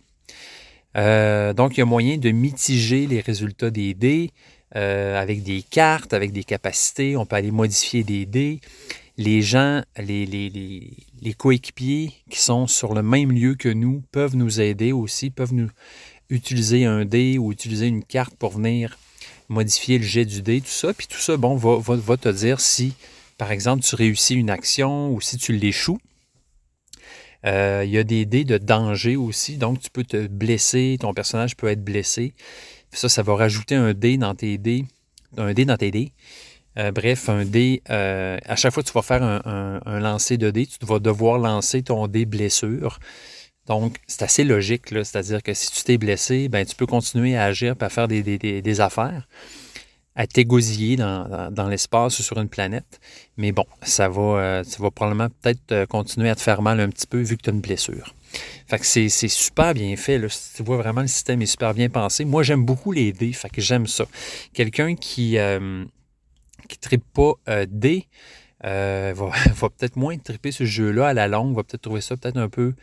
Euh, 0.98 1.54
donc, 1.54 1.78
il 1.78 1.80
y 1.80 1.84
a 1.84 1.86
moyen 1.86 2.18
de 2.18 2.32
mitiger 2.32 3.08
les 3.08 3.22
résultats 3.22 3.70
des 3.70 3.94
dés 3.94 4.32
euh, 4.76 5.20
avec 5.20 5.44
des 5.44 5.62
cartes, 5.62 6.14
avec 6.14 6.32
des 6.32 6.44
capacités. 6.44 7.16
On 7.16 7.26
peut 7.26 7.36
aller 7.36 7.52
modifier 7.52 8.04
des 8.04 8.26
dés. 8.26 8.60
Les 9.18 9.42
gens, 9.42 9.82
les, 9.98 10.92
coéquipiers 11.38 12.14
qui 12.30 12.40
sont 12.40 12.68
sur 12.68 12.94
le 12.94 13.04
même 13.04 13.32
lieu 13.32 13.56
que 13.56 13.70
nous 13.70 14.02
peuvent 14.12 14.36
nous 14.36 14.62
aider 14.62 14.92
aussi, 14.92 15.30
peuvent 15.30 15.54
nous 15.54 15.70
utiliser 16.30 16.86
un 16.86 17.04
dé 17.06 17.38
ou 17.38 17.52
utiliser 17.52 17.88
une 17.88 18.04
carte 18.04 18.36
pour 18.36 18.52
venir 18.52 18.98
modifier 19.50 19.98
le 19.98 20.06
jet 20.06 20.26
du 20.26 20.42
dé, 20.42 20.62
tout 20.62 20.68
ça. 20.68 20.94
Puis 20.94 21.08
tout 21.08 21.18
ça, 21.18 21.36
bon, 21.36 21.56
va, 21.56 21.80
va 21.80 22.18
te 22.18 22.30
dire 22.30 22.62
si, 22.62 22.94
par 23.38 23.52
exemple, 23.52 23.84
tu 23.84 23.96
réussis 23.96 24.36
une 24.36 24.50
action 24.50 25.12
ou 25.12 25.20
si 25.20 25.38
tu 25.38 25.52
l'échoues. 25.54 26.00
Euh, 27.46 27.84
il 27.86 27.92
y 27.92 27.98
a 27.98 28.04
des 28.04 28.26
dés 28.26 28.44
de 28.44 28.58
danger 28.58 29.16
aussi, 29.16 29.58
donc 29.58 29.80
tu 29.80 29.90
peux 29.90 30.04
te 30.04 30.28
blesser, 30.28 30.98
ton 31.00 31.14
personnage 31.14 31.56
peut 31.56 31.68
être 31.68 31.84
blessé. 31.84 32.34
Ça, 32.92 33.08
ça 33.08 33.24
va 33.24 33.36
rajouter 33.36 33.76
un 33.76 33.94
dé 33.94 34.18
dans 34.18 34.36
tes 34.36 34.58
dés, 34.58 34.86
un 35.38 35.54
dé 35.54 35.66
dans 35.66 35.78
tes 35.78 35.92
dés. 35.92 36.12
Euh, 36.78 36.92
bref, 36.92 37.30
un 37.30 37.46
dé, 37.46 37.82
euh, 37.90 38.38
à 38.46 38.56
chaque 38.56 38.74
fois 38.74 38.84
que 38.84 38.88
tu 38.88 38.94
vas 38.94 39.02
faire 39.02 39.24
un, 39.24 40.00
lancer 40.00 40.38
de 40.38 40.52
dé, 40.52 40.66
tu 40.66 40.86
vas 40.86 41.00
devoir 41.00 41.38
lancer 41.38 41.82
ton 41.84 42.08
dé 42.08 42.26
blessure. 42.26 43.00
Donc, 43.68 43.98
c'est 44.08 44.24
assez 44.24 44.44
logique, 44.44 44.90
c'est-à-dire 44.90 45.44
que 45.44 45.54
si 45.54 45.72
tu 45.72 45.84
t'es 45.84 45.98
blessé, 45.98 46.50
ben, 46.50 46.66
tu 46.66 46.76
peux 46.76 46.88
continuer 46.88 47.38
à 47.38 47.46
agir 47.46 47.76
et 47.80 47.84
à 47.84 47.90
faire 47.90 48.08
des, 48.08 48.24
des, 48.24 48.62
des 48.62 48.82
affaires, 48.82 49.28
à 50.16 50.28
t'égosiller 50.28 50.96
dans, 50.96 51.28
dans, 51.28 51.52
dans 51.52 51.68
l'espace 51.68 52.20
ou 52.20 52.24
sur 52.24 52.38
une 52.40 52.50
planète. 52.50 53.00
Mais 53.38 53.52
bon, 53.52 53.66
ça 53.84 54.10
va, 54.10 54.22
euh, 54.22 54.64
ça 54.64 54.82
va 54.82 54.92
probablement 54.92 55.30
peut-être 55.42 55.86
continuer 55.86 56.30
à 56.30 56.36
te 56.36 56.42
faire 56.42 56.62
mal 56.62 56.80
un 56.80 56.90
petit 56.90 57.08
peu 57.08 57.22
vu 57.22 57.38
que 57.38 57.44
tu 57.44 57.50
as 57.50 57.54
une 57.54 57.62
blessure. 57.62 58.14
Fait 58.68 58.78
que 58.78 58.86
c'est, 58.86 59.10
super 59.10 59.74
bien 59.74 59.96
fait. 59.96 60.18
Là. 60.18 60.28
Tu 60.56 60.64
vois 60.64 60.78
vraiment 60.78 61.02
le 61.02 61.08
système 61.08 61.42
est 61.42 61.48
super 61.48 61.74
bien 61.74 61.90
pensé. 61.90 62.26
Moi, 62.26 62.44
j'aime 62.44 62.64
beaucoup 62.64 62.92
les 62.92 63.12
dés. 63.12 63.34
Fait 63.34 63.50
que 63.50 63.62
j'aime 63.62 63.88
ça. 63.88 64.06
Quelqu'un 64.54 64.96
qui 64.96 65.38
euh, 65.38 65.60
ne 65.60 66.76
tripe 66.80 67.04
pas 67.14 67.34
euh, 67.48 67.66
dés 67.68 68.06
euh, 68.66 69.14
va, 69.16 69.32
va 69.56 69.70
peut-être 69.70 69.96
moins 69.96 70.18
triper 70.18 70.52
ce 70.52 70.66
jeu-là 70.66 71.08
à 71.08 71.14
la 71.14 71.28
longue, 71.28 71.56
va 71.56 71.64
peut-être 71.64 71.82
trouver 71.82 72.02
ça 72.02 72.18
peut-être 72.18 72.38
un 72.38 72.50
peu 72.50 72.74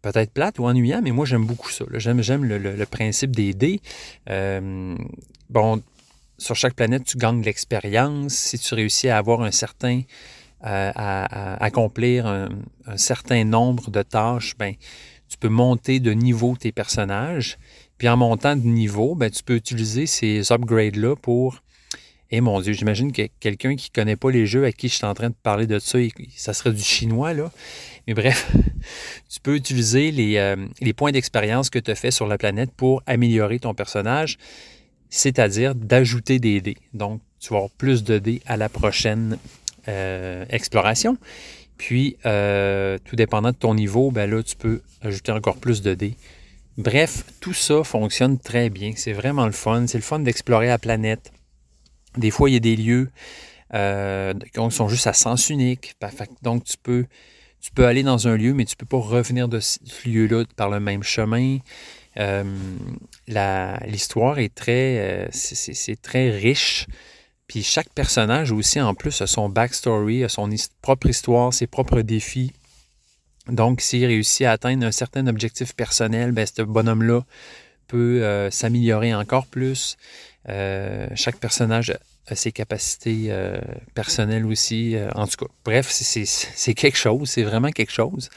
peut-être 0.00 0.32
plate 0.32 0.58
ou 0.58 0.64
ennuyant, 0.64 1.00
mais 1.02 1.12
moi 1.12 1.26
j'aime 1.26 1.44
beaucoup 1.44 1.70
ça. 1.70 1.84
J'aime, 1.94 2.22
j'aime 2.22 2.44
le, 2.44 2.58
le, 2.58 2.86
principe 2.86 3.36
des 3.36 3.54
dés. 3.54 3.80
Euh, 4.28 4.96
bon, 5.48 5.80
sur 6.42 6.56
chaque 6.56 6.74
planète, 6.74 7.04
tu 7.04 7.16
gagnes 7.16 7.40
de 7.40 7.46
l'expérience. 7.46 8.34
Si 8.34 8.58
tu 8.58 8.74
réussis 8.74 9.08
à 9.08 9.16
avoir 9.16 9.42
un 9.42 9.50
certain 9.50 10.02
euh, 10.64 10.92
à, 10.94 11.64
accomplir 11.64 12.26
un, 12.26 12.48
un, 12.86 12.96
certain 12.96 13.44
nombre 13.44 13.90
de 13.90 14.02
tâches, 14.02 14.56
ben, 14.58 14.74
tu 15.28 15.38
peux 15.38 15.48
monter 15.48 16.00
de 16.00 16.12
niveau 16.12 16.56
tes 16.56 16.72
personnages. 16.72 17.58
Puis 17.98 18.08
en 18.08 18.16
montant 18.16 18.56
de 18.56 18.66
niveau, 18.66 19.14
ben, 19.14 19.30
tu 19.30 19.42
peux 19.42 19.54
utiliser 19.54 20.06
ces 20.06 20.52
upgrades-là 20.52 21.16
pour 21.16 21.62
et 22.32 22.36
eh, 22.36 22.40
mon 22.40 22.62
Dieu, 22.62 22.72
j'imagine 22.72 23.12
que 23.12 23.28
quelqu'un 23.40 23.76
qui 23.76 23.90
ne 23.90 24.00
connaît 24.00 24.16
pas 24.16 24.30
les 24.30 24.46
jeux 24.46 24.64
à 24.64 24.72
qui 24.72 24.88
je 24.88 24.94
suis 24.94 25.04
en 25.04 25.12
train 25.12 25.28
de 25.28 25.34
parler 25.34 25.66
de 25.66 25.78
ça, 25.78 25.98
ça 26.34 26.54
serait 26.54 26.72
du 26.72 26.82
chinois, 26.82 27.34
là. 27.34 27.52
Mais 28.06 28.14
bref, 28.14 28.50
tu 29.28 29.38
peux 29.40 29.54
utiliser 29.54 30.10
les, 30.10 30.38
euh, 30.38 30.56
les 30.80 30.94
points 30.94 31.12
d'expérience 31.12 31.68
que 31.68 31.78
tu 31.78 31.90
as 31.90 31.94
fait 31.94 32.10
sur 32.10 32.26
la 32.26 32.38
planète 32.38 32.70
pour 32.74 33.02
améliorer 33.06 33.58
ton 33.58 33.74
personnage, 33.74 34.38
c'est-à-dire 35.14 35.74
d'ajouter 35.74 36.38
des 36.38 36.60
dés. 36.60 36.78
Donc, 36.94 37.20
tu 37.38 37.50
vas 37.50 37.58
avoir 37.58 37.70
plus 37.70 38.02
de 38.02 38.18
dés 38.18 38.40
à 38.46 38.56
la 38.56 38.68
prochaine 38.68 39.38
euh, 39.88 40.44
exploration. 40.48 41.16
Puis, 41.76 42.16
euh, 42.26 42.98
tout 43.04 43.16
dépendant 43.16 43.50
de 43.50 43.56
ton 43.56 43.74
niveau, 43.74 44.10
ben 44.10 44.30
là, 44.30 44.42
tu 44.42 44.56
peux 44.56 44.80
ajouter 45.02 45.32
encore 45.32 45.56
plus 45.56 45.82
de 45.82 45.94
dés. 45.94 46.16
Bref, 46.78 47.24
tout 47.40 47.52
ça 47.52 47.84
fonctionne 47.84 48.38
très 48.38 48.70
bien. 48.70 48.92
C'est 48.96 49.12
vraiment 49.12 49.46
le 49.46 49.52
fun. 49.52 49.86
C'est 49.86 49.98
le 49.98 50.02
fun 50.02 50.20
d'explorer 50.20 50.68
la 50.68 50.78
planète 50.78 51.32
des 52.16 52.30
fois, 52.30 52.50
il 52.50 52.54
y 52.54 52.56
a 52.56 52.60
des 52.60 52.76
lieux 52.76 53.10
euh, 53.74 54.34
qui 54.54 54.70
sont 54.70 54.88
juste 54.88 55.06
à 55.06 55.12
sens 55.12 55.50
unique. 55.50 55.96
Donc, 56.42 56.64
tu 56.64 56.76
peux, 56.82 57.06
tu 57.60 57.70
peux 57.70 57.86
aller 57.86 58.02
dans 58.02 58.28
un 58.28 58.36
lieu, 58.36 58.52
mais 58.52 58.64
tu 58.64 58.74
ne 58.74 58.78
peux 58.78 58.86
pas 58.86 58.98
revenir 58.98 59.48
de 59.48 59.60
ce 59.60 59.78
lieu-là 60.04 60.44
par 60.56 60.68
le 60.68 60.80
même 60.80 61.02
chemin. 61.02 61.58
Euh, 62.18 62.44
L'histoire 63.86 64.38
est 64.38 64.54
très, 64.54 65.28
euh, 65.28 65.96
très 66.02 66.30
riche. 66.30 66.86
Puis 67.46 67.62
chaque 67.62 67.90
personnage 67.90 68.52
aussi, 68.52 68.80
en 68.80 68.94
plus, 68.94 69.20
a 69.20 69.26
son 69.26 69.48
backstory, 69.48 70.24
a 70.24 70.28
son 70.28 70.48
propre 70.80 71.08
histoire, 71.08 71.52
ses 71.52 71.66
propres 71.66 72.00
défis. 72.00 72.52
Donc, 73.48 73.80
s'il 73.80 74.04
réussit 74.06 74.46
à 74.46 74.52
atteindre 74.52 74.86
un 74.86 74.92
certain 74.92 75.26
objectif 75.26 75.74
personnel, 75.74 76.32
ben, 76.32 76.46
ce 76.46 76.62
bonhomme-là 76.62 77.22
peut 77.88 78.22
euh, 78.22 78.50
s'améliorer 78.50 79.14
encore 79.14 79.46
plus. 79.46 79.96
Chaque 80.46 81.36
personnage 81.36 81.96
a 82.26 82.34
ses 82.34 82.52
capacités 82.52 83.32
personnelles 83.94 84.46
aussi. 84.46 84.96
En 85.14 85.26
tout 85.26 85.44
cas, 85.44 85.52
bref, 85.64 85.88
c'est 85.90 86.74
quelque 86.74 86.98
chose. 86.98 87.28
C'est 87.28 87.44
vraiment 87.44 87.70
quelque 87.70 87.92
chose. 87.92 88.28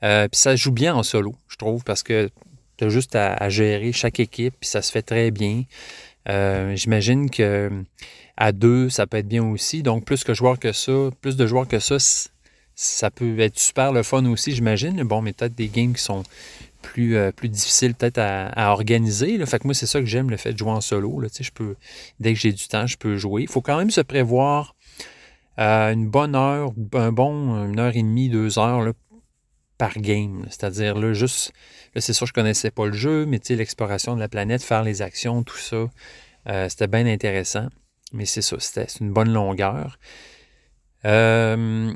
Puis 0.00 0.28
ça 0.32 0.56
joue 0.56 0.72
bien 0.72 0.94
en 0.94 1.04
solo, 1.04 1.36
je 1.48 1.56
trouve, 1.56 1.84
parce 1.84 2.02
que 2.02 2.30
tu 2.76 2.90
juste 2.90 3.16
à, 3.16 3.48
gérer 3.48 3.92
chaque 3.92 4.20
équipe, 4.20 4.54
puis 4.60 4.68
ça 4.68 4.82
se 4.82 4.92
fait 4.92 5.02
très 5.02 5.30
bien. 5.30 5.64
J'imagine 6.74 7.30
que 7.30 7.70
à 8.36 8.52
deux, 8.52 8.90
ça 8.90 9.06
peut 9.06 9.16
être 9.16 9.28
bien 9.28 9.44
aussi. 9.44 9.82
Donc, 9.82 10.04
plus 10.04 10.24
que 10.24 10.34
joueurs 10.34 10.58
que 10.58 10.72
ça, 10.72 11.10
plus 11.20 11.36
de 11.36 11.46
joueurs 11.46 11.66
que 11.66 11.78
ça, 11.78 11.96
ça 12.74 13.10
peut 13.10 13.38
être 13.40 13.58
super 13.58 13.92
le 13.92 14.02
fun 14.02 14.24
aussi, 14.26 14.52
j'imagine. 14.52 15.02
Bon, 15.04 15.22
mais 15.22 15.32
peut-être 15.32 15.54
des 15.54 15.68
games 15.68 15.94
qui 15.94 16.02
sont 16.02 16.22
plus, 16.82 17.16
euh, 17.16 17.32
plus 17.32 17.48
difficile 17.48 17.94
peut-être 17.94 18.18
à, 18.18 18.70
organiser. 18.72 19.38
Là. 19.38 19.46
Fait 19.46 19.58
que 19.58 19.66
moi, 19.66 19.74
c'est 19.74 19.86
ça 19.86 20.00
que 20.00 20.06
j'aime, 20.06 20.30
le 20.30 20.36
fait 20.36 20.52
de 20.52 20.58
jouer 20.58 20.70
en 20.70 20.80
solo. 20.80 21.20
Là. 21.20 21.28
Je 21.38 21.50
peux, 21.50 21.76
dès 22.20 22.34
que 22.34 22.38
j'ai 22.38 22.52
du 22.52 22.68
temps, 22.68 22.86
je 22.86 22.96
peux 22.96 23.16
jouer. 23.16 23.42
Il 23.42 23.48
faut 23.48 23.62
quand 23.62 23.78
même 23.78 23.90
se 23.90 24.02
prévoir 24.02 24.74
euh, 25.58 25.92
une 25.92 26.08
bonne 26.08 26.34
heure, 26.34 26.72
un 26.92 27.12
bon, 27.12 27.64
une 27.64 27.78
heure 27.78 27.96
et 27.96 28.02
demie, 28.02 28.28
deux 28.28 28.58
heures 28.58 28.82
là, 28.82 28.92
par 29.78 29.98
game. 29.98 30.46
C'est-à-dire, 30.48 30.96
là, 30.96 31.12
juste, 31.12 31.52
là, 31.94 32.00
c'est 32.00 32.12
sûr, 32.12 32.26
je 32.26 32.32
connaissais 32.32 32.70
pas 32.70 32.86
le 32.86 32.92
jeu, 32.92 33.26
mais 33.26 33.40
l'exploration 33.50 34.14
de 34.14 34.20
la 34.20 34.28
planète, 34.28 34.62
faire 34.62 34.82
les 34.82 35.02
actions, 35.02 35.42
tout 35.42 35.58
ça, 35.58 35.86
euh, 36.48 36.68
c'était 36.68 36.86
bien 36.86 37.06
intéressant. 37.06 37.68
Mais 38.12 38.24
c'est 38.24 38.42
ça, 38.42 38.56
c'était 38.60 38.86
une 39.00 39.12
bonne 39.12 39.32
longueur. 39.32 39.98
Euh, 41.04 41.92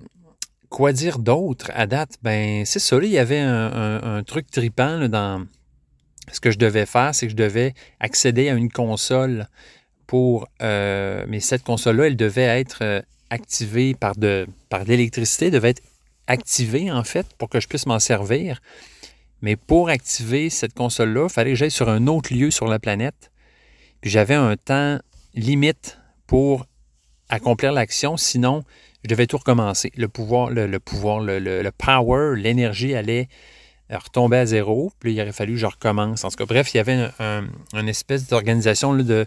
Quoi 0.68 0.92
dire 0.92 1.18
d'autre 1.18 1.72
à 1.74 1.88
date? 1.88 2.10
Ben, 2.22 2.64
c'est 2.64 2.78
ça. 2.78 2.96
Là, 2.96 3.04
il 3.04 3.10
y 3.10 3.18
avait 3.18 3.40
un, 3.40 4.22
truc 4.24 4.48
tripant 4.52 5.08
dans 5.08 5.44
ce 6.30 6.38
que 6.38 6.52
je 6.52 6.58
devais 6.58 6.86
faire, 6.86 7.12
c'est 7.12 7.26
que 7.26 7.32
je 7.32 7.36
devais 7.36 7.74
accéder 7.98 8.48
à 8.48 8.54
une 8.54 8.70
console 8.70 9.48
pour. 10.06 10.46
Euh, 10.62 11.24
mais 11.26 11.40
cette 11.40 11.64
console-là, 11.64 12.06
elle 12.06 12.16
devait 12.16 12.60
être 12.60 13.02
activée 13.30 13.94
par 13.94 14.14
de, 14.14 14.46
par 14.68 14.84
l'électricité, 14.84 15.50
devait 15.50 15.70
être 15.70 15.82
activée 16.30 16.90
en 16.90 17.02
fait 17.02 17.26
pour 17.36 17.48
que 17.48 17.60
je 17.60 17.66
puisse 17.66 17.86
m'en 17.86 17.98
servir. 17.98 18.60
Mais 19.42 19.56
pour 19.56 19.88
activer 19.88 20.48
cette 20.48 20.74
console-là, 20.74 21.24
il 21.24 21.32
fallait 21.32 21.50
que 21.50 21.56
j'aille 21.56 21.70
sur 21.70 21.88
un 21.88 22.06
autre 22.06 22.32
lieu 22.32 22.50
sur 22.50 22.66
la 22.66 22.78
planète. 22.78 23.30
Puis 24.00 24.10
j'avais 24.10 24.34
un 24.34 24.56
temps 24.56 24.98
limite 25.34 25.98
pour 26.26 26.66
accomplir 27.28 27.72
l'action, 27.72 28.16
sinon 28.16 28.62
je 29.02 29.08
devais 29.08 29.26
tout 29.26 29.38
recommencer. 29.38 29.90
Le 29.96 30.08
pouvoir, 30.08 30.50
le, 30.50 30.78
pouvoir, 30.78 31.20
le, 31.20 31.70
power, 31.70 32.36
l'énergie 32.36 32.94
allait 32.94 33.28
retomber 33.90 34.36
à 34.36 34.46
zéro. 34.46 34.92
Puis 35.00 35.14
il 35.14 35.20
aurait 35.20 35.32
fallu 35.32 35.54
que 35.54 35.58
je 35.58 35.66
recommence. 35.66 36.22
En 36.24 36.28
tout 36.28 36.36
cas, 36.36 36.46
bref, 36.46 36.72
il 36.74 36.76
y 36.76 36.80
avait 36.80 37.08
un, 37.18 37.46
une 37.72 37.88
espèce 37.88 38.28
d'organisation 38.28 38.94
de 38.94 39.26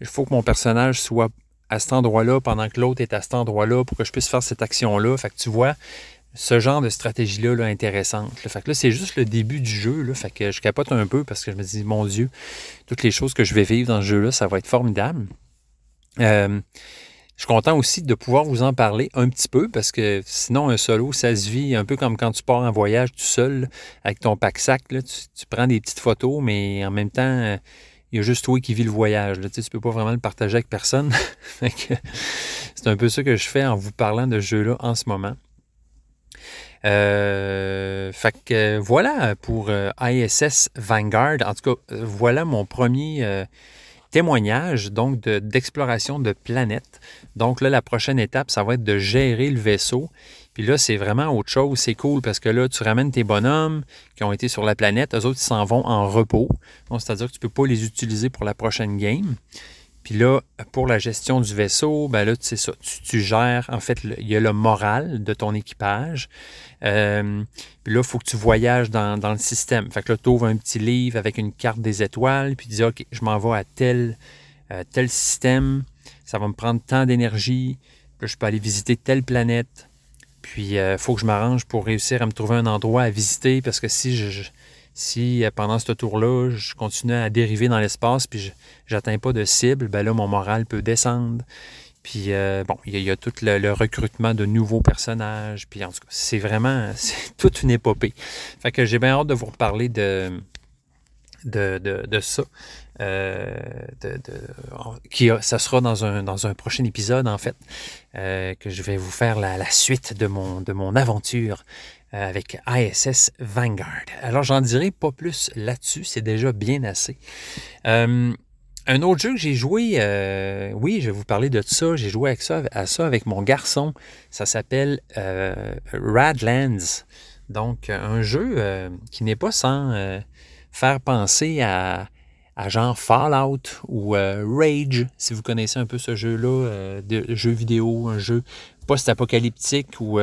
il 0.00 0.06
faut 0.06 0.24
que 0.24 0.34
mon 0.34 0.42
personnage 0.42 1.00
soit 1.00 1.28
à 1.70 1.78
cet 1.78 1.92
endroit-là 1.92 2.40
pendant 2.40 2.68
que 2.68 2.80
l'autre 2.80 3.00
est 3.00 3.14
à 3.14 3.22
cet 3.22 3.32
endroit-là 3.34 3.84
pour 3.84 3.96
que 3.96 4.04
je 4.04 4.12
puisse 4.12 4.28
faire 4.28 4.42
cette 4.42 4.60
action-là. 4.60 5.16
Fait 5.16 5.30
que 5.30 5.36
tu 5.36 5.48
vois, 5.48 5.74
ce 6.34 6.60
genre 6.60 6.80
de 6.80 6.88
stratégie-là 6.88 7.54
là, 7.54 7.64
intéressante. 7.66 8.32
Fait 8.38 8.62
que 8.62 8.70
là, 8.70 8.74
c'est 8.74 8.90
juste 8.90 9.16
le 9.16 9.24
début 9.24 9.60
du 9.60 9.70
jeu. 9.70 10.02
Là, 10.02 10.14
fait 10.14 10.30
que 10.30 10.50
je 10.50 10.60
capote 10.60 10.90
un 10.92 11.06
peu 11.06 11.24
parce 11.24 11.44
que 11.44 11.52
je 11.52 11.56
me 11.56 11.62
dis, 11.62 11.84
mon 11.84 12.06
Dieu, 12.06 12.30
toutes 12.86 13.02
les 13.02 13.10
choses 13.10 13.34
que 13.34 13.44
je 13.44 13.54
vais 13.54 13.64
vivre 13.64 13.88
dans 13.88 14.00
ce 14.00 14.06
jeu-là, 14.06 14.32
ça 14.32 14.46
va 14.46 14.58
être 14.58 14.66
formidable. 14.66 15.26
Euh, 16.20 16.60
je 17.36 17.42
suis 17.42 17.46
content 17.46 17.76
aussi 17.76 18.02
de 18.02 18.14
pouvoir 18.14 18.44
vous 18.44 18.62
en 18.62 18.72
parler 18.72 19.10
un 19.14 19.28
petit 19.28 19.48
peu 19.48 19.68
parce 19.68 19.92
que 19.92 20.22
sinon, 20.24 20.68
un 20.68 20.76
solo, 20.76 21.12
ça 21.12 21.34
se 21.34 21.50
vit 21.50 21.74
un 21.74 21.84
peu 21.84 21.96
comme 21.96 22.16
quand 22.16 22.32
tu 22.32 22.42
pars 22.42 22.62
en 22.62 22.70
voyage 22.70 23.10
tout 23.12 23.18
seul 23.18 23.68
avec 24.04 24.20
ton 24.20 24.36
pack-sac. 24.36 24.82
Tu, 24.88 24.98
tu, 25.00 25.46
prends 25.48 25.66
des 25.66 25.80
petites 25.80 26.00
photos, 26.00 26.42
mais 26.42 26.84
en 26.86 26.90
même 26.90 27.10
temps, 27.10 27.58
il 28.12 28.16
y 28.16 28.18
a 28.18 28.22
juste 28.22 28.44
toi 28.44 28.60
qui 28.60 28.74
vis 28.74 28.84
le 28.84 28.90
voyage. 28.90 29.40
Tu 29.40 29.60
ne 29.60 29.68
peux 29.70 29.80
pas 29.80 29.90
vraiment 29.90 30.12
le 30.12 30.18
partager 30.18 30.56
avec 30.56 30.68
personne. 30.68 31.12
c'est 31.60 32.86
un 32.86 32.96
peu 32.96 33.08
ça 33.08 33.22
que 33.22 33.36
je 33.36 33.48
fais 33.48 33.64
en 33.64 33.74
vous 33.74 33.92
parlant 33.92 34.26
de 34.26 34.38
ce 34.38 34.46
jeu-là 34.46 34.76
en 34.80 34.94
ce 34.94 35.04
moment. 35.08 35.34
Euh, 36.84 38.12
fait 38.12 38.34
que 38.44 38.78
voilà 38.78 39.36
pour 39.36 39.66
euh, 39.68 39.90
ISS 40.00 40.68
Vanguard. 40.76 41.38
En 41.46 41.54
tout 41.54 41.74
cas, 41.74 41.96
voilà 42.02 42.44
mon 42.44 42.64
premier 42.64 43.24
euh, 43.24 43.44
témoignage 44.10 44.90
donc 44.90 45.20
d'exploration 45.20 46.18
de, 46.18 46.32
planètes. 46.32 47.00
Donc 47.36 47.60
là, 47.60 47.70
la 47.70 47.82
prochaine 47.82 48.18
étape, 48.18 48.50
ça 48.50 48.64
va 48.64 48.74
être 48.74 48.84
de 48.84 48.98
gérer 48.98 49.50
le 49.50 49.60
vaisseau. 49.60 50.10
Puis 50.54 50.64
là, 50.66 50.76
c'est 50.76 50.96
vraiment 50.96 51.28
autre 51.28 51.50
chose. 51.50 51.78
C'est 51.78 51.94
cool 51.94 52.20
parce 52.20 52.38
que 52.38 52.50
là, 52.50 52.68
tu 52.68 52.82
ramènes 52.82 53.10
tes 53.10 53.24
bonhommes 53.24 53.84
qui 54.16 54.24
ont 54.24 54.32
été 54.32 54.48
sur 54.48 54.64
la 54.64 54.74
planète. 54.74 55.14
Eux 55.14 55.24
autres, 55.24 55.38
ils 55.40 55.44
s'en 55.44 55.64
vont 55.64 55.86
en 55.86 56.08
repos. 56.08 56.48
Donc, 56.90 57.00
c'est-à-dire 57.00 57.28
que 57.28 57.32
tu 57.32 57.38
ne 57.38 57.48
peux 57.48 57.62
pas 57.62 57.66
les 57.66 57.86
utiliser 57.86 58.28
pour 58.28 58.44
la 58.44 58.52
prochaine 58.52 58.98
game. 58.98 59.36
Puis 60.02 60.16
là, 60.16 60.40
pour 60.72 60.86
la 60.86 60.98
gestion 60.98 61.40
du 61.40 61.54
vaisseau, 61.54 62.08
ben 62.08 62.24
là, 62.24 62.34
c'est 62.40 62.56
ça. 62.56 62.72
Tu, 62.80 63.20
gères, 63.20 63.66
en 63.72 63.80
fait, 63.80 63.98
il 64.18 64.26
y 64.26 64.36
a 64.36 64.40
le 64.40 64.52
moral 64.52 65.22
de 65.22 65.34
ton 65.34 65.54
équipage. 65.54 66.28
Euh, 66.82 67.44
puis 67.84 67.94
là, 67.94 68.00
il 68.00 68.06
faut 68.06 68.18
que 68.18 68.28
tu 68.28 68.36
voyages 68.36 68.90
dans, 68.90 69.16
le 69.22 69.38
système. 69.38 69.90
Fait 69.92 70.02
que 70.02 70.12
là, 70.12 70.18
tu 70.18 70.28
ouvres 70.28 70.46
un 70.46 70.56
petit 70.56 70.80
livre 70.80 71.18
avec 71.18 71.38
une 71.38 71.52
carte 71.52 71.78
des 71.78 72.02
étoiles, 72.02 72.56
puis 72.56 72.66
tu 72.66 72.74
dis, 72.74 72.84
OK, 72.84 73.04
je 73.12 73.24
m'en 73.24 73.38
vais 73.38 73.58
à 73.58 73.64
tel, 73.64 74.16
euh, 74.72 74.82
tel 74.92 75.08
système. 75.08 75.84
Ça 76.24 76.38
va 76.38 76.48
me 76.48 76.54
prendre 76.54 76.80
tant 76.84 77.06
d'énergie. 77.06 77.78
Puis 78.18 78.28
je 78.28 78.36
peux 78.36 78.46
aller 78.46 78.58
visiter 78.58 78.96
telle 78.96 79.22
planète. 79.22 79.88
Puis 80.42 80.70
il 80.70 80.78
euh, 80.78 80.98
faut 80.98 81.14
que 81.14 81.20
je 81.20 81.26
m'arrange 81.26 81.64
pour 81.64 81.86
réussir 81.86 82.22
à 82.22 82.26
me 82.26 82.32
trouver 82.32 82.56
un 82.56 82.66
endroit 82.66 83.02
à 83.02 83.10
visiter 83.10 83.62
parce 83.62 83.78
que 83.78 83.88
si 83.88 84.16
je 84.16 84.50
si 84.94 85.44
euh, 85.44 85.50
pendant 85.54 85.78
ce 85.78 85.92
tour-là, 85.92 86.50
je 86.50 86.74
continue 86.74 87.14
à 87.14 87.30
dériver 87.30 87.68
dans 87.68 87.78
l'espace 87.78 88.26
puis 88.26 88.52
je 88.86 88.94
n'atteins 88.94 89.18
pas 89.18 89.32
de 89.32 89.44
cible, 89.44 89.88
ben 89.88 90.02
là, 90.02 90.12
mon 90.12 90.28
moral 90.28 90.66
peut 90.66 90.82
descendre. 90.82 91.44
Puis, 92.02 92.32
euh, 92.32 92.64
bon, 92.64 92.76
il 92.84 92.98
y, 92.98 93.10
a 93.10 93.16
tout 93.16 93.32
le, 93.42 93.70
recrutement 93.70 94.34
de 94.34 94.44
nouveaux 94.44 94.80
personnages. 94.80 95.68
Puis, 95.68 95.84
en 95.84 95.92
tout 95.92 96.00
cas, 96.00 96.08
c'est 96.08 96.38
vraiment, 96.38 96.90
c'est 96.96 97.36
toute 97.36 97.62
une 97.62 97.70
épopée. 97.70 98.12
Fait 98.60 98.72
que 98.72 98.84
j'ai 98.84 98.98
bien 98.98 99.20
hâte 99.20 99.28
de 99.28 99.34
vous 99.34 99.46
reparler 99.46 99.88
de, 99.88 100.40
de, 101.44 101.78
de, 101.78 102.20
ça. 102.20 102.42
Euh, 103.00 103.46
ça 105.40 105.58
sera 105.60 105.80
dans 105.80 106.04
un, 106.04 106.54
prochain 106.54 106.84
épisode, 106.84 107.28
en 107.28 107.38
fait, 107.38 107.54
que 108.14 108.68
je 108.68 108.82
vais 108.82 108.96
vous 108.96 109.10
faire 109.10 109.38
la, 109.38 109.70
suite 109.70 110.18
de 110.18 110.26
mon, 110.26 110.96
aventure 110.96 111.62
avec 112.12 112.58
ISS 112.68 113.32
Vanguard. 113.38 114.04
Alors, 114.20 114.42
j'en 114.42 114.60
dirai 114.60 114.90
pas 114.90 115.12
plus 115.12 115.50
là-dessus, 115.56 116.04
c'est 116.04 116.20
déjà 116.20 116.52
bien 116.52 116.84
assez. 116.84 117.16
Euh, 117.86 118.32
un 118.86 119.02
autre 119.02 119.22
jeu 119.22 119.32
que 119.32 119.40
j'ai 119.40 119.54
joué, 119.54 119.94
euh, 119.96 120.72
oui, 120.74 121.00
je 121.00 121.06
vais 121.06 121.16
vous 121.16 121.24
parler 121.24 121.48
de 121.48 121.62
ça. 121.62 121.96
J'ai 121.96 122.10
joué 122.10 122.30
avec 122.30 122.42
ça, 122.42 122.62
à 122.72 122.86
ça 122.86 123.06
avec 123.06 123.26
mon 123.26 123.42
garçon. 123.42 123.94
Ça 124.30 124.44
s'appelle 124.44 125.00
Radlands. 125.92 127.04
Donc, 127.48 127.90
un 127.90 128.22
jeu 128.22 128.90
qui 129.10 129.24
n'est 129.24 129.36
pas 129.36 129.52
sans 129.52 130.20
faire 130.72 131.00
penser 131.00 131.62
à, 131.62 132.08
genre 132.66 132.98
Fallout 132.98 133.62
ou 133.86 134.12
Rage, 134.14 135.06
si 135.16 135.32
vous 135.32 135.42
connaissez 135.42 135.78
un 135.78 135.86
peu 135.86 135.98
ce 135.98 136.16
jeu-là, 136.16 137.02
de 137.02 137.24
jeu 137.36 137.52
vidéo, 137.52 138.08
un 138.08 138.18
jeu 138.18 138.42
post-apocalyptique 138.88 140.00
où 140.00 140.18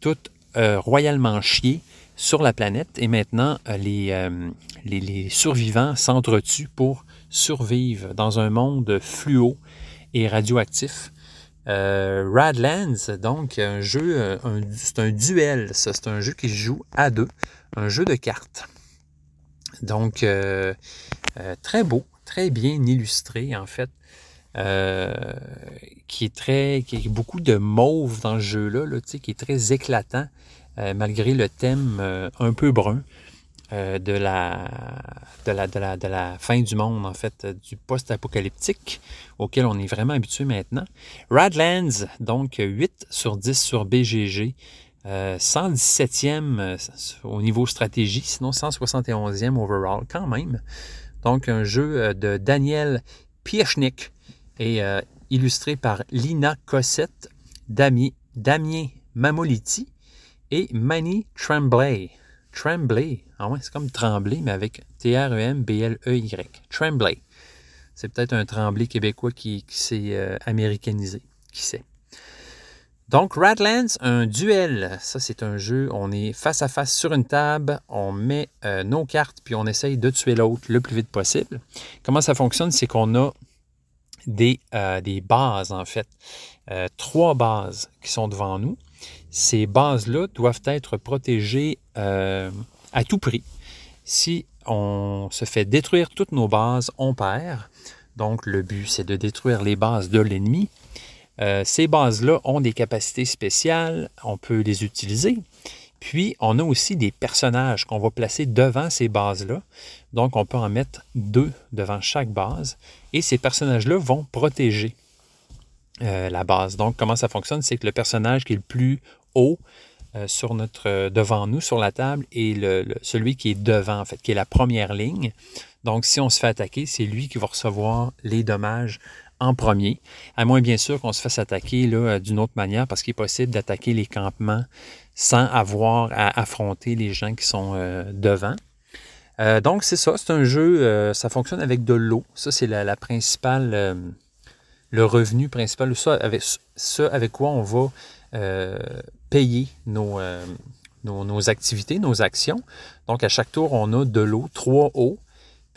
tout 0.00 0.18
euh, 0.56 0.80
royalement 0.80 1.40
chié 1.40 1.80
sur 2.16 2.42
la 2.42 2.52
planète 2.52 2.88
et 2.96 3.06
maintenant 3.06 3.58
euh, 3.68 3.78
euh, 3.78 4.50
les, 4.84 5.00
les, 5.00 5.28
survivants 5.28 5.94
s'entretuent 5.94 6.68
pour 6.74 7.04
survivre 7.28 8.14
dans 8.14 8.40
un 8.40 8.50
monde 8.50 8.98
fluo 9.00 9.56
et 10.12 10.26
radioactif. 10.26 11.12
Radlands, 11.66 13.16
donc 13.22 13.60
un 13.60 13.80
jeu, 13.80 14.40
c'est 14.72 14.98
un 14.98 15.10
duel, 15.10 15.70
c'est 15.72 16.08
un 16.08 16.20
jeu 16.20 16.32
qui 16.32 16.48
se 16.48 16.54
joue 16.54 16.82
à 16.96 17.10
deux, 17.10 17.28
un 17.76 17.88
jeu 17.88 18.04
de 18.04 18.16
cartes. 18.16 18.68
Donc 19.80 20.26
très 21.62 21.84
beau, 21.84 22.04
très 22.24 22.50
bien 22.50 22.82
illustré 22.84 23.54
en 23.54 23.66
fait. 23.66 23.88
Qui 24.54 26.24
est 26.24 26.34
très, 26.34 26.82
qui 26.86 26.96
a 26.96 27.10
beaucoup 27.10 27.40
de 27.40 27.56
mauve 27.56 28.20
dans 28.20 28.34
le 28.34 28.40
jeu-là, 28.40 28.86
là, 28.86 29.00
qui 29.00 29.30
est 29.30 29.38
très 29.38 29.72
éclatant. 29.72 30.26
Euh, 30.78 30.94
malgré 30.94 31.34
le 31.34 31.48
thème 31.48 31.98
euh, 32.00 32.30
un 32.38 32.52
peu 32.52 32.70
brun 32.70 33.02
euh, 33.72 33.98
de, 33.98 34.12
la, 34.12 34.68
de, 35.44 35.50
la, 35.52 35.66
de, 35.66 36.06
la, 36.06 36.38
fin 36.38 36.60
du 36.60 36.76
monde, 36.76 37.04
en 37.04 37.12
fait, 37.12 37.46
du 37.68 37.76
post-apocalyptique 37.76 39.00
auquel 39.38 39.66
on 39.66 39.78
est 39.78 39.86
vraiment 39.86 40.14
habitué 40.14 40.44
maintenant. 40.44 40.84
Radlands, 41.28 42.06
donc 42.20 42.56
8 42.58 43.06
sur 43.10 43.36
10 43.36 43.60
sur 43.60 43.84
BGG. 43.84 44.54
117e 45.06 46.76
au 47.24 47.40
niveau 47.40 47.64
stratégie, 47.64 48.20
sinon 48.20 48.50
171e 48.50 49.56
overall 49.56 50.04
quand 50.06 50.26
même. 50.26 50.60
Donc 51.22 51.48
un 51.48 51.64
jeu 51.64 52.12
de 52.12 52.36
Daniel 52.36 53.02
Piechnik 53.42 54.12
et 54.60 54.80
illustré 55.30 55.74
par 55.74 56.04
Lina 56.12 56.54
Cossette, 56.66 57.28
Damien, 57.68 58.10
Damien 58.36 58.86
Mamoliti 59.14 59.88
et 60.50 60.68
Manny 60.72 61.26
Tremblay. 61.36 62.10
Tremblay. 62.52 63.24
Ah 63.38 63.48
c'est 63.60 63.72
comme 63.72 63.90
Tremblay, 63.90 64.40
mais 64.42 64.50
avec 64.50 64.82
T-R-E-M-B-L-E-Y. 64.98 66.62
Tremblay. 66.68 67.22
C'est 67.94 68.08
peut-être 68.08 68.32
un 68.32 68.44
Tremblay 68.44 68.86
québécois 68.86 69.30
qui, 69.30 69.64
s'est 69.68 70.10
euh, 70.12 70.36
américanisé. 70.46 71.22
Qui 71.52 71.62
sait? 71.62 71.84
Donc, 73.08 73.34
Radlands, 73.34 73.96
un 74.00 74.26
duel. 74.26 74.96
Ça, 75.00 75.18
c'est 75.18 75.42
un 75.42 75.56
jeu. 75.56 75.88
On 75.92 76.12
est 76.12 76.32
face 76.32 76.62
à 76.62 76.68
face 76.68 76.94
sur 76.94 77.12
une 77.12 77.24
table. 77.24 77.80
On 77.88 78.12
met 78.12 78.48
euh, 78.64 78.84
nos 78.84 79.04
cartes, 79.04 79.38
puis 79.42 79.54
on 79.54 79.66
essaye 79.66 79.98
de 79.98 80.10
tuer 80.10 80.34
l'autre 80.34 80.62
le 80.68 80.80
plus 80.80 80.94
vite 80.94 81.08
possible. 81.08 81.60
Comment 82.04 82.20
ça 82.20 82.34
fonctionne? 82.34 82.70
C'est 82.70 82.86
qu'on 82.86 83.14
a 83.16 83.32
des, 84.26 84.60
euh, 84.74 85.00
des 85.00 85.20
bases, 85.20 85.72
en 85.72 85.84
fait. 85.84 86.06
trois 86.96 87.34
bases 87.34 87.90
qui 88.02 88.10
sont 88.10 88.28
devant 88.28 88.58
nous 88.58 88.76
ces 89.30 89.66
bases-là 89.66 90.26
doivent 90.34 90.62
être 90.64 90.96
protégées 90.96 91.78
euh, 91.96 92.50
à 92.92 93.04
tout 93.04 93.18
prix. 93.18 93.42
Si 94.04 94.46
on 94.66 95.28
se 95.30 95.44
fait 95.44 95.64
détruire 95.64 96.10
toutes 96.10 96.32
nos 96.32 96.48
bases, 96.48 96.90
on 96.98 97.14
perd. 97.14 97.60
Donc 98.16 98.44
le 98.46 98.62
but, 98.62 98.86
c'est 98.88 99.04
de 99.04 99.16
détruire 99.16 99.62
les 99.62 99.76
bases 99.76 100.10
de 100.10 100.20
l'ennemi. 100.20 100.68
Euh, 101.40 101.62
ces 101.64 101.86
bases-là 101.86 102.40
ont 102.44 102.60
des 102.60 102.72
capacités 102.72 103.24
spéciales, 103.24 104.10
on 104.24 104.36
peut 104.36 104.60
les 104.60 104.84
utiliser. 104.84 105.38
Puis, 106.00 106.34
on 106.40 106.58
a 106.58 106.62
aussi 106.62 106.96
des 106.96 107.12
personnages 107.12 107.84
qu'on 107.84 107.98
va 107.98 108.10
placer 108.10 108.46
devant 108.46 108.88
ces 108.88 109.08
bases-là. 109.08 109.62
Donc, 110.14 110.34
on 110.34 110.46
peut 110.46 110.56
en 110.56 110.70
mettre 110.70 111.04
deux 111.14 111.52
devant 111.72 112.00
chaque 112.00 112.30
base. 112.30 112.78
Et 113.12 113.20
ces 113.20 113.36
personnages-là 113.38 113.98
vont 113.98 114.26
protéger 114.32 114.96
euh, 116.02 116.30
la 116.30 116.44
base. 116.44 116.76
Donc, 116.76 116.96
comment 116.96 117.16
ça 117.16 117.28
fonctionne? 117.28 117.60
C'est 117.60 117.76
que 117.76 117.86
le 117.86 117.92
personnage 117.92 118.44
qui 118.44 118.54
est 118.54 118.56
le 118.56 118.62
plus 118.62 119.00
haut 119.34 119.58
euh, 120.16 120.26
euh, 120.86 121.10
devant 121.10 121.46
nous, 121.46 121.60
sur 121.60 121.78
la 121.78 121.92
table, 121.92 122.24
le, 122.32 122.94
celui 123.02 123.36
qui 123.36 123.50
est 123.50 123.62
devant, 123.62 124.00
en 124.00 124.04
fait, 124.06 124.20
qui 124.20 124.32
est 124.32 124.34
la 124.34 124.46
première 124.46 124.94
ligne. 124.94 125.32
Donc, 125.84 126.06
si 126.06 126.20
on 126.20 126.30
se 126.30 126.40
fait 126.40 126.48
attaquer, 126.48 126.86
c'est 126.86 127.04
lui 127.04 127.28
qui 127.28 127.38
va 127.38 127.46
recevoir 127.46 128.12
les 128.24 128.42
dommages 128.42 128.98
en 129.40 129.54
premier, 129.54 130.00
à 130.36 130.44
moins 130.44 130.60
bien 130.60 130.76
sûr 130.76 131.00
qu'on 131.00 131.12
se 131.12 131.20
fasse 131.20 131.38
attaquer 131.38 131.86
d'une 132.20 132.38
autre 132.38 132.52
manière, 132.56 132.86
parce 132.86 133.02
qu'il 133.02 133.12
est 133.12 133.14
possible 133.14 133.52
d'attaquer 133.52 133.94
les 133.94 134.06
campements 134.06 134.64
sans 135.14 135.46
avoir 135.46 136.10
à 136.12 136.38
affronter 136.38 136.94
les 136.94 137.12
gens 137.12 137.34
qui 137.34 137.46
sont 137.46 137.74
devant. 138.12 138.54
donc, 139.62 139.82
c'est 139.82 139.96
ça, 139.96 140.14
c'est 140.16 140.30
un 140.30 140.44
jeu, 140.44 141.12
ça 141.14 141.28
fonctionne 141.28 141.60
avec 141.60 141.84
de 141.84 141.94
l'eau. 141.94 142.24
Ça, 142.34 142.52
c'est 142.52 142.66
la, 142.66 142.96
principale 142.96 144.12
le 144.90 145.04
revenu 145.04 145.48
principal, 145.48 145.94
ça 145.96 146.14
avec, 146.14 146.42
ce 146.76 147.02
avec 147.02 147.32
quoi 147.32 147.50
on 147.50 147.62
va 147.62 147.90
euh, 148.34 148.78
payer 149.30 149.68
euh, 149.88 150.44
nos, 151.04 151.24
nos, 151.24 151.50
activités, 151.50 151.98
nos 151.98 152.22
actions. 152.22 152.60
Donc, 153.06 153.24
à 153.24 153.28
chaque 153.28 153.50
tour, 153.52 153.72
on 153.72 153.92
a 153.92 154.04
de 154.04 154.20
l'eau, 154.20 154.48
trois 154.52 154.90
eaux. 154.94 155.18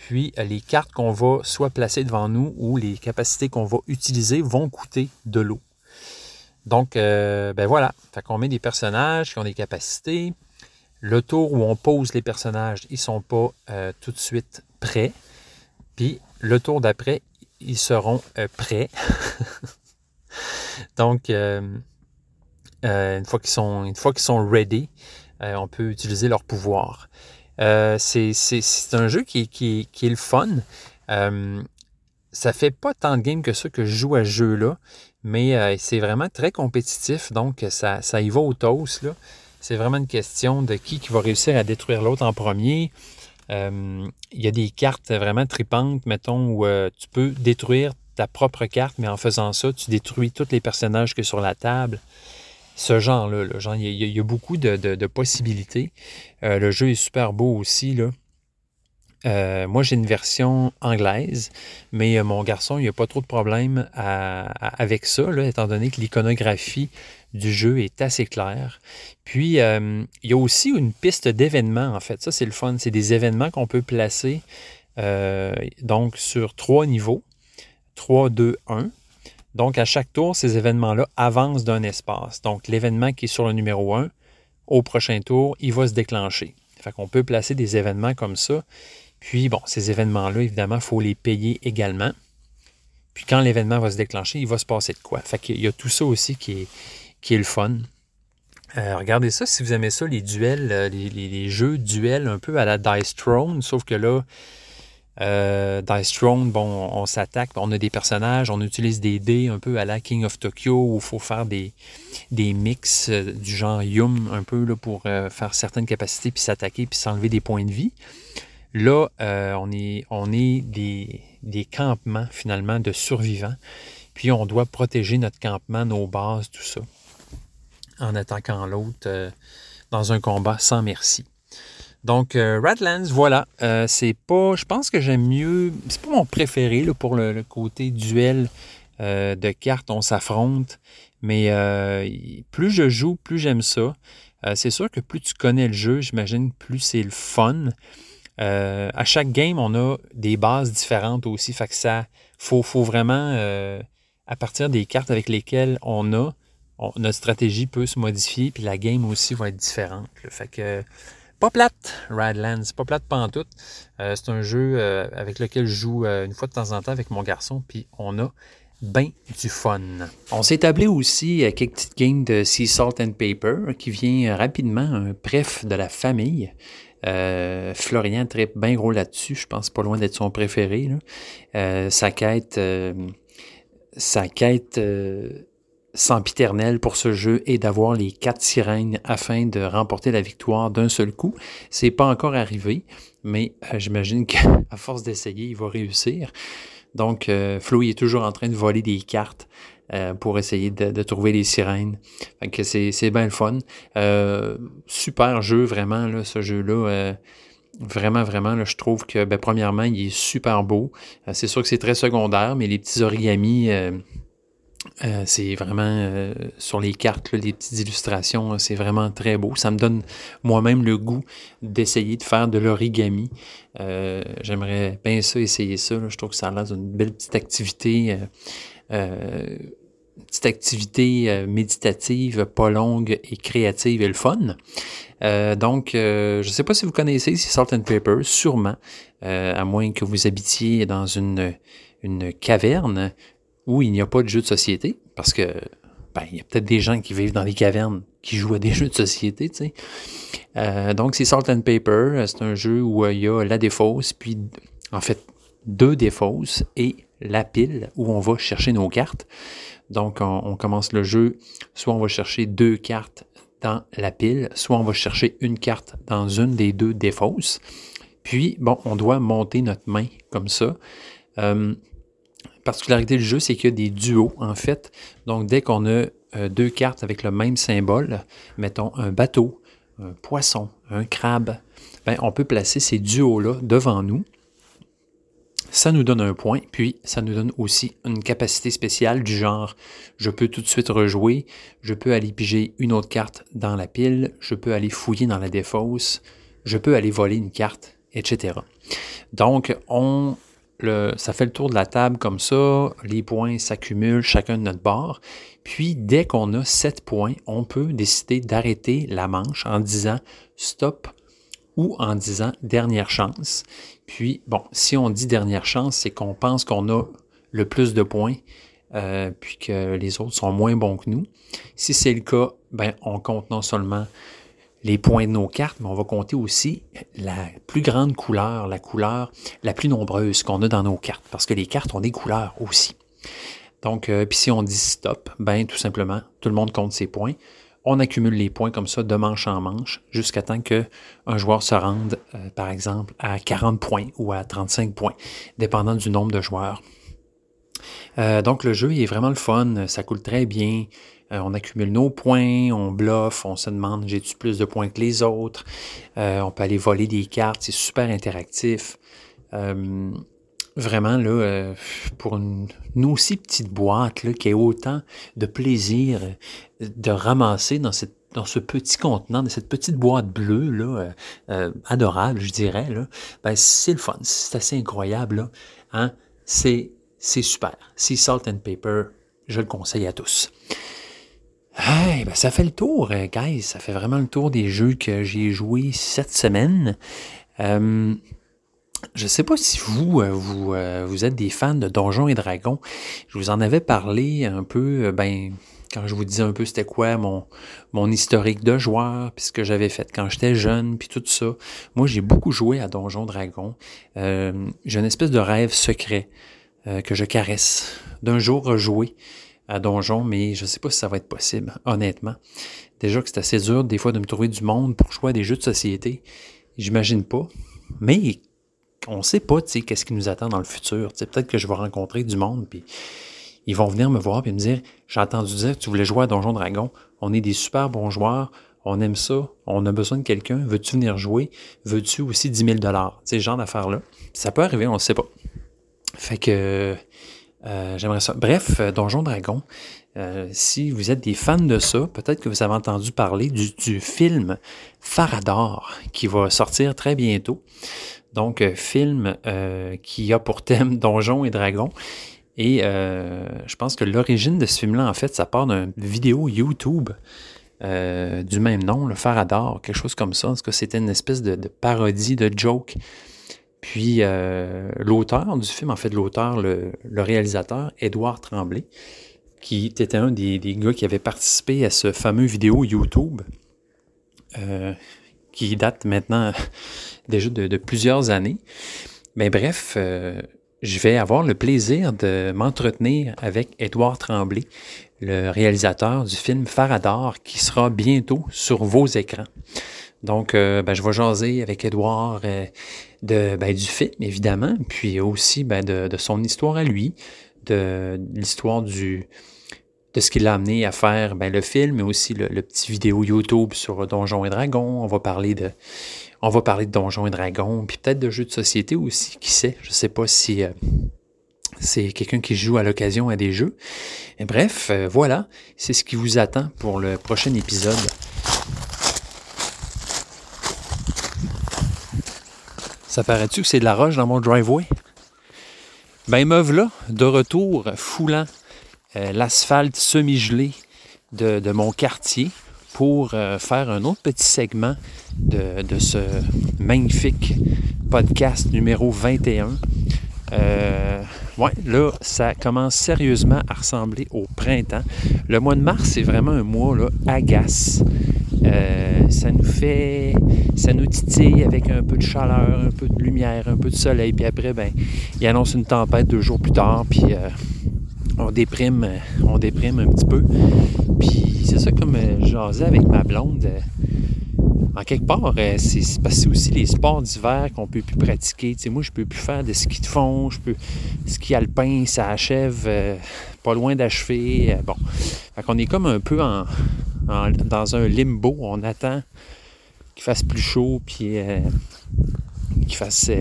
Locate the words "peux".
47.10-47.30, 290.30-290.48, 291.94-292.14, 294.54-294.74, 296.78-296.96, 569.12-569.26, 570.60-570.76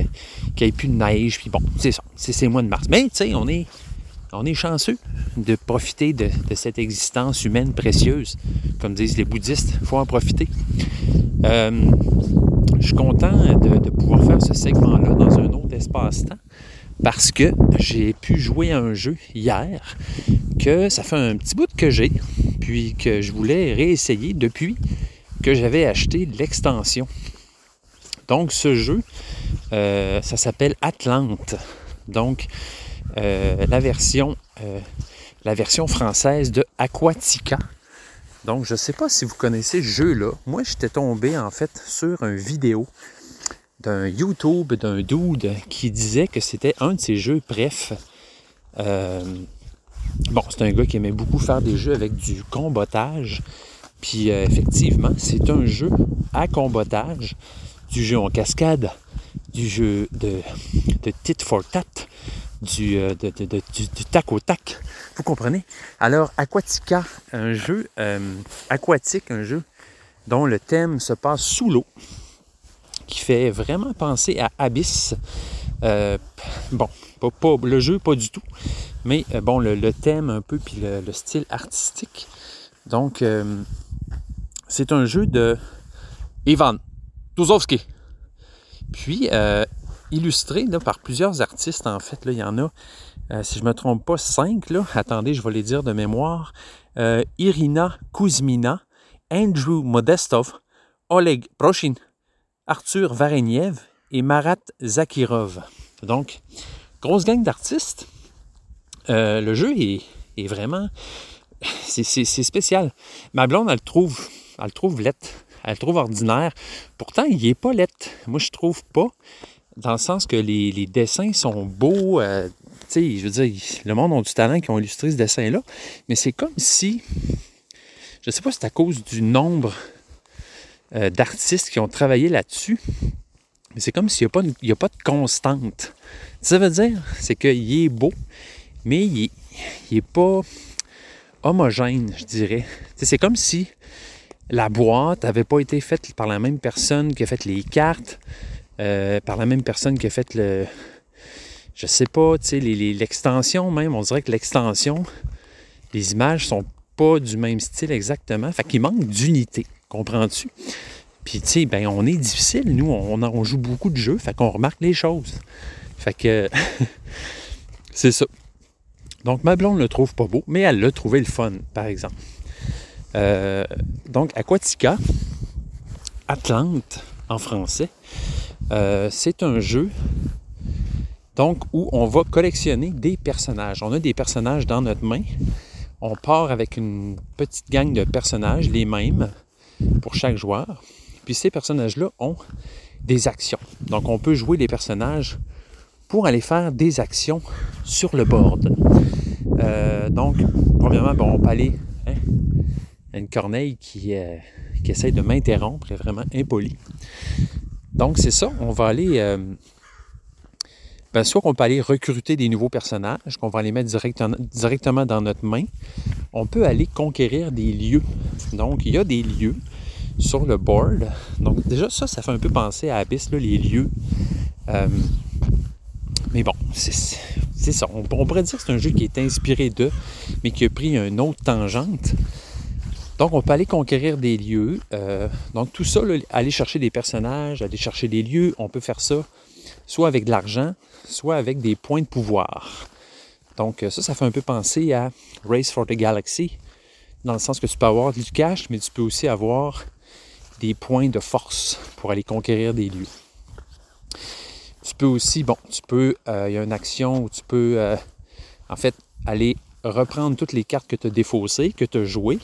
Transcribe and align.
qu'il 0.56 0.66
n'y 0.66 0.68
ait 0.68 0.72
plus 0.72 0.88
de 0.88 0.94
neige. 0.94 1.38
Puis 1.38 1.50
bon, 1.50 1.60
c'est 1.78 1.92
ça. 1.92 2.02
c'est 2.16 2.32
ces 2.32 2.48
mois 2.48 2.62
de 2.62 2.68
mars. 2.68 2.86
Mais, 2.88 3.04
tu 3.04 3.10
sais, 3.12 3.34
on 3.34 3.46
est, 3.48 3.66
on 4.32 4.44
est 4.44 4.54
chanceux 4.54 4.98
de 5.36 5.56
profiter 5.56 6.12
de, 6.12 6.30
cette 6.54 6.78
existence 6.78 7.44
humaine 7.44 7.72
précieuse. 7.72 8.36
Comme 8.80 8.94
disent 8.94 9.16
les 9.16 9.24
bouddhistes, 9.24 9.74
il 9.80 9.86
faut 9.86 9.98
en 9.98 10.06
profiter. 10.06 10.48
Euh, 11.44 11.90
je 12.80 12.86
suis 12.86 12.96
content 12.96 13.58
de, 13.58 13.78
de 13.78 13.90
pouvoir 13.90 14.24
faire 14.24 14.42
ce 14.42 14.54
segment-là 14.54 15.14
dans 15.14 15.38
un 15.38 15.46
autre 15.52 15.74
espace-temps 15.74 16.38
parce 17.02 17.32
que 17.32 17.52
j'ai 17.78 18.12
pu 18.12 18.38
jouer 18.38 18.72
à 18.72 18.78
un 18.78 18.94
jeu 18.94 19.16
hier 19.34 19.96
que 20.58 20.88
ça 20.88 21.02
fait 21.02 21.16
un 21.16 21.36
petit 21.36 21.54
bout 21.54 21.68
que 21.76 21.90
j'ai, 21.90 22.12
puis 22.60 22.94
que 22.94 23.20
je 23.20 23.32
voulais 23.32 23.74
réessayer 23.74 24.34
depuis 24.34 24.76
que 25.42 25.54
j'avais 25.54 25.86
acheté 25.86 26.26
l'extension. 26.26 27.08
Donc 28.28 28.52
ce 28.52 28.74
jeu, 28.74 29.02
euh, 29.72 30.22
ça 30.22 30.36
s'appelle 30.36 30.74
Atlante. 30.80 31.56
Donc 32.06 32.46
euh, 33.16 33.66
la 33.66 33.80
version 33.80 34.36
euh, 34.60 34.80
la 35.44 35.54
version 35.54 35.86
française 35.86 36.52
de 36.52 36.64
Aquatica. 36.78 37.58
Donc 38.44 38.64
je 38.64 38.74
ne 38.74 38.78
sais 38.78 38.92
pas 38.92 39.08
si 39.08 39.24
vous 39.24 39.34
connaissez 39.34 39.82
ce 39.82 39.86
jeu-là. 39.86 40.32
Moi 40.46 40.62
j'étais 40.64 40.88
tombé 40.88 41.36
en 41.36 41.50
fait 41.50 41.70
sur 41.86 42.22
une 42.22 42.36
vidéo 42.36 42.86
d'un 43.80 44.06
YouTube 44.06 44.74
d'un 44.74 45.02
dude 45.02 45.52
qui 45.68 45.90
disait 45.90 46.28
que 46.28 46.40
c'était 46.40 46.74
un 46.80 46.94
de 46.94 47.00
ses 47.00 47.16
jeux 47.16 47.40
bref. 47.48 47.92
bon, 48.76 50.42
c'est 50.50 50.62
un 50.62 50.70
gars 50.72 50.86
qui 50.86 50.96
aimait 50.96 51.12
beaucoup 51.12 51.38
faire 51.38 51.60
des 51.60 51.76
jeux 51.76 51.94
avec 51.94 52.14
du 52.14 52.44
combotage. 52.44 53.42
Puis 54.02 54.30
euh, 54.30 54.44
effectivement, 54.44 55.12
c'est 55.16 55.48
un 55.48 55.64
jeu 55.64 55.88
à 56.34 56.48
combotage, 56.48 57.36
du 57.90 58.04
jeu 58.04 58.18
en 58.18 58.28
cascade, 58.28 58.90
du 59.54 59.66
jeu 59.66 60.08
de, 60.10 60.40
de 61.02 61.12
tit 61.22 61.36
for 61.42 61.64
tat, 61.64 61.84
du, 62.62 62.96
euh, 62.96 63.14
du, 63.14 64.04
tac 64.10 64.30
au 64.32 64.40
tac. 64.40 64.78
Vous 65.16 65.22
comprenez? 65.22 65.64
Alors, 65.98 66.32
Aquatica, 66.36 67.04
un 67.32 67.52
jeu 67.52 67.88
euh, 67.98 68.36
aquatique, 68.70 69.30
un 69.30 69.42
jeu 69.42 69.62
dont 70.28 70.46
le 70.46 70.60
thème 70.60 71.00
se 71.00 71.12
passe 71.12 71.42
sous 71.42 71.68
l'eau, 71.68 71.84
qui 73.06 73.18
fait 73.18 73.50
vraiment 73.50 73.92
penser 73.92 74.38
à 74.38 74.50
Abyss. 74.58 75.14
Euh, 75.82 76.16
bon, 76.70 76.88
pas, 77.20 77.30
pas, 77.30 77.56
le 77.62 77.80
jeu, 77.80 77.98
pas 77.98 78.14
du 78.14 78.30
tout, 78.30 78.42
mais 79.04 79.26
bon, 79.42 79.58
le, 79.58 79.92
thème 79.92 80.30
un 80.30 80.40
peu, 80.40 80.58
puis 80.58 80.76
le, 80.80 81.00
le 81.00 81.12
style 81.12 81.44
artistique. 81.50 82.28
Donc, 82.86 83.24
c'est 84.68 84.92
un 84.92 85.04
jeu 85.04 85.26
de 85.26 85.56
Ivan 86.46 86.76
Tuzowski. 87.36 87.84
Puis, 88.92 89.28
illustré 90.12 90.64
par 90.84 91.00
plusieurs 91.00 91.40
artistes, 91.40 91.86
en 91.86 91.98
fait. 91.98 92.20
Il 92.26 92.34
y 92.34 92.42
en 92.42 92.58
a, 92.58 92.70
euh, 93.32 93.42
si 93.42 93.58
je 93.58 93.64
ne 93.64 93.68
me 93.68 93.74
trompe 93.74 94.04
pas, 94.04 94.16
cinq. 94.16 94.70
Attendez, 94.94 95.34
je 95.34 95.42
vais 95.42 95.50
les 95.50 95.62
dire 95.62 95.82
de 95.82 95.92
mémoire. 95.92 96.52
Euh, 96.98 97.24
Irina 97.38 97.98
Kuzmina, 98.12 98.82
Andrew 99.32 99.82
Modestov, 99.82 100.60
Oleg 101.08 101.46
Proshin, 101.58 101.94
Arthur 102.66 103.14
Vareniev 103.14 103.80
et 104.10 104.22
Marat 104.22 104.56
Zakirov. 104.80 105.62
Donc, 106.02 106.40
grosse 107.00 107.24
gang 107.24 107.42
d'artistes. 107.42 108.06
Euh, 109.08 109.40
le 109.40 109.54
jeu 109.54 109.74
est, 109.76 110.46
vraiment... 110.46 110.88
C'est 111.82 112.24
spécial. 112.24 112.92
Ma 113.34 113.46
blonde, 113.46 113.68
elle 113.68 113.74
le 113.74 113.80
trouve, 113.80 114.28
elle 114.58 114.66
le 114.66 114.70
trouve 114.72 115.00
lette. 115.00 115.46
Elle 115.64 115.74
le 115.74 115.78
trouve 115.78 115.96
ordinaire. 115.96 116.52
Pourtant, 116.98 117.22
il 117.22 117.40
n'est 117.40 117.54
pas 117.54 117.72
lette. 117.72 118.10
Moi, 118.26 118.40
je 118.40 118.50
trouve 118.50 118.82
pas 118.92 119.06
dans 119.76 119.92
le 119.92 119.98
sens 119.98 120.26
que 120.26 120.36
les, 120.36 120.86
dessins 120.86 121.32
sont 121.32 121.64
beaux. 121.64 122.20
Euh, 122.20 122.48
tu 122.48 122.86
sais, 122.88 123.16
je 123.16 123.24
veux 123.24 123.30
dire, 123.30 123.62
le 123.84 123.94
monde 123.94 124.12
a 124.12 124.22
du 124.22 124.34
talent 124.34 124.60
qui 124.60 124.70
ont 124.70 124.78
illustré 124.78 125.10
ce 125.10 125.16
dessin-là, 125.16 125.62
mais 126.08 126.14
c'est 126.14 126.32
comme 126.32 126.52
si, 126.56 127.02
je 128.20 128.28
ne 128.28 128.32
sais 128.32 128.42
pas 128.42 128.50
si 128.50 128.58
c'est 128.60 128.66
à 128.66 128.70
cause 128.70 129.02
du 129.04 129.22
nombre 129.22 129.74
euh, 130.94 131.10
d'artistes 131.10 131.70
qui 131.70 131.78
ont 131.78 131.88
travaillé 131.88 132.28
là-dessus, 132.28 132.78
mais 133.74 133.80
c'est 133.80 133.92
comme 133.92 134.08
s'il 134.08 134.28
n'y 134.62 134.70
a, 134.70 134.72
a, 134.72 134.76
pas 134.76 134.88
de 134.88 135.02
constante. 135.02 135.94
Ça 136.42 136.58
veut 136.58 136.70
dire, 136.70 137.02
c'est 137.18 137.36
qu'il 137.36 137.84
est 137.84 137.88
beau, 137.88 138.12
mais 138.84 139.06
il 139.06 139.30
n'est 139.90 140.02
pas 140.02 140.42
homogène, 141.42 142.12
je 142.16 142.24
dirais. 142.24 142.66
C'est 142.96 143.18
comme 143.18 143.36
si 143.36 143.68
la 144.50 144.68
boîte 144.68 145.24
n'avait 145.24 145.44
pas 145.44 145.60
été 145.60 145.80
faite 145.80 146.12
par 146.14 146.26
la 146.26 146.38
même 146.38 146.58
personne 146.58 147.14
qui 147.14 147.22
a 147.22 147.26
fait 147.26 147.44
les 147.46 147.62
cartes, 147.62 148.18
euh, 148.80 149.20
par 149.20 149.36
la 149.36 149.46
même 149.46 149.62
personne 149.62 149.98
qui 149.98 150.06
a 150.06 150.10
fait 150.10 150.34
le. 150.34 150.66
Je 151.74 151.86
sais 151.86 152.06
pas, 152.06 152.36
tu 152.38 152.60
l'extension 152.60 153.70
même, 153.70 153.94
on 153.94 154.02
dirait 154.02 154.22
que 154.22 154.30
l'extension, 154.30 155.04
les 155.94 156.12
images 156.12 156.46
sont 156.46 156.64
pas 156.96 157.18
du 157.18 157.36
même 157.36 157.60
style 157.60 157.90
exactement. 157.90 158.52
Fait 158.52 158.64
qu'il 158.64 158.80
manque 158.80 159.06
d'unité, 159.06 159.66
comprends-tu? 159.88 160.48
Puis, 161.24 161.40
tu 161.40 161.46
sais, 161.46 161.66
ben, 161.66 161.86
on 161.86 162.04
est 162.04 162.16
difficile, 162.16 162.74
nous, 162.74 162.90
on, 162.90 163.44
joue 163.44 163.58
beaucoup 163.58 163.90
de 163.90 163.96
jeux, 163.96 164.18
fait 164.18 164.34
qu'on 164.34 164.50
remarque 164.50 164.80
les 164.80 164.92
choses. 164.92 165.38
Fait 165.96 166.14
que. 166.14 166.48
c'est 167.92 168.12
ça. 168.12 168.26
Donc, 169.24 169.44
ma 169.44 169.54
blonde 169.54 169.78
le 169.78 169.88
trouve 169.88 170.14
pas 170.14 170.26
beau, 170.26 170.42
mais 170.48 170.60
elle 170.60 170.80
l'a 170.80 170.90
trouvé 170.90 171.20
le 171.20 171.26
fun, 171.26 171.52
par 171.74 171.86
exemple. 171.86 172.16
Euh, 173.14 173.64
donc, 174.08 174.30
Aquatica, 174.36 174.98
Atlante 176.26 177.04
en 177.28 177.38
français, 177.38 177.88
euh, 178.70 179.08
c'est 179.10 179.42
un 179.42 179.60
jeu 179.60 179.90
donc 181.36 181.62
où 181.72 181.88
on 181.92 182.06
va 182.06 182.22
collectionner 182.24 182.90
des 182.90 183.16
personnages. 183.16 183.82
On 183.82 183.92
a 183.92 183.98
des 183.98 184.14
personnages 184.14 184.66
dans 184.66 184.82
notre 184.82 185.04
main. 185.04 185.22
On 186.00 186.14
part 186.14 186.50
avec 186.50 186.76
une 186.76 187.16
petite 187.36 187.70
gang 187.70 187.92
de 187.92 188.04
personnages, 188.04 188.68
les 188.68 188.84
mêmes 188.84 189.30
pour 190.02 190.14
chaque 190.14 190.36
joueur. 190.36 190.82
Puis 191.24 191.34
ces 191.34 191.50
personnages-là 191.50 192.10
ont 192.18 192.36
des 193.02 193.28
actions. 193.28 193.58
Donc 193.80 194.08
on 194.08 194.18
peut 194.18 194.34
jouer 194.34 194.56
les 194.56 194.66
personnages 194.66 195.38
pour 196.08 196.26
aller 196.26 196.42
faire 196.42 196.72
des 196.72 197.00
actions 197.00 197.40
sur 197.84 198.14
le 198.14 198.24
board. 198.24 198.76
Euh, 199.60 200.10
donc, 200.10 200.36
premièrement, 200.78 201.14
bon, 201.14 201.32
on 201.32 201.38
peut 201.38 201.48
aller 201.48 201.72
hein, 202.06 202.14
une 203.14 203.28
corneille 203.28 203.76
qui, 203.78 204.14
euh, 204.14 204.36
qui 204.84 204.90
essaie 204.90 205.12
de 205.12 205.22
m'interrompre 205.22 205.90
est 205.92 205.96
vraiment 205.96 206.24
impolie. 206.34 206.76
Donc, 207.94 208.18
c'est 208.18 208.30
ça, 208.30 208.50
on 208.60 208.70
va 208.70 208.86
aller. 208.86 209.18
Euh, 209.18 209.38
soit 211.24 211.42
qu'on 211.42 211.54
peut 211.54 211.64
aller 211.64 211.80
recruter 211.80 212.36
des 212.36 212.48
nouveaux 212.48 212.70
personnages, 212.70 213.36
qu'on 213.38 213.48
va 213.48 213.62
les 213.62 213.72
mettre 213.72 213.90
directement, 213.90 215.06
dans 215.06 215.20
notre 215.20 215.44
main. 215.44 215.64
On 216.32 216.46
peut 216.46 216.64
aller 216.66 216.86
conquérir 216.86 217.52
des 217.52 217.72
lieux. 217.72 218.02
Donc, 218.54 218.86
il 218.86 218.94
y 218.94 218.98
a 218.98 219.04
des 219.04 219.22
lieux 219.22 219.56
sur 220.18 220.46
le 220.46 220.56
board. 220.56 221.10
Donc, 221.38 221.66
déjà, 221.66 221.90
ça, 221.90 222.06
ça 222.06 222.22
fait 222.22 222.30
un 222.30 222.38
peu 222.38 222.48
penser 222.48 222.88
à 222.88 222.96
Abyss, 222.96 223.30
là, 223.30 223.38
les 223.38 223.58
lieux. 223.58 223.90
Euh, 224.68 224.88
mais 226.32 226.42
bon, 226.42 226.52
c'est 226.72 226.92
ça. 227.72 227.86
On, 227.92 228.02
on, 228.10 228.26
pourrait 228.26 228.42
dire 228.42 228.56
que 228.56 228.64
c'est 228.64 228.72
un 228.72 228.78
jeu 228.78 228.90
qui 228.90 229.04
est 229.04 229.18
inspiré 229.18 229.68
d'eux, 229.68 229.92
mais 230.42 230.50
qui 230.50 230.64
a 230.64 230.70
pris 230.70 230.96
une 230.96 231.20
autre 231.20 231.44
tangente. 231.44 232.14
Donc, 233.22 233.34
on 233.34 233.40
peut 233.40 233.52
aller 233.52 233.66
conquérir 233.66 234.16
des 234.18 234.36
lieux. 234.36 234.80
Euh, 234.92 235.28
donc, 235.54 235.72
tout 235.72 235.84
ça, 235.84 236.00
aller 236.30 236.50
chercher 236.50 236.80
des 236.80 236.90
personnages, 236.90 237.62
aller 237.62 237.76
chercher 237.76 238.08
des 238.08 238.20
lieux, 238.20 238.52
on 238.58 238.68
peut 238.68 238.80
faire 238.80 239.00
ça 239.00 239.22
soit 239.86 240.08
avec 240.08 240.24
de 240.24 240.32
l'argent, 240.32 240.74
soit 241.08 241.36
avec 241.36 241.60
des 241.60 241.76
points 241.76 242.00
de 242.00 242.06
pouvoir. 242.06 242.88
Donc, 243.56 243.84
ça, 243.90 244.02
ça 244.02 244.16
fait 244.16 244.24
un 244.24 244.32
peu 244.32 244.42
penser 244.42 244.92
à 244.92 245.12
Race 245.44 245.70
for 245.70 245.86
the 245.86 245.92
Galaxy, 245.92 246.58
dans 247.24 247.34
le 247.34 247.38
sens 247.38 247.60
que 247.60 247.68
tu 247.68 247.78
peux 247.78 247.86
avoir 247.86 248.12
du 248.12 248.24
cash, 248.24 248.68
mais 248.70 248.80
tu 248.80 248.90
peux 248.90 249.02
aussi 249.02 249.28
avoir 249.28 249.84
des 250.58 250.74
points 250.74 251.08
de 251.08 251.20
force 251.20 251.78
pour 251.98 252.10
aller 252.10 252.24
conquérir 252.24 252.74
des 252.74 252.88
lieux. 252.88 253.06
Tu 254.82 254.96
peux 254.96 255.06
aussi, 255.06 255.44
bon, 255.44 255.56
tu 255.70 255.80
peux, 255.86 256.16
euh, 256.26 256.50
il 256.50 256.54
y 256.54 256.58
a 256.58 256.64
une 256.64 256.72
action 256.72 257.22
où 257.22 257.28
tu 257.28 257.42
peux, 257.46 257.76
euh, 257.78 257.94
en 258.68 258.74
fait, 258.74 258.96
aller 259.26 259.56
reprendre 259.84 260.36
toutes 260.36 260.52
les 260.52 260.64
cartes 260.64 260.88
que 260.88 260.96
tu 260.96 261.06
as 261.06 261.10
défaussées, 261.10 261.72
que 261.72 261.84
tu 261.84 261.98
as 261.98 262.04
jouées. 262.04 262.40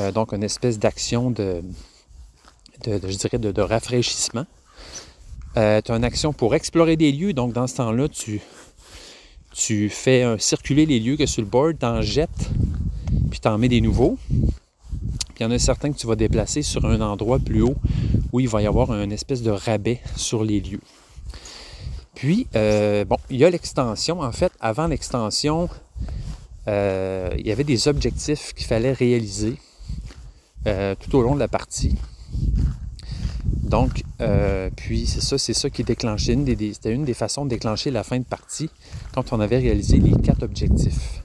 Euh, 0.00 0.12
donc, 0.12 0.32
une 0.32 0.44
espèce 0.44 0.78
d'action 0.78 1.30
de, 1.30 1.62
je 2.84 3.16
dirais, 3.16 3.38
de, 3.38 3.60
rafraîchissement. 3.60 4.46
Euh, 5.56 5.80
tu 5.84 5.90
as 5.92 5.96
une 5.96 6.04
action 6.04 6.32
pour 6.32 6.54
explorer 6.54 6.96
des 6.96 7.10
lieux. 7.10 7.32
Donc, 7.32 7.52
dans 7.52 7.66
ce 7.66 7.76
temps-là, 7.76 8.08
tu, 8.08 8.40
tu 9.52 9.88
fais 9.88 10.38
circuler 10.38 10.86
les 10.86 11.00
lieux 11.00 11.16
que 11.16 11.26
sur 11.26 11.42
le 11.42 11.48
board, 11.48 11.78
tu 11.78 11.86
en 11.86 12.00
jettes, 12.02 12.50
puis 13.30 13.40
tu 13.40 13.48
en 13.48 13.58
mets 13.58 13.68
des 13.68 13.80
nouveaux. 13.80 14.18
Puis 14.28 15.40
il 15.40 15.42
y 15.44 15.46
en 15.46 15.50
a 15.50 15.58
certains 15.58 15.92
que 15.92 15.98
tu 15.98 16.06
vas 16.06 16.16
déplacer 16.16 16.62
sur 16.62 16.84
un 16.84 17.00
endroit 17.00 17.38
plus 17.38 17.62
haut 17.62 17.76
où 18.32 18.40
il 18.40 18.48
va 18.48 18.60
y 18.60 18.66
avoir 18.66 18.92
une 18.92 19.12
espèce 19.12 19.42
de 19.42 19.50
rabais 19.50 20.00
sur 20.16 20.44
les 20.44 20.60
lieux. 20.60 20.80
Puis, 22.14 22.48
euh, 22.56 23.04
bon, 23.04 23.16
il 23.30 23.36
y 23.36 23.44
a 23.44 23.50
l'extension. 23.50 24.20
En 24.20 24.32
fait, 24.32 24.52
avant 24.60 24.86
l'extension, 24.86 25.68
il 26.66 27.46
y 27.46 27.50
avait 27.50 27.64
des 27.64 27.88
objectifs 27.88 28.52
qu'il 28.52 28.66
fallait 28.66 28.92
réaliser 28.92 29.56
euh, 30.66 30.94
tout 30.98 31.16
au 31.16 31.22
long 31.22 31.34
de 31.34 31.40
la 31.40 31.48
partie. 31.48 31.96
Donc, 33.44 34.02
euh, 34.20 34.70
puis 34.74 35.06
c'est 35.06 35.20
ça, 35.20 35.36
c'est 35.38 35.52
ça 35.54 35.68
qui 35.70 35.84
déclenchait, 35.84 36.32
une 36.32 36.44
des- 36.44 36.72
c'était 36.72 36.92
une 36.92 37.04
des 37.04 37.14
façons 37.14 37.44
de 37.44 37.50
déclencher 37.50 37.90
la 37.90 38.02
fin 38.02 38.18
de 38.18 38.24
partie 38.24 38.70
quand 39.12 39.32
on 39.32 39.40
avait 39.40 39.58
réalisé 39.58 39.98
les 39.98 40.12
quatre 40.12 40.42
objectifs. 40.42 41.22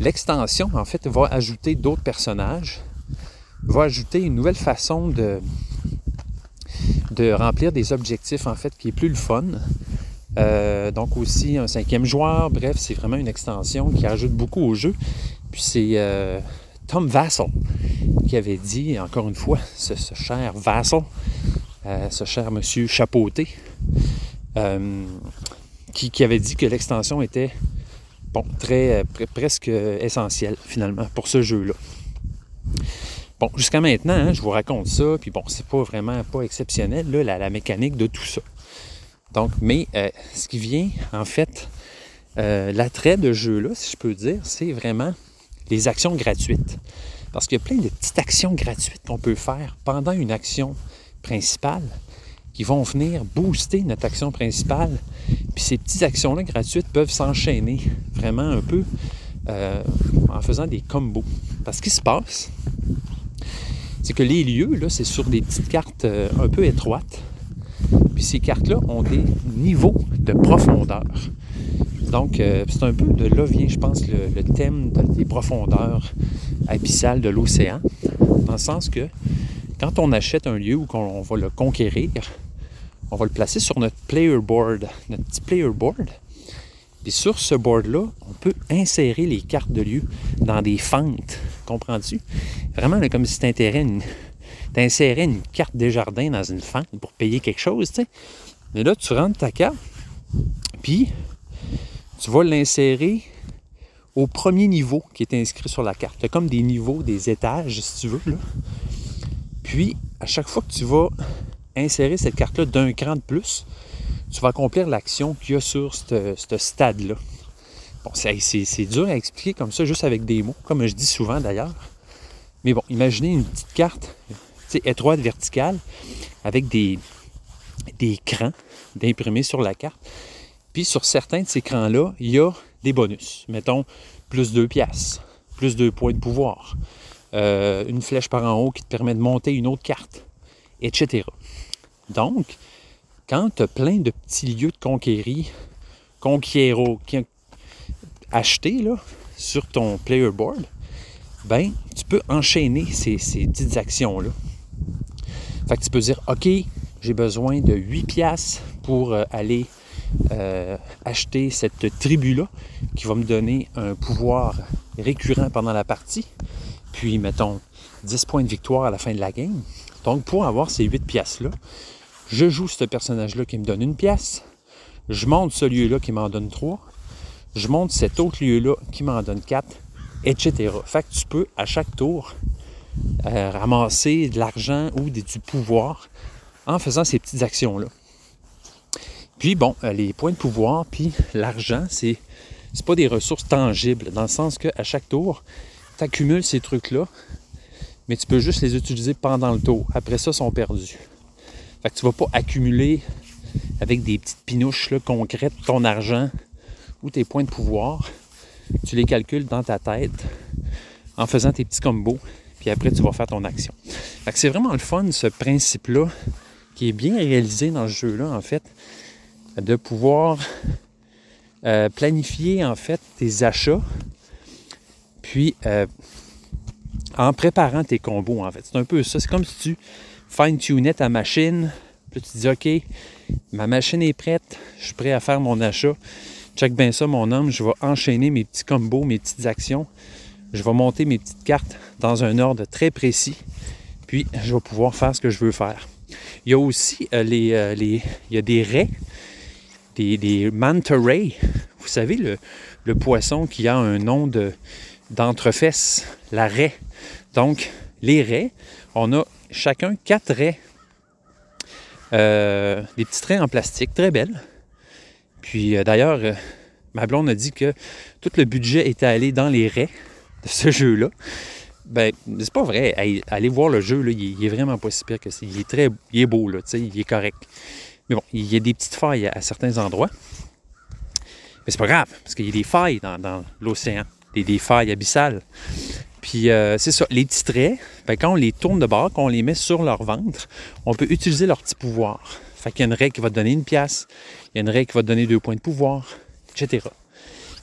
L'extension, 0.00 0.68
en 0.74 0.84
fait, 0.84 1.06
va 1.06 1.26
ajouter 1.26 1.74
d'autres 1.74 2.02
personnages, 2.02 2.80
va 3.62 3.84
ajouter 3.84 4.20
une 4.22 4.34
nouvelle 4.34 4.56
façon 4.56 5.08
de, 5.08 5.40
de 7.12 7.32
remplir 7.32 7.72
des 7.72 7.92
objectifs, 7.92 8.46
en 8.46 8.54
fait, 8.54 8.76
qui 8.76 8.88
est 8.88 8.92
plus 8.92 9.08
le 9.08 9.14
fun. 9.14 9.44
Euh, 10.38 10.90
donc 10.90 11.16
aussi 11.16 11.56
un 11.56 11.66
cinquième 11.66 12.04
joueur, 12.04 12.50
bref, 12.50 12.76
c'est 12.78 12.92
vraiment 12.92 13.16
une 13.16 13.28
extension 13.28 13.90
qui 13.90 14.04
ajoute 14.04 14.32
beaucoup 14.32 14.60
au 14.60 14.74
jeu. 14.74 14.94
Puis 15.50 15.62
c'est 15.62 15.92
Tom 16.86 17.08
Vassell 17.08 17.46
qui 18.28 18.36
avait 18.36 18.56
dit, 18.56 18.98
encore 18.98 19.28
une 19.28 19.34
fois, 19.34 19.58
ce, 19.76 19.94
cher 20.14 20.52
Vassell, 20.54 21.02
euh, 21.86 22.10
ce 22.10 22.24
cher 22.24 22.50
monsieur 22.50 22.86
chapeauté, 22.86 23.48
euh, 24.56 25.04
qui, 25.94 26.24
avait 26.24 26.38
dit 26.38 26.56
que 26.56 26.66
l'extension 26.66 27.22
était 27.22 27.52
très, 28.58 29.00
euh, 29.00 29.04
pre- 29.04 29.26
presque 29.26 29.68
essentielle 29.68 30.56
finalement 30.62 31.06
pour 31.14 31.28
ce 31.28 31.42
jeu-là. 31.42 31.74
Bon, 33.38 33.50
jusqu'à 33.56 33.80
maintenant, 33.80 34.14
hein, 34.14 34.32
je 34.32 34.40
vous 34.40 34.50
raconte 34.50 34.86
ça, 34.86 35.16
puis 35.20 35.30
bon, 35.30 35.42
c'est 35.46 35.66
pas 35.66 35.82
vraiment 35.82 36.22
pas 36.24 36.42
exceptionnel, 36.42 37.10
la, 37.10 37.50
mécanique 37.50 37.96
de 37.96 38.06
tout 38.06 38.24
ça. 38.24 38.40
Donc, 39.32 39.50
mais 39.60 39.86
euh, 39.94 40.08
ce 40.34 40.48
qui 40.48 40.58
vient, 40.58 40.88
en 41.12 41.24
fait, 41.24 41.68
l'attrait 42.36 43.16
de 43.16 43.32
jeu-là, 43.32 43.70
si 43.74 43.92
je 43.92 43.96
peux 43.96 44.14
dire, 44.14 44.40
c'est 44.44 44.72
vraiment 44.72 45.14
les 45.70 45.88
actions 45.88 46.14
gratuites. 46.14 46.78
Parce 47.32 47.46
qu'il 47.46 47.58
y 47.58 47.60
a 47.60 47.64
plein 47.64 47.76
de 47.76 47.88
petites 47.88 48.18
actions 48.18 48.54
gratuites 48.54 49.02
qu'on 49.06 49.18
peut 49.18 49.34
faire 49.34 49.76
pendant 49.84 50.12
une 50.12 50.30
action 50.30 50.74
principale 51.22 51.82
qui 52.52 52.64
vont 52.64 52.82
venir 52.82 53.24
booster 53.24 53.82
notre 53.82 54.06
action 54.06 54.32
principale. 54.32 54.98
Puis 55.54 55.62
ces 55.62 55.76
petites 55.76 56.02
actions-là 56.02 56.42
gratuites 56.42 56.88
peuvent 56.88 57.10
s'enchaîner 57.10 57.80
vraiment 58.14 58.48
un 58.48 58.62
peu 58.62 58.82
euh, 59.48 59.82
en 60.30 60.40
faisant 60.40 60.66
des 60.66 60.80
combos. 60.80 61.24
Parce 61.64 61.80
qu'il 61.82 61.92
se 61.92 62.00
passe, 62.00 62.50
c'est 64.02 64.14
que 64.14 64.22
les 64.22 64.42
lieux, 64.42 64.74
là, 64.74 64.88
c'est 64.88 65.04
sur 65.04 65.24
des 65.24 65.42
petites 65.42 65.68
cartes 65.68 66.06
euh, 66.06 66.28
un 66.40 66.48
peu 66.48 66.64
étroites. 66.64 67.20
Puis 68.14 68.24
ces 68.24 68.40
cartes-là 68.40 68.78
ont 68.88 69.02
des 69.02 69.22
niveaux 69.54 69.94
de 70.18 70.32
profondeur. 70.32 71.04
Donc, 72.10 72.38
euh, 72.40 72.64
c'est 72.68 72.82
un 72.84 72.92
peu 72.94 73.04
de 73.06 73.26
là 73.26 73.44
vient, 73.44 73.68
je 73.68 73.78
pense, 73.78 74.02
le, 74.06 74.42
thème 74.42 74.90
de- 74.92 75.02
des 75.14 75.24
profondeurs 75.24 76.12
abyssales 76.68 77.20
de 77.20 77.28
l'océan. 77.28 77.80
Dans 78.46 78.52
le 78.52 78.58
sens 78.58 78.88
que 78.88 79.08
quand 79.80 79.98
on 79.98 80.12
achète 80.12 80.46
un 80.46 80.56
lieu 80.58 80.76
où 80.76 80.86
qu'on- 80.86 80.98
on 81.18 81.22
va 81.22 81.36
le 81.36 81.50
conquérir, 81.50 82.10
on 83.10 83.16
va 83.16 83.24
le 83.26 83.30
placer 83.32 83.60
sur 83.60 83.78
notre 83.78 83.96
player 84.08 84.38
board, 84.38 84.86
notre 85.08 85.24
petit 85.24 85.40
player 85.40 85.68
board. 85.70 86.08
Puis 87.02 87.12
sur 87.12 87.38
ce 87.38 87.54
board-là, 87.54 88.04
on 88.28 88.32
peut 88.40 88.54
insérer 88.70 89.26
les 89.26 89.40
cartes 89.40 89.70
de 89.70 89.82
lieu 89.82 90.02
dans 90.38 90.60
des 90.62 90.76
fentes. 90.78 91.38
Comprends-tu? 91.64 92.20
Vraiment 92.74 93.00
comme 93.08 93.24
si 93.26 93.38
tu 93.38 93.46
une, 93.62 94.02
t'insérais 94.72 95.24
une 95.24 95.40
carte 95.52 95.76
des 95.76 95.90
jardins 95.90 96.30
dans 96.30 96.42
une 96.42 96.60
fente 96.60 96.86
pour 97.00 97.12
payer 97.12 97.40
quelque 97.40 97.60
chose, 97.60 97.88
tu 97.90 98.02
sais. 98.02 98.06
Mais 98.74 98.82
là, 98.82 98.94
tu 98.96 99.12
rentres 99.12 99.38
ta 99.38 99.52
carte, 99.52 99.76
puis 100.82 101.08
tu 102.18 102.30
vas 102.30 102.44
l'insérer 102.44 103.22
au 104.14 104.26
premier 104.26 104.66
niveau 104.66 105.02
qui 105.14 105.22
est 105.22 105.34
inscrit 105.34 105.68
sur 105.68 105.82
la 105.82 105.94
carte. 105.94 106.16
Tu 106.18 106.28
comme 106.28 106.48
des 106.48 106.62
niveaux, 106.62 107.02
des 107.02 107.30
étages, 107.30 107.80
si 107.80 108.00
tu 108.00 108.08
veux. 108.08 108.20
Puis, 109.62 109.96
à 110.20 110.26
chaque 110.26 110.48
fois 110.48 110.62
que 110.62 110.72
tu 110.72 110.84
vas 110.84 111.08
insérer 111.76 112.16
cette 112.16 112.34
carte-là 112.34 112.64
d'un 112.64 112.92
cran 112.92 113.16
de 113.16 113.20
plus, 113.20 113.66
tu 114.32 114.40
vas 114.40 114.48
accomplir 114.48 114.86
l'action 114.86 115.34
qu'il 115.34 115.54
y 115.54 115.58
a 115.58 115.60
sur 115.60 115.94
ce 115.94 116.34
stade-là. 116.56 117.14
Bon, 118.04 118.10
c'est 118.14 118.86
dur 118.86 119.06
à 119.06 119.16
expliquer 119.16 119.52
comme 119.52 119.72
ça, 119.72 119.84
juste 119.84 120.04
avec 120.04 120.24
des 120.24 120.42
mots, 120.42 120.54
comme 120.64 120.86
je 120.86 120.94
dis 120.94 121.06
souvent 121.06 121.40
d'ailleurs. 121.40 121.74
Mais 122.64 122.72
bon, 122.72 122.82
imaginez 122.88 123.32
une 123.32 123.44
petite 123.44 123.72
carte 123.74 124.16
étroite, 124.84 125.20
verticale, 125.20 125.78
avec 126.44 126.68
des, 126.68 126.98
des 127.98 128.18
crans 128.24 128.52
d'imprimés 128.94 129.42
sur 129.42 129.60
la 129.60 129.74
carte. 129.74 129.98
Sur 130.84 131.04
certains 131.04 131.42
de 131.42 131.48
ces 131.48 131.62
crans-là, 131.62 132.14
il 132.20 132.30
y 132.30 132.38
a 132.38 132.50
des 132.82 132.92
bonus. 132.92 133.44
Mettons, 133.48 133.84
plus 134.28 134.52
2 134.52 134.68
piastres, 134.68 135.22
plus 135.56 135.76
2 135.76 135.90
points 135.90 136.12
de 136.12 136.18
pouvoir, 136.18 136.76
euh, 137.34 137.84
une 137.88 138.02
flèche 138.02 138.28
par 138.28 138.44
en 138.44 138.58
haut 138.60 138.70
qui 138.70 138.82
te 138.82 138.88
permet 138.88 139.14
de 139.14 139.20
monter 139.20 139.52
une 139.52 139.66
autre 139.66 139.82
carte, 139.82 140.24
etc. 140.80 141.24
Donc, 142.10 142.56
quand 143.28 143.50
tu 143.54 143.62
as 143.62 143.66
plein 143.68 143.96
de 143.98 144.10
petits 144.10 144.46
lieux 144.46 144.70
de 144.70 144.76
conquérir, 144.78 145.46
conquiero, 146.20 147.00
qui- 147.06 147.26
achetés 148.32 148.82
là, 148.82 148.96
sur 149.36 149.66
ton 149.66 149.98
player 149.98 150.30
board, 150.30 150.64
ben, 151.44 151.72
tu 151.94 152.04
peux 152.04 152.22
enchaîner 152.28 152.86
ces, 152.86 153.18
ces 153.18 153.46
petites 153.46 153.76
actions-là. 153.76 154.30
Fait 155.68 155.76
tu 155.76 155.90
peux 155.90 156.00
dire, 156.00 156.20
OK, 156.28 156.48
j'ai 157.00 157.14
besoin 157.14 157.60
de 157.60 157.74
8 157.74 158.04
piastres 158.04 158.62
pour 158.82 159.12
euh, 159.12 159.24
aller 159.30 159.66
euh, 160.32 160.76
acheter 161.04 161.50
cette 161.50 161.98
tribu-là 161.98 162.48
qui 162.94 163.06
va 163.06 163.14
me 163.14 163.24
donner 163.24 163.68
un 163.76 163.94
pouvoir 163.94 164.56
récurrent 164.98 165.50
pendant 165.50 165.72
la 165.72 165.84
partie. 165.84 166.26
Puis, 166.92 167.18
mettons, 167.18 167.60
10 168.04 168.24
points 168.24 168.42
de 168.42 168.48
victoire 168.48 168.84
à 168.84 168.90
la 168.90 168.98
fin 168.98 169.12
de 169.12 169.20
la 169.20 169.32
game. 169.32 169.62
Donc, 170.04 170.24
pour 170.24 170.46
avoir 170.46 170.70
ces 170.70 170.84
8 170.84 171.04
piastres-là, 171.04 171.50
je 172.28 172.48
joue 172.48 172.68
ce 172.68 172.84
personnage-là 172.84 173.44
qui 173.44 173.58
me 173.58 173.64
donne 173.64 173.82
une 173.82 173.96
pièce. 173.96 174.42
Je 175.08 175.26
monte 175.26 175.52
ce 175.52 175.64
lieu-là 175.64 176.00
qui 176.00 176.12
m'en 176.12 176.28
donne 176.28 176.48
3. 176.48 176.80
Je 177.54 177.68
monte 177.68 177.92
cet 177.92 178.18
autre 178.18 178.44
lieu-là 178.44 178.74
qui 178.92 179.04
m'en 179.04 179.22
donne 179.22 179.40
4, 179.40 179.66
etc. 180.24 180.72
Fait 180.84 181.02
que 181.02 181.12
tu 181.12 181.26
peux, 181.26 181.46
à 181.56 181.66
chaque 181.66 181.94
tour, 181.96 182.34
euh, 183.26 183.50
ramasser 183.50 184.28
de 184.28 184.38
l'argent 184.38 184.90
ou 184.98 185.10
du 185.10 185.22
pouvoir 185.38 186.08
en 186.66 186.78
faisant 186.78 187.04
ces 187.04 187.18
petites 187.18 187.42
actions-là. 187.42 187.86
Puis 189.38 189.54
bon, 189.54 189.76
euh, 189.84 189.92
les 189.92 190.12
points 190.12 190.30
de 190.30 190.36
pouvoir, 190.36 190.86
puis 190.86 191.12
l'argent, 191.34 191.86
c'est 191.90 192.18
c'est 192.72 192.84
pas 192.84 192.94
des 192.94 193.06
ressources 193.06 193.48
tangibles, 193.48 194.10
dans 194.12 194.22
le 194.22 194.28
sens 194.28 194.58
qu'à 194.58 194.82
chaque 194.82 195.08
tour, 195.08 195.42
tu 195.96 196.04
accumules 196.04 196.44
ces 196.44 196.60
trucs-là, 196.60 197.06
mais 198.06 198.16
tu 198.18 198.26
peux 198.26 198.38
juste 198.38 198.60
les 198.60 198.76
utiliser 198.76 199.14
pendant 199.14 199.52
le 199.52 199.58
tour. 199.58 199.86
Après 199.94 200.18
ça, 200.18 200.30
ils 200.30 200.34
sont 200.34 200.50
perdus. 200.50 200.98
Fait 201.82 201.88
que 201.88 201.94
tu 201.94 202.04
vas 202.04 202.12
pas 202.12 202.26
accumuler 202.34 203.00
avec 203.80 204.02
des 204.02 204.18
petites 204.18 204.42
pinouches 204.44 204.90
là, 204.90 204.98
concrètes 205.00 205.54
ton 205.64 205.84
argent 205.84 206.30
ou 207.02 207.08
tes 207.08 207.24
points 207.24 207.44
de 207.44 207.48
pouvoir. 207.48 208.10
Tu 208.86 208.94
les 208.94 209.04
calcules 209.04 209.46
dans 209.46 209.62
ta 209.62 209.78
tête 209.78 210.24
en 211.16 211.26
faisant 211.26 211.52
tes 211.52 211.64
petits 211.64 211.80
combos, 211.80 212.18
puis 212.60 212.68
après 212.68 212.90
tu 212.90 213.00
vas 213.02 213.12
faire 213.12 213.26
ton 213.26 213.42
action. 213.44 213.72
Fait 213.86 214.32
que 214.32 214.38
c'est 214.38 214.50
vraiment 214.50 214.72
le 214.72 214.78
fun, 214.78 215.10
ce 215.12 215.28
principe-là, 215.28 216.08
qui 216.74 216.90
est 216.90 216.92
bien 216.92 217.16
réalisé 217.16 217.70
dans 217.70 217.88
ce 217.88 217.92
jeu-là, 217.92 218.28
en 218.28 218.40
fait, 218.42 218.62
de 219.60 219.76
pouvoir 219.76 220.38
euh, 221.64 221.88
planifier, 221.88 222.64
en 222.64 222.76
fait, 222.76 223.00
tes 223.18 223.42
achats, 223.42 223.80
puis 225.22 225.54
euh, 225.66 225.86
en 227.16 227.32
préparant 227.32 227.82
tes 227.84 227.98
combos, 227.98 228.42
en 228.44 228.50
fait. 228.50 228.64
C'est 228.70 228.78
un 228.78 228.84
peu 228.84 229.02
ça. 229.02 229.18
C'est 229.20 229.28
comme 229.28 229.44
si 229.44 229.56
tu 229.60 229.76
fine-tunais 230.28 230.94
ta 230.94 231.08
machine, 231.08 231.72
puis 232.10 232.20
tu 232.20 232.38
dis, 232.38 232.48
OK, 232.48 232.68
ma 233.52 233.66
machine 233.66 234.02
est 234.02 234.12
prête, 234.12 234.58
je 234.78 234.86
suis 234.86 234.94
prêt 234.94 235.12
à 235.12 235.20
faire 235.20 235.40
mon 235.40 235.60
achat. 235.60 235.94
Check 236.56 236.74
bien 236.74 236.92
ça, 236.92 237.06
mon 237.06 237.30
homme, 237.32 237.50
je 237.50 237.62
vais 237.62 237.72
enchaîner 237.80 238.30
mes 238.30 238.44
petits 238.44 238.64
combos, 238.64 239.04
mes 239.04 239.18
petites 239.18 239.44
actions. 239.46 239.86
Je 240.52 240.62
vais 240.62 240.72
monter 240.72 241.04
mes 241.04 241.18
petites 241.18 241.44
cartes 241.44 241.76
dans 241.98 242.24
un 242.24 242.38
ordre 242.38 242.64
très 242.64 242.90
précis. 242.90 243.36
Puis, 244.06 244.26
je 244.44 244.54
vais 244.54 244.60
pouvoir 244.60 244.94
faire 244.94 245.14
ce 245.14 245.20
que 245.20 245.28
je 245.28 245.38
veux 245.44 245.52
faire. 245.52 245.86
Il 246.46 246.50
y 246.50 246.54
a 246.54 246.58
aussi 246.58 247.08
euh, 247.12 247.22
les, 247.24 247.74
les- 247.74 248.02
Il 248.30 248.36
y 248.36 248.38
a 248.38 248.42
des 248.42 248.62
raies, 248.62 248.88
des, 249.96 250.50
manta 250.52 250.96
rays. 250.98 251.32
Vous 251.78 251.88
savez, 251.88 252.16
le, 252.84 252.94
poisson 252.94 253.46
qui 253.46 253.68
a 253.68 253.76
un 253.76 253.98
nom 253.98 254.26
de, 254.26 254.52
d'entrefesse, 255.10 256.06
la 256.32 256.48
raie. 256.48 256.74
Donc, 257.34 257.70
les 258.02 258.22
raies, 258.22 258.52
on 258.94 259.12
a 259.12 259.24
chacun 259.50 259.96
quatre 260.04 260.32
raies. 260.32 260.58
Euh, 262.12 262.82
des 262.96 263.04
petits 263.04 263.20
traits 263.20 263.40
en 263.40 263.48
plastique, 263.48 263.92
très 263.92 264.10
belles. 264.10 264.40
Puis 265.40 265.76
euh, 265.76 265.84
d'ailleurs, 265.84 266.20
euh, 266.22 266.32
ma 266.94 267.06
blonde 267.06 267.28
a 267.28 267.34
dit 267.34 267.52
que 267.52 267.72
tout 268.20 268.30
le 268.36 268.44
budget 268.44 268.88
était 268.88 269.06
allé 269.06 269.32
dans 269.32 269.48
les 269.48 269.66
raies 269.66 269.90
de 270.42 270.48
ce 270.48 270.70
jeu-là. 270.70 271.10
Ben, 271.84 272.12
c'est 272.40 272.52
pas 272.52 272.64
vrai. 272.64 273.22
Allez 273.28 273.48
voir 273.48 273.68
le 273.68 273.80
jeu, 273.80 274.02
là, 274.02 274.10
il, 274.10 274.44
est, 274.44 274.48
vraiment 274.48 274.76
pas 274.76 274.90
si 274.90 275.04
pire 275.04 275.20
que 275.20 275.30
ça. 275.30 275.40
Il 275.42 275.58
est 275.58 275.68
très 275.68 275.88
il 276.12 276.22
est 276.22 276.26
beau, 276.26 276.48
là, 276.48 276.58
il 276.74 276.98
est 276.98 277.04
correct. 277.04 277.46
Mais 278.08 278.16
bon, 278.16 278.22
il 278.32 278.52
y 278.52 278.56
a 278.56 278.60
des 278.60 278.74
petites 278.74 278.94
failles 278.94 279.26
à, 279.26 279.40
certains 279.40 279.78
endroits. 279.78 280.10
Mais 281.66 281.72
c'est 281.72 281.78
pas 281.78 281.86
grave, 281.86 282.08
parce 282.22 282.34
qu'il 282.34 282.46
y 282.46 282.48
a 282.48 282.52
des 282.52 282.62
failles 282.62 283.00
dans, 283.00 283.44
l'océan, 283.60 284.04
des, 284.34 284.58
failles 284.58 284.92
abyssales. 284.92 285.42
Puis 286.20 286.50
euh, 286.50 286.78
c'est 286.78 286.92
ça, 286.92 287.06
les 287.10 287.24
petits 287.24 287.44
traits, 287.44 287.78
ben, 288.06 288.16
quand 288.16 288.32
on 288.32 288.36
les 288.36 288.52
tourne 288.52 288.78
de 288.78 288.86
bord, 288.86 289.10
quand 289.12 289.24
on 289.24 289.28
les 289.28 289.42
met 289.42 289.54
sur 289.54 289.82
leur 289.82 290.02
ventre, 290.02 290.48
on 290.84 290.94
peut 290.94 291.06
utiliser 291.10 291.46
leur 291.46 291.60
petit 291.60 291.74
pouvoir. 291.74 292.20
Fait 292.56 292.70
qu'il 292.72 292.80
y 292.80 292.82
a 292.82 292.86
une 292.86 292.94
raie 292.94 293.10
qui 293.10 293.20
va 293.20 293.30
te 293.30 293.34
donner 293.34 293.52
une 293.52 293.64
pièce, 293.64 294.06
il 294.54 294.58
y 294.58 294.58
a 294.58 294.60
une 294.62 294.70
raie 294.70 294.86
qui 294.86 294.92
va 294.92 295.02
te 295.02 295.06
donner 295.06 295.26
deux 295.26 295.40
points 295.40 295.54
de 295.54 295.60
pouvoir, 295.60 296.06
etc. 296.50 296.88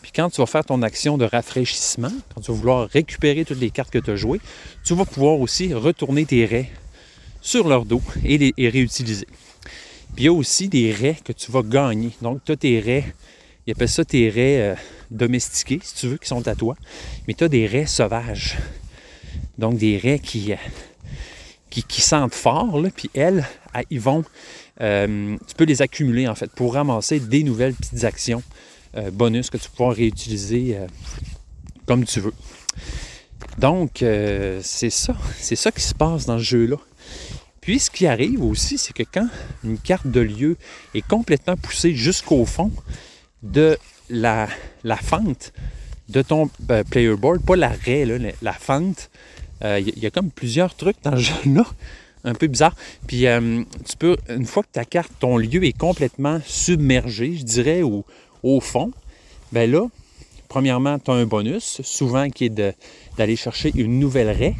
Puis 0.02 0.12
quand 0.14 0.30
tu 0.30 0.41
vas 0.41 0.46
faire 0.46 0.66
ton 0.66 0.82
action 0.82 1.18
de 1.18 1.26
rafraîchissement, 1.26 2.12
quand 2.34 2.41
tu 2.41 2.52
vas 2.52 2.58
vouloir 2.58 2.89
récupérer 2.89 3.46
toutes 3.46 3.60
les 3.60 3.70
cartes 3.70 3.91
que 3.91 4.00
tu 4.00 4.12
as 4.12 4.16
jouées, 4.16 4.41
tu 4.86 4.96
vas 4.96 5.06
pouvoir 5.06 5.39
aussi 5.39 5.74
retourner 5.74 6.26
tes 6.26 6.46
raies 6.46 6.70
sur 7.41 7.68
leur 7.68 7.86
dos 7.86 8.02
et 8.24 8.38
les 8.38 8.70
réutiliser. 8.70 9.28
Puis 10.16 10.24
il 10.24 10.26
y 10.26 10.28
a 10.28 10.34
aussi 10.34 10.70
des 10.70 10.91
raies 10.91 11.18
que 11.24 11.34
tu 11.34 11.51
vas 11.51 11.64
gagner. 11.64 12.11
Donc, 12.22 12.41
tu 12.45 12.51
as 12.51 12.55
tes 12.55 12.80
raies, 12.80 13.14
ils 13.66 13.72
appellent 13.72 13.89
ça 13.89 14.05
tes 14.05 14.30
raies 14.30 14.61
euh, 14.61 14.76
domestiquées, 15.09 15.80
si 15.84 15.95
tu 15.95 16.07
veux, 16.07 16.18
qui 16.18 16.28
sont 16.28 16.47
à 16.47 16.55
toi. 16.55 16.76
Mais 17.28 17.34
tu 17.34 17.43
as 17.43 17.49
des 17.49 17.66
raies 17.66 17.86
sauvages. 17.86 18.57
Donc, 19.57 19.78
des 19.78 19.97
raies 19.97 20.20
qui, 20.20 20.51
euh, 20.51 20.57
qui, 21.70 22.01
sentent 22.01 22.34
fort, 22.34 22.80
là, 22.80 22.89
puis 22.95 23.09
elles, 23.14 23.45
ah, 23.74 23.82
vont. 23.91 24.24
euh, 24.82 25.38
tu 25.47 25.55
peux 25.55 25.66
les 25.66 25.82
accumuler, 25.82 26.28
en 26.28 26.36
fait, 26.36 26.51
pour 26.51 26.74
ramasser 26.74 27.20
des 27.20 27.43
nouvelles 27.43 27.74
petites 27.74 28.03
actions 28.03 28.43
euh, 28.95 29.11
bonus 29.11 29.49
que 29.49 29.57
tu 29.57 29.70
pouvoir 29.70 29.95
réutiliser 29.95 30.78
comme 31.86 32.05
tu 32.05 32.20
veux. 32.20 32.34
Donc, 33.57 34.03
c'est 34.61 34.89
ça. 34.89 35.16
C'est 35.38 35.55
ça 35.55 35.72
qui 35.72 35.82
se 35.82 35.93
passe 35.93 36.26
dans 36.26 36.38
ce 36.38 36.43
jeu-là. 36.43 36.78
Puis, 37.64 37.80
ce 37.80 37.89
qui 37.89 38.07
arrive 38.07 38.43
aussi, 38.43 38.78
c'est 38.78 38.91
que 38.91 39.03
quand 39.09 39.30
une 39.64 39.78
carte 39.78 40.05
de 40.05 40.20
lieu 40.20 40.57
est 40.93 41.07
complètement 41.07 41.55
poussée 41.55 41.95
jusqu'au 41.95 42.45
fond 42.45 42.74
de 43.41 43.78
la, 44.09 44.49
fente 45.01 45.53
de 46.09 46.22
ton 46.22 46.49
euh, 46.70 46.84
player 46.84 47.16
board, 47.16 47.41
pas 47.41 47.55
la 47.55 47.70
raie, 47.70 48.03
là, 48.03 48.18
la, 48.18 48.32
la 48.41 48.51
fente, 48.51 49.09
euh, 49.64 49.80
il 49.80 49.97
y, 49.97 50.01
y 50.01 50.05
a 50.05 50.11
comme 50.11 50.30
plusieurs 50.30 50.76
trucs 50.76 50.97
dans 51.03 51.16
ce 51.16 51.22
jeu-là, 51.45 51.66
un 52.26 52.34
peu 52.34 52.47
bizarre. 52.47 52.76
Puis, 53.07 53.28
euh, 53.28 53.64
tu 53.88 53.95
peux, 53.95 54.18
une 54.28 54.45
fois 54.45 54.64
que 54.64 54.72
ta 54.74 54.84
carte, 54.84 55.14
ton 55.22 55.38
lieu 55.38 55.64
est 55.64 55.78
complètement 55.78 56.41
submergé, 56.45 57.38
je 57.38 57.43
dirais, 57.43 57.82
au, 57.82 58.03
au 58.43 58.59
fond, 58.59 58.91
ben 59.53 59.72
là, 59.72 59.88
premièrement, 60.49 60.99
tu 60.99 61.11
as 61.11 61.14
un 61.14 61.26
bonus, 61.26 61.82
souvent 61.82 62.30
qui 62.30 62.45
est 62.45 62.76
d'aller 63.18 63.38
chercher 63.38 63.72
une 63.74 63.99
nouvelle 63.99 64.32
raie. 64.32 64.55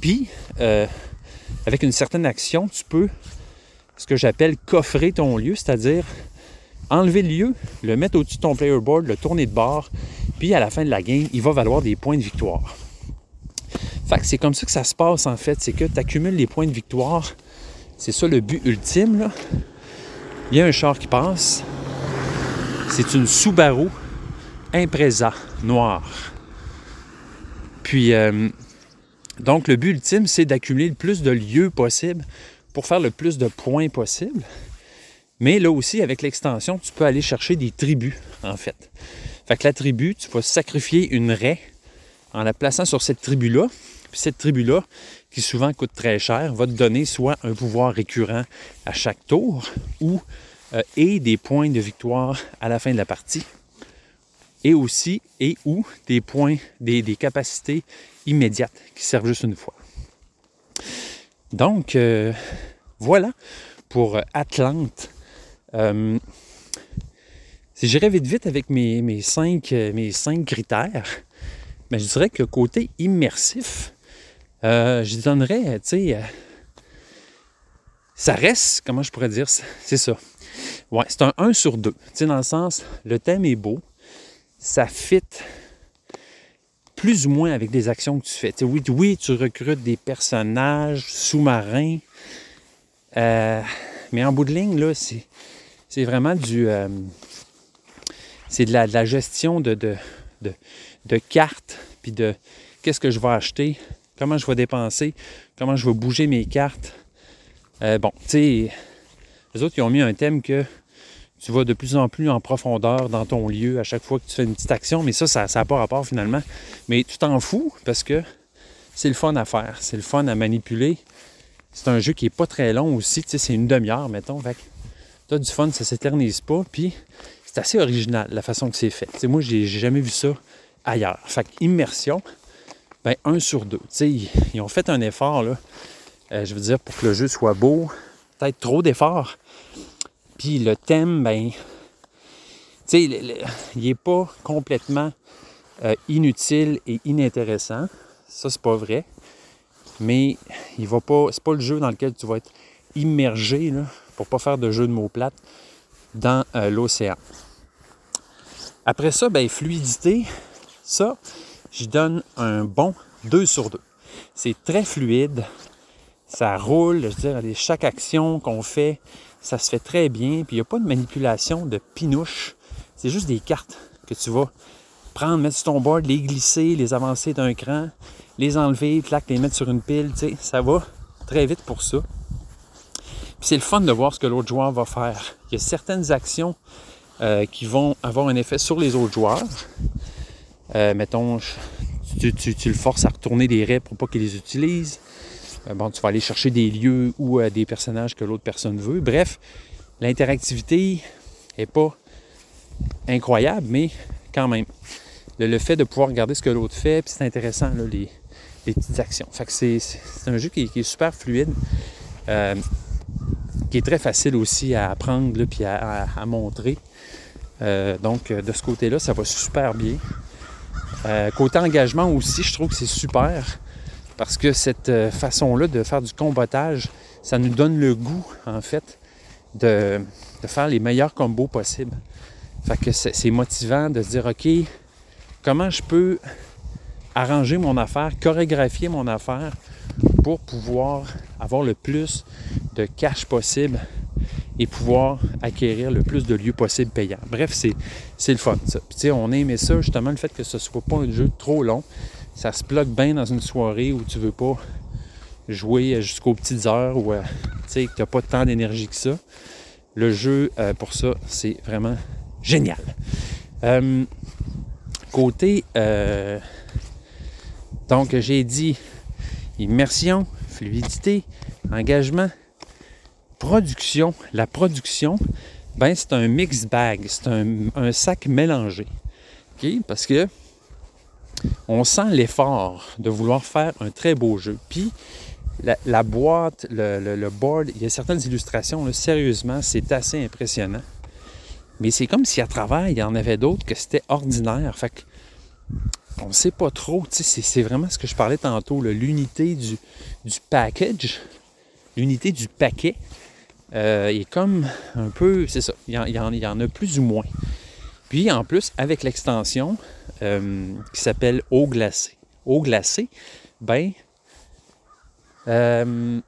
Puis, 0.00 0.28
euh, 0.60 0.86
avec 1.68 1.82
une 1.82 1.92
certaine 1.92 2.24
action, 2.24 2.66
tu 2.66 2.82
peux, 2.82 3.08
ce 3.98 4.06
que 4.06 4.16
j'appelle 4.16 4.56
coffrer 4.56 5.12
ton 5.12 5.36
lieu, 5.36 5.54
c'est-à-dire 5.54 6.02
enlever 6.88 7.20
le 7.20 7.28
lieu, 7.28 7.54
le 7.82 7.94
mettre 7.94 8.18
au-dessus 8.18 8.36
de 8.36 8.42
ton 8.42 8.56
player 8.56 8.80
board, 8.80 9.06
le 9.06 9.18
tourner 9.18 9.44
de 9.44 9.52
bord, 9.52 9.90
puis 10.38 10.54
à 10.54 10.60
la 10.60 10.70
fin 10.70 10.82
de 10.82 10.88
la 10.88 11.02
game, 11.02 11.28
il 11.30 11.42
va 11.42 11.52
valoir 11.52 11.82
des 11.82 11.94
points 11.94 12.16
de 12.16 12.22
victoire. 12.22 12.74
Fait 14.08 14.18
que 14.18 14.24
c'est 14.24 14.38
comme 14.38 14.54
ça 14.54 14.64
que 14.64 14.72
ça 14.72 14.82
se 14.82 14.94
passe 14.94 15.26
en 15.26 15.36
fait, 15.36 15.60
c'est 15.60 15.74
que 15.74 15.84
tu 15.84 15.98
accumules 15.98 16.36
les 16.36 16.46
points 16.46 16.66
de 16.66 16.72
victoire. 16.72 17.34
C'est 17.98 18.12
ça 18.12 18.26
le 18.26 18.40
but 18.40 18.62
ultime. 18.64 19.30
Il 20.50 20.56
y 20.56 20.62
a 20.62 20.64
un 20.64 20.72
char 20.72 20.98
qui 20.98 21.06
passe. 21.06 21.62
C'est 22.88 23.12
une 23.12 23.26
Subaru 23.26 23.88
Impreza 24.72 25.34
noire. 25.62 26.08
Puis, 27.82 28.14
euh, 28.14 28.48
donc, 29.40 29.68
le 29.68 29.76
but 29.76 29.90
ultime, 29.90 30.26
c'est 30.26 30.44
d'accumuler 30.44 30.88
le 30.88 30.94
plus 30.94 31.22
de 31.22 31.30
lieux 31.30 31.70
possible 31.70 32.24
pour 32.72 32.86
faire 32.86 33.00
le 33.00 33.10
plus 33.10 33.38
de 33.38 33.48
points 33.48 33.88
possible. 33.88 34.42
Mais 35.40 35.58
là 35.58 35.70
aussi, 35.70 36.02
avec 36.02 36.22
l'extension, 36.22 36.78
tu 36.78 36.92
peux 36.92 37.04
aller 37.04 37.22
chercher 37.22 37.56
des 37.56 37.70
tribus, 37.70 38.14
en 38.42 38.56
fait. 38.56 38.90
Fait 39.46 39.56
que 39.56 39.66
la 39.66 39.72
tribu, 39.72 40.14
tu 40.14 40.28
vas 40.28 40.42
sacrifier 40.42 41.08
une 41.10 41.30
raie 41.30 41.60
en 42.32 42.42
la 42.42 42.52
plaçant 42.52 42.84
sur 42.84 43.02
cette 43.02 43.20
tribu-là. 43.20 43.68
Puis 44.10 44.20
cette 44.20 44.38
tribu-là, 44.38 44.84
qui 45.30 45.40
souvent 45.40 45.72
coûte 45.72 45.92
très 45.94 46.18
cher, 46.18 46.54
va 46.54 46.66
te 46.66 46.72
donner 46.72 47.04
soit 47.04 47.36
un 47.44 47.54
pouvoir 47.54 47.94
récurrent 47.94 48.44
à 48.86 48.92
chaque 48.92 49.24
tour 49.26 49.70
ou 50.00 50.20
euh, 50.74 50.82
et 50.96 51.20
des 51.20 51.36
points 51.36 51.70
de 51.70 51.80
victoire 51.80 52.38
à 52.60 52.68
la 52.68 52.78
fin 52.78 52.92
de 52.92 52.96
la 52.96 53.06
partie. 53.06 53.44
Et 54.64 54.74
aussi, 54.74 55.22
et 55.40 55.56
ou 55.64 55.86
des 56.06 56.20
points, 56.20 56.56
des, 56.80 57.02
capacités 57.16 57.84
immédiates 58.26 58.72
qui 58.94 59.04
servent 59.04 59.26
juste 59.26 59.44
une 59.44 59.56
fois. 59.56 59.74
Donc, 61.52 61.94
euh, 61.96 62.32
voilà 62.98 63.32
pour 63.88 64.16
euh, 64.16 64.22
Atlante. 64.34 65.10
Euh, 65.74 66.18
si 67.74 67.86
j'irais 67.86 68.08
vite 68.08 68.26
vite 68.26 68.46
avec 68.46 68.68
mes, 68.70 69.22
cinq, 69.22 69.70
mes 69.70 70.10
cinq 70.10 70.44
critères, 70.44 71.06
ben, 71.90 71.98
je 71.98 72.06
dirais 72.06 72.28
que 72.28 72.42
côté 72.42 72.90
immersif, 72.98 73.94
je 74.62 75.22
donnerais, 75.22 75.78
tu 75.78 75.88
sais, 75.88 76.20
ça 78.18 78.34
reste, 78.34 78.82
comment 78.84 79.04
je 79.04 79.12
pourrais 79.12 79.28
dire, 79.28 79.48
c'est 79.48 79.96
ça. 79.96 80.16
Ouais, 80.90 81.04
c'est 81.08 81.22
un 81.22 81.32
1 81.38 81.52
sur 81.52 81.78
2. 81.78 81.92
Tu 81.92 81.98
sais, 82.14 82.26
dans 82.26 82.36
le 82.36 82.42
sens, 82.42 82.82
le 83.04 83.20
thème 83.20 83.44
est 83.44 83.54
beau, 83.54 83.78
ça 84.58 84.86
fit 84.86 85.22
plus 86.96 87.26
ou 87.26 87.30
moins 87.30 87.52
avec 87.52 87.70
des 87.70 87.88
actions 87.88 88.18
que 88.18 88.26
tu 88.26 88.32
fais. 88.32 88.52
Oui, 88.62 88.82
oui, 88.88 89.16
tu 89.16 89.32
recrutes 89.32 89.82
des 89.82 89.96
personnages 89.96 91.04
sous-marins, 91.06 91.98
euh, 93.16 93.62
mais 94.12 94.24
en 94.24 94.32
bout 94.32 94.44
de 94.44 94.52
ligne, 94.52 94.92
c'est, 94.94 96.04
vraiment 96.04 96.34
du. 96.34 96.68
euh, 96.68 96.88
c'est 98.48 98.64
de 98.64 98.72
la, 98.72 99.04
gestion 99.04 99.60
de 99.60 99.96
cartes, 101.28 101.78
puis 102.02 102.12
de 102.12 102.34
qu'est-ce 102.82 103.00
que 103.00 103.10
je 103.10 103.20
vais 103.20 103.28
acheter, 103.28 103.78
comment 104.18 104.38
je 104.38 104.46
vais 104.46 104.54
dépenser, 104.54 105.14
comment 105.56 105.76
je 105.76 105.86
vais 105.86 105.94
bouger 105.94 106.26
mes 106.26 106.44
cartes. 106.44 106.94
Euh, 107.82 107.98
bon, 107.98 108.12
tu 108.22 108.28
sais, 108.28 108.72
les 109.54 109.62
autres, 109.62 109.74
ils 109.78 109.82
ont 109.82 109.90
mis 109.90 110.02
un 110.02 110.14
thème 110.14 110.42
que 110.42 110.64
tu 111.40 111.52
vas 111.52 111.64
de 111.64 111.72
plus 111.72 111.96
en 111.96 112.08
plus 112.08 112.28
en 112.30 112.40
profondeur 112.40 113.08
dans 113.08 113.24
ton 113.24 113.48
lieu 113.48 113.78
à 113.78 113.84
chaque 113.84 114.02
fois 114.02 114.18
que 114.18 114.24
tu 114.26 114.34
fais 114.34 114.44
une 114.44 114.54
petite 114.54 114.70
action, 114.70 115.02
mais 115.02 115.12
ça, 115.12 115.26
ça 115.26 115.46
n'a 115.54 115.64
pas 115.64 115.76
rapport 115.76 116.06
finalement. 116.06 116.42
Mais 116.88 117.04
tu 117.04 117.18
t'en 117.18 117.38
fous 117.40 117.72
parce 117.84 118.02
que 118.02 118.22
c'est 118.94 119.08
le 119.08 119.14
fun 119.14 119.36
à 119.36 119.44
faire, 119.44 119.76
c'est 119.80 119.96
le 119.96 120.02
fun 120.02 120.26
à 120.26 120.34
manipuler. 120.34 120.98
C'est 121.72 121.88
un 121.88 122.00
jeu 122.00 122.12
qui 122.12 122.26
est 122.26 122.34
pas 122.34 122.46
très 122.46 122.72
long 122.72 122.96
aussi, 122.96 123.22
tu 123.22 123.30
sais, 123.30 123.38
c'est 123.38 123.54
une 123.54 123.68
demi-heure, 123.68 124.08
mettons. 124.08 124.40
Fait 124.40 124.56
tu 125.28 125.34
as 125.34 125.38
du 125.38 125.50
fun, 125.50 125.70
ça 125.70 125.84
s'éternise 125.84 126.40
pas, 126.40 126.62
puis 126.72 126.94
c'est 127.44 127.58
assez 127.58 127.78
original 127.78 128.28
la 128.30 128.42
façon 128.42 128.70
que 128.70 128.76
c'est 128.76 128.90
fait. 128.90 129.06
Tu 129.12 129.18
sais, 129.18 129.26
moi, 129.26 129.40
j'ai 129.40 129.66
jamais 129.66 130.00
vu 130.00 130.10
ça 130.10 130.28
ailleurs. 130.84 131.18
Fait 131.26 131.46
immersion, 131.60 132.22
ben, 133.04 133.14
un 133.24 133.38
sur 133.38 133.64
deux. 133.64 133.80
Ils 134.00 134.60
ont 134.60 134.68
fait 134.68 134.88
un 134.88 135.00
effort, 135.00 135.42
là, 135.42 135.58
euh, 136.32 136.44
je 136.44 136.54
veux 136.54 136.60
dire, 136.60 136.80
pour 136.80 136.96
que 136.96 137.06
le 137.06 137.14
jeu 137.14 137.28
soit 137.28 137.54
beau, 137.54 137.90
peut-être 138.38 138.58
trop 138.58 138.82
d'efforts. 138.82 139.36
Puis 140.38 140.60
le 140.60 140.76
thème, 140.76 141.22
ben, 141.22 141.50
tu 141.50 141.56
sais, 142.86 143.02
il 143.02 143.82
n'est 143.82 143.94
pas 143.94 144.32
complètement 144.44 145.12
euh, 145.84 145.94
inutile 146.08 146.80
et 146.86 147.00
inintéressant. 147.04 147.88
Ça, 148.28 148.48
c'est 148.48 148.62
pas 148.62 148.76
vrai. 148.76 149.04
Mais 150.00 150.38
il 150.78 150.86
va 150.86 151.00
pas. 151.00 151.26
C'est 151.32 151.42
pas 151.42 151.54
le 151.54 151.60
jeu 151.60 151.80
dans 151.80 151.90
lequel 151.90 152.14
tu 152.14 152.26
vas 152.26 152.36
être 152.36 152.50
immergé, 152.94 153.70
là, 153.70 153.84
pour 154.16 154.26
pas 154.26 154.38
faire 154.38 154.58
de 154.58 154.70
jeu 154.70 154.86
de 154.86 154.92
mots 154.92 155.08
plates, 155.08 155.34
dans 156.14 156.44
euh, 156.54 156.70
l'océan. 156.70 157.16
Après 158.86 159.10
ça, 159.10 159.28
ben, 159.28 159.48
fluidité, 159.48 160.24
ça, 160.82 161.16
je 161.70 161.84
donne 161.84 162.22
un 162.36 162.64
bon 162.64 162.94
2 163.24 163.44
sur 163.44 163.70
2. 163.70 163.80
C'est 164.34 164.56
très 164.64 164.84
fluide, 164.84 165.44
ça 166.26 166.56
roule, 166.56 167.02
je 167.02 167.08
veux 167.08 167.42
dire, 167.42 167.56
chaque 167.56 167.84
action 167.84 168.40
qu'on 168.40 168.62
fait, 168.62 169.00
ça 169.40 169.58
se 169.58 169.68
fait 169.70 169.78
très 169.78 170.08
bien, 170.08 170.44
puis 170.44 170.56
il 170.56 170.58
n'y 170.58 170.60
a 170.60 170.64
pas 170.64 170.78
de 170.78 170.86
manipulation 170.86 171.66
de 171.66 171.78
pinouche, 171.94 172.56
c'est 172.96 173.10
juste 173.10 173.26
des 173.26 173.40
cartes 173.40 173.78
que 174.06 174.14
tu 174.14 174.30
vas 174.30 174.50
prendre, 175.14 175.38
mettre 175.38 175.56
sur 175.56 175.64
ton 175.64 175.80
board, 175.80 176.06
les 176.06 176.20
glisser, 176.20 176.76
les 176.76 176.94
avancer 176.94 177.34
d'un 177.34 177.54
cran, 177.54 177.88
les 178.38 178.56
enlever, 178.56 179.02
les 179.28 179.38
mettre 179.38 179.54
sur 179.54 179.68
une 179.68 179.80
pile, 179.80 180.10
tu 180.12 180.18
sais, 180.30 180.36
ça 180.40 180.60
va 180.62 180.84
très 181.26 181.44
vite 181.46 181.60
pour 181.62 181.82
ça. 181.82 181.98
Puis 183.40 183.46
c'est 183.48 183.56
le 183.56 183.62
fun 183.62 183.80
de 183.80 183.92
voir 183.92 184.14
ce 184.14 184.18
que 184.18 184.26
l'autre 184.26 184.48
joueur 184.48 184.72
va 184.72 184.84
faire. 184.84 185.20
Il 185.50 185.54
y 185.54 185.56
a 185.56 185.64
certaines 185.64 186.10
actions 186.10 186.54
euh, 187.20 187.46
qui 187.46 187.66
vont 187.66 187.96
avoir 188.02 188.28
un 188.28 188.36
effet 188.36 188.58
sur 188.58 188.78
les 188.78 188.94
autres 188.94 189.12
joueurs. 189.12 189.42
Euh, 190.74 190.94
mettons, 190.94 191.38
tu, 192.20 192.32
tu- 192.32 192.54
tu 192.54 192.68
le 192.68 192.74
forces 192.74 193.04
à 193.04 193.08
retourner 193.08 193.46
des 193.48 193.64
raies 193.64 193.80
pour 193.80 193.96
pas 193.96 194.06
qu'il 194.06 194.22
les 194.22 194.36
utilise. 194.36 194.98
Euh, 195.68 195.74
bon, 195.74 195.90
tu 195.90 196.00
vas 196.00 196.08
aller 196.08 196.20
chercher 196.20 196.50
des 196.50 196.70
lieux 196.70 197.12
ou 197.18 197.40
euh, 197.40 197.50
des 197.50 197.66
personnages 197.66 198.14
que 198.14 198.24
l'autre 198.24 198.42
personne 198.42 198.78
veut. 198.78 199.00
Bref, 199.00 199.38
l'interactivité 200.00 201.02
est 201.56 201.66
pas 201.66 201.96
incroyable, 203.08 203.66
mais 203.68 203.90
quand 204.34 204.48
même. 204.48 204.64
Le, 205.38 205.58
fait 205.58 205.76
de 205.76 205.84
pouvoir 205.84 206.08
regarder 206.08 206.34
ce 206.34 206.42
que 206.42 206.50
l'autre 206.50 206.74
fait, 206.74 207.02
puis 207.02 207.14
c'est 207.16 207.24
intéressant, 207.24 207.70
les, 207.90 208.10
petites 208.64 208.98
actions. 208.98 209.28
Fait 209.30 209.44
que 209.44 209.52
c'est, 209.52 209.78
un 210.26 210.36
jeu 210.36 210.48
qui, 210.48 210.68
est- 210.74 210.82
super 210.82 211.14
fluide, 211.14 211.48
euh, 212.28 212.56
qui 213.70 213.78
est 213.78 213.86
très 213.86 213.98
facile 213.98 214.34
aussi 214.34 214.74
à 214.74 214.90
apprendre, 214.90 215.44
puis 215.44 215.64
à, 215.64 216.08
montrer. 216.26 216.76
Donc, 218.02 218.32
de 218.32 218.52
ce 218.52 218.62
côté-là, 218.62 218.98
ça 218.98 219.12
va 219.12 219.24
super 219.24 219.74
bien. 219.74 219.96
Côté 221.36 221.58
engagement 221.60 222.10
aussi, 222.10 222.42
je 222.42 222.52
trouve 222.52 222.70
que 222.70 222.74
c'est 222.74 222.86
super 222.86 223.60
parce 224.18 224.36
que 224.36 224.52
cette 224.52 224.90
euh, 224.90 225.10
façon-là 225.10 225.68
de 225.68 225.82
faire 225.84 226.02
du 226.02 226.12
combattage, 226.12 226.88
ça 227.22 227.38
nous 227.38 227.48
donne 227.48 227.78
le 227.78 227.94
goût, 227.94 228.26
en 228.44 228.60
fait, 228.60 228.98
de, 229.54 230.00
faire 230.44 230.68
les 230.68 230.80
meilleurs 230.80 231.14
combos 231.14 231.46
possibles. 231.46 231.96
Fait 232.66 232.76
que 232.76 232.92
c'est 232.92 233.30
motivant 233.30 233.88
de 233.88 234.02
se 234.02 234.10
dire, 234.10 234.26
OK, 234.26 234.48
comment 235.42 235.70
je 235.70 235.82
peux 235.82 236.18
arranger 237.14 237.58
mon 237.58 237.76
affaire, 237.76 238.10
chorégraphier 238.20 238.88
mon 238.88 239.06
affaire 239.06 239.52
pour 240.24 240.40
pouvoir 240.40 241.06
avoir 241.40 241.62
le 241.62 241.74
plus 241.74 242.24
de 242.74 242.86
cash 242.86 243.24
possible 243.24 243.80
et 244.58 244.66
pouvoir 244.66 245.20
acquérir 245.42 245.92
le 245.92 246.02
plus 246.02 246.26
de 246.26 246.34
lieux 246.34 246.52
possibles 246.52 246.90
payants. 246.90 247.18
Bref, 247.30 247.52
c'est, 247.52 248.32
le 248.32 248.36
fun, 248.38 248.56
ça. 248.66 248.80
Puis, 248.88 249.10
on 249.12 249.30
aimait 249.30 249.56
ça, 249.56 249.80
justement, 249.80 250.10
le 250.10 250.16
fait 250.16 250.32
que 250.32 250.42
ce 250.42 250.58
soit 250.58 250.82
pas 250.82 250.96
un 250.96 251.10
jeu 251.10 251.30
trop 251.38 251.62
long. 251.62 251.84
Ça 252.38 252.52
se 252.52 252.62
bloque 252.62 252.86
bien 252.86 253.14
dans 253.14 253.24
une 253.24 253.40
soirée 253.40 253.92
où 253.92 254.04
tu 254.04 254.20
veux 254.20 254.30
pas 254.30 254.56
jouer 255.48 256.00
jusqu'aux 256.00 256.34
petites 256.34 256.66
heures 256.66 256.96
ou 256.96 257.12
euh, 257.12 257.20
tu 257.22 257.28
sais, 257.66 257.88
tu 257.92 258.00
n'as 258.00 258.06
pas 258.06 258.22
tant 258.22 258.44
d'énergie 258.46 258.86
que 258.86 258.94
ça. 258.94 259.18
Le 259.96 260.12
jeu, 260.12 260.52
euh, 260.60 260.72
pour 260.72 260.92
ça, 260.92 261.14
c'est 261.26 261.56
vraiment 261.66 261.96
génial. 262.40 262.78
Euh, 263.64 264.04
côté, 265.10 265.64
donc 267.88 268.14
j'ai 268.14 268.44
dit 268.44 268.78
immersion, 269.58 270.24
fluidité, 270.46 271.24
engagement, 271.72 272.30
production. 273.40 274.14
La 274.32 274.46
production, 274.46 275.18
ben 275.76 275.92
c'est 275.96 276.12
un 276.12 276.28
mix 276.28 276.66
bag, 276.66 277.00
c'est 277.08 277.26
un, 277.26 277.90
sac 277.90 278.28
mélangé. 278.28 278.86
Parce 279.88 280.06
que 280.06 280.28
on 281.68 281.84
sent 281.84 282.10
l'effort 282.10 282.86
de 282.98 283.10
vouloir 283.10 283.44
faire 283.44 283.72
un 283.80 283.90
très 283.90 284.14
beau 284.14 284.38
jeu. 284.38 284.58
Puis 284.68 284.92
la, 285.62 286.02
boîte, 286.02 286.66
le, 286.70 287.28
board, 287.30 287.70
il 287.74 287.82
y 287.82 287.86
a 287.86 287.90
certaines 287.90 288.20
illustrations, 288.22 288.90
sérieusement, 288.92 289.60
c'est 289.62 289.90
assez 289.92 290.24
impressionnant. 290.24 290.82
Mais 291.80 291.90
c'est 291.90 292.06
comme 292.06 292.24
si 292.24 292.40
à 292.40 292.46
travers, 292.46 292.88
il 292.88 292.98
y 292.98 293.02
en 293.02 293.14
avait 293.14 293.36
d'autres 293.36 293.64
que 293.64 293.74
c'était 293.74 294.02
ordinaire. 294.08 294.76
Fait 294.76 294.90
que 294.90 295.00
on 296.22 296.28
ne 296.28 296.32
sait 296.32 296.50
pas 296.50 296.70
trop. 296.70 297.04
C'est, 297.10 297.62
vraiment 297.62 297.88
ce 297.88 297.98
que 297.98 298.06
je 298.06 298.16
parlais 298.16 298.38
tantôt, 298.38 298.80
l'unité 298.82 299.54
du, 299.54 299.78
package, 300.50 301.20
l'unité 301.96 302.32
du 302.32 302.48
paquet 302.48 302.96
euh, 303.74 304.08
est 304.08 304.28
comme 304.28 304.66
un 304.96 305.10
peu. 305.10 305.46
C'est 305.46 305.60
ça. 305.60 305.74
Il 305.86 305.94
y 305.94 306.46
en 306.46 306.60
a 306.60 306.68
plus 306.68 306.98
ou 306.98 307.02
moins. 307.02 307.24
Puis 308.08 308.30
en 308.30 308.44
plus, 308.44 308.72
avec 308.78 309.02
l'extension 309.02 309.76
euh, 310.22 310.72
qui 310.94 311.00
s'appelle 311.00 311.42
eau 311.50 311.66
glacée. 311.66 312.16
Eau 312.46 312.62
glacée, 312.62 313.08
ben. 313.60 313.92
euh, 315.46 316.20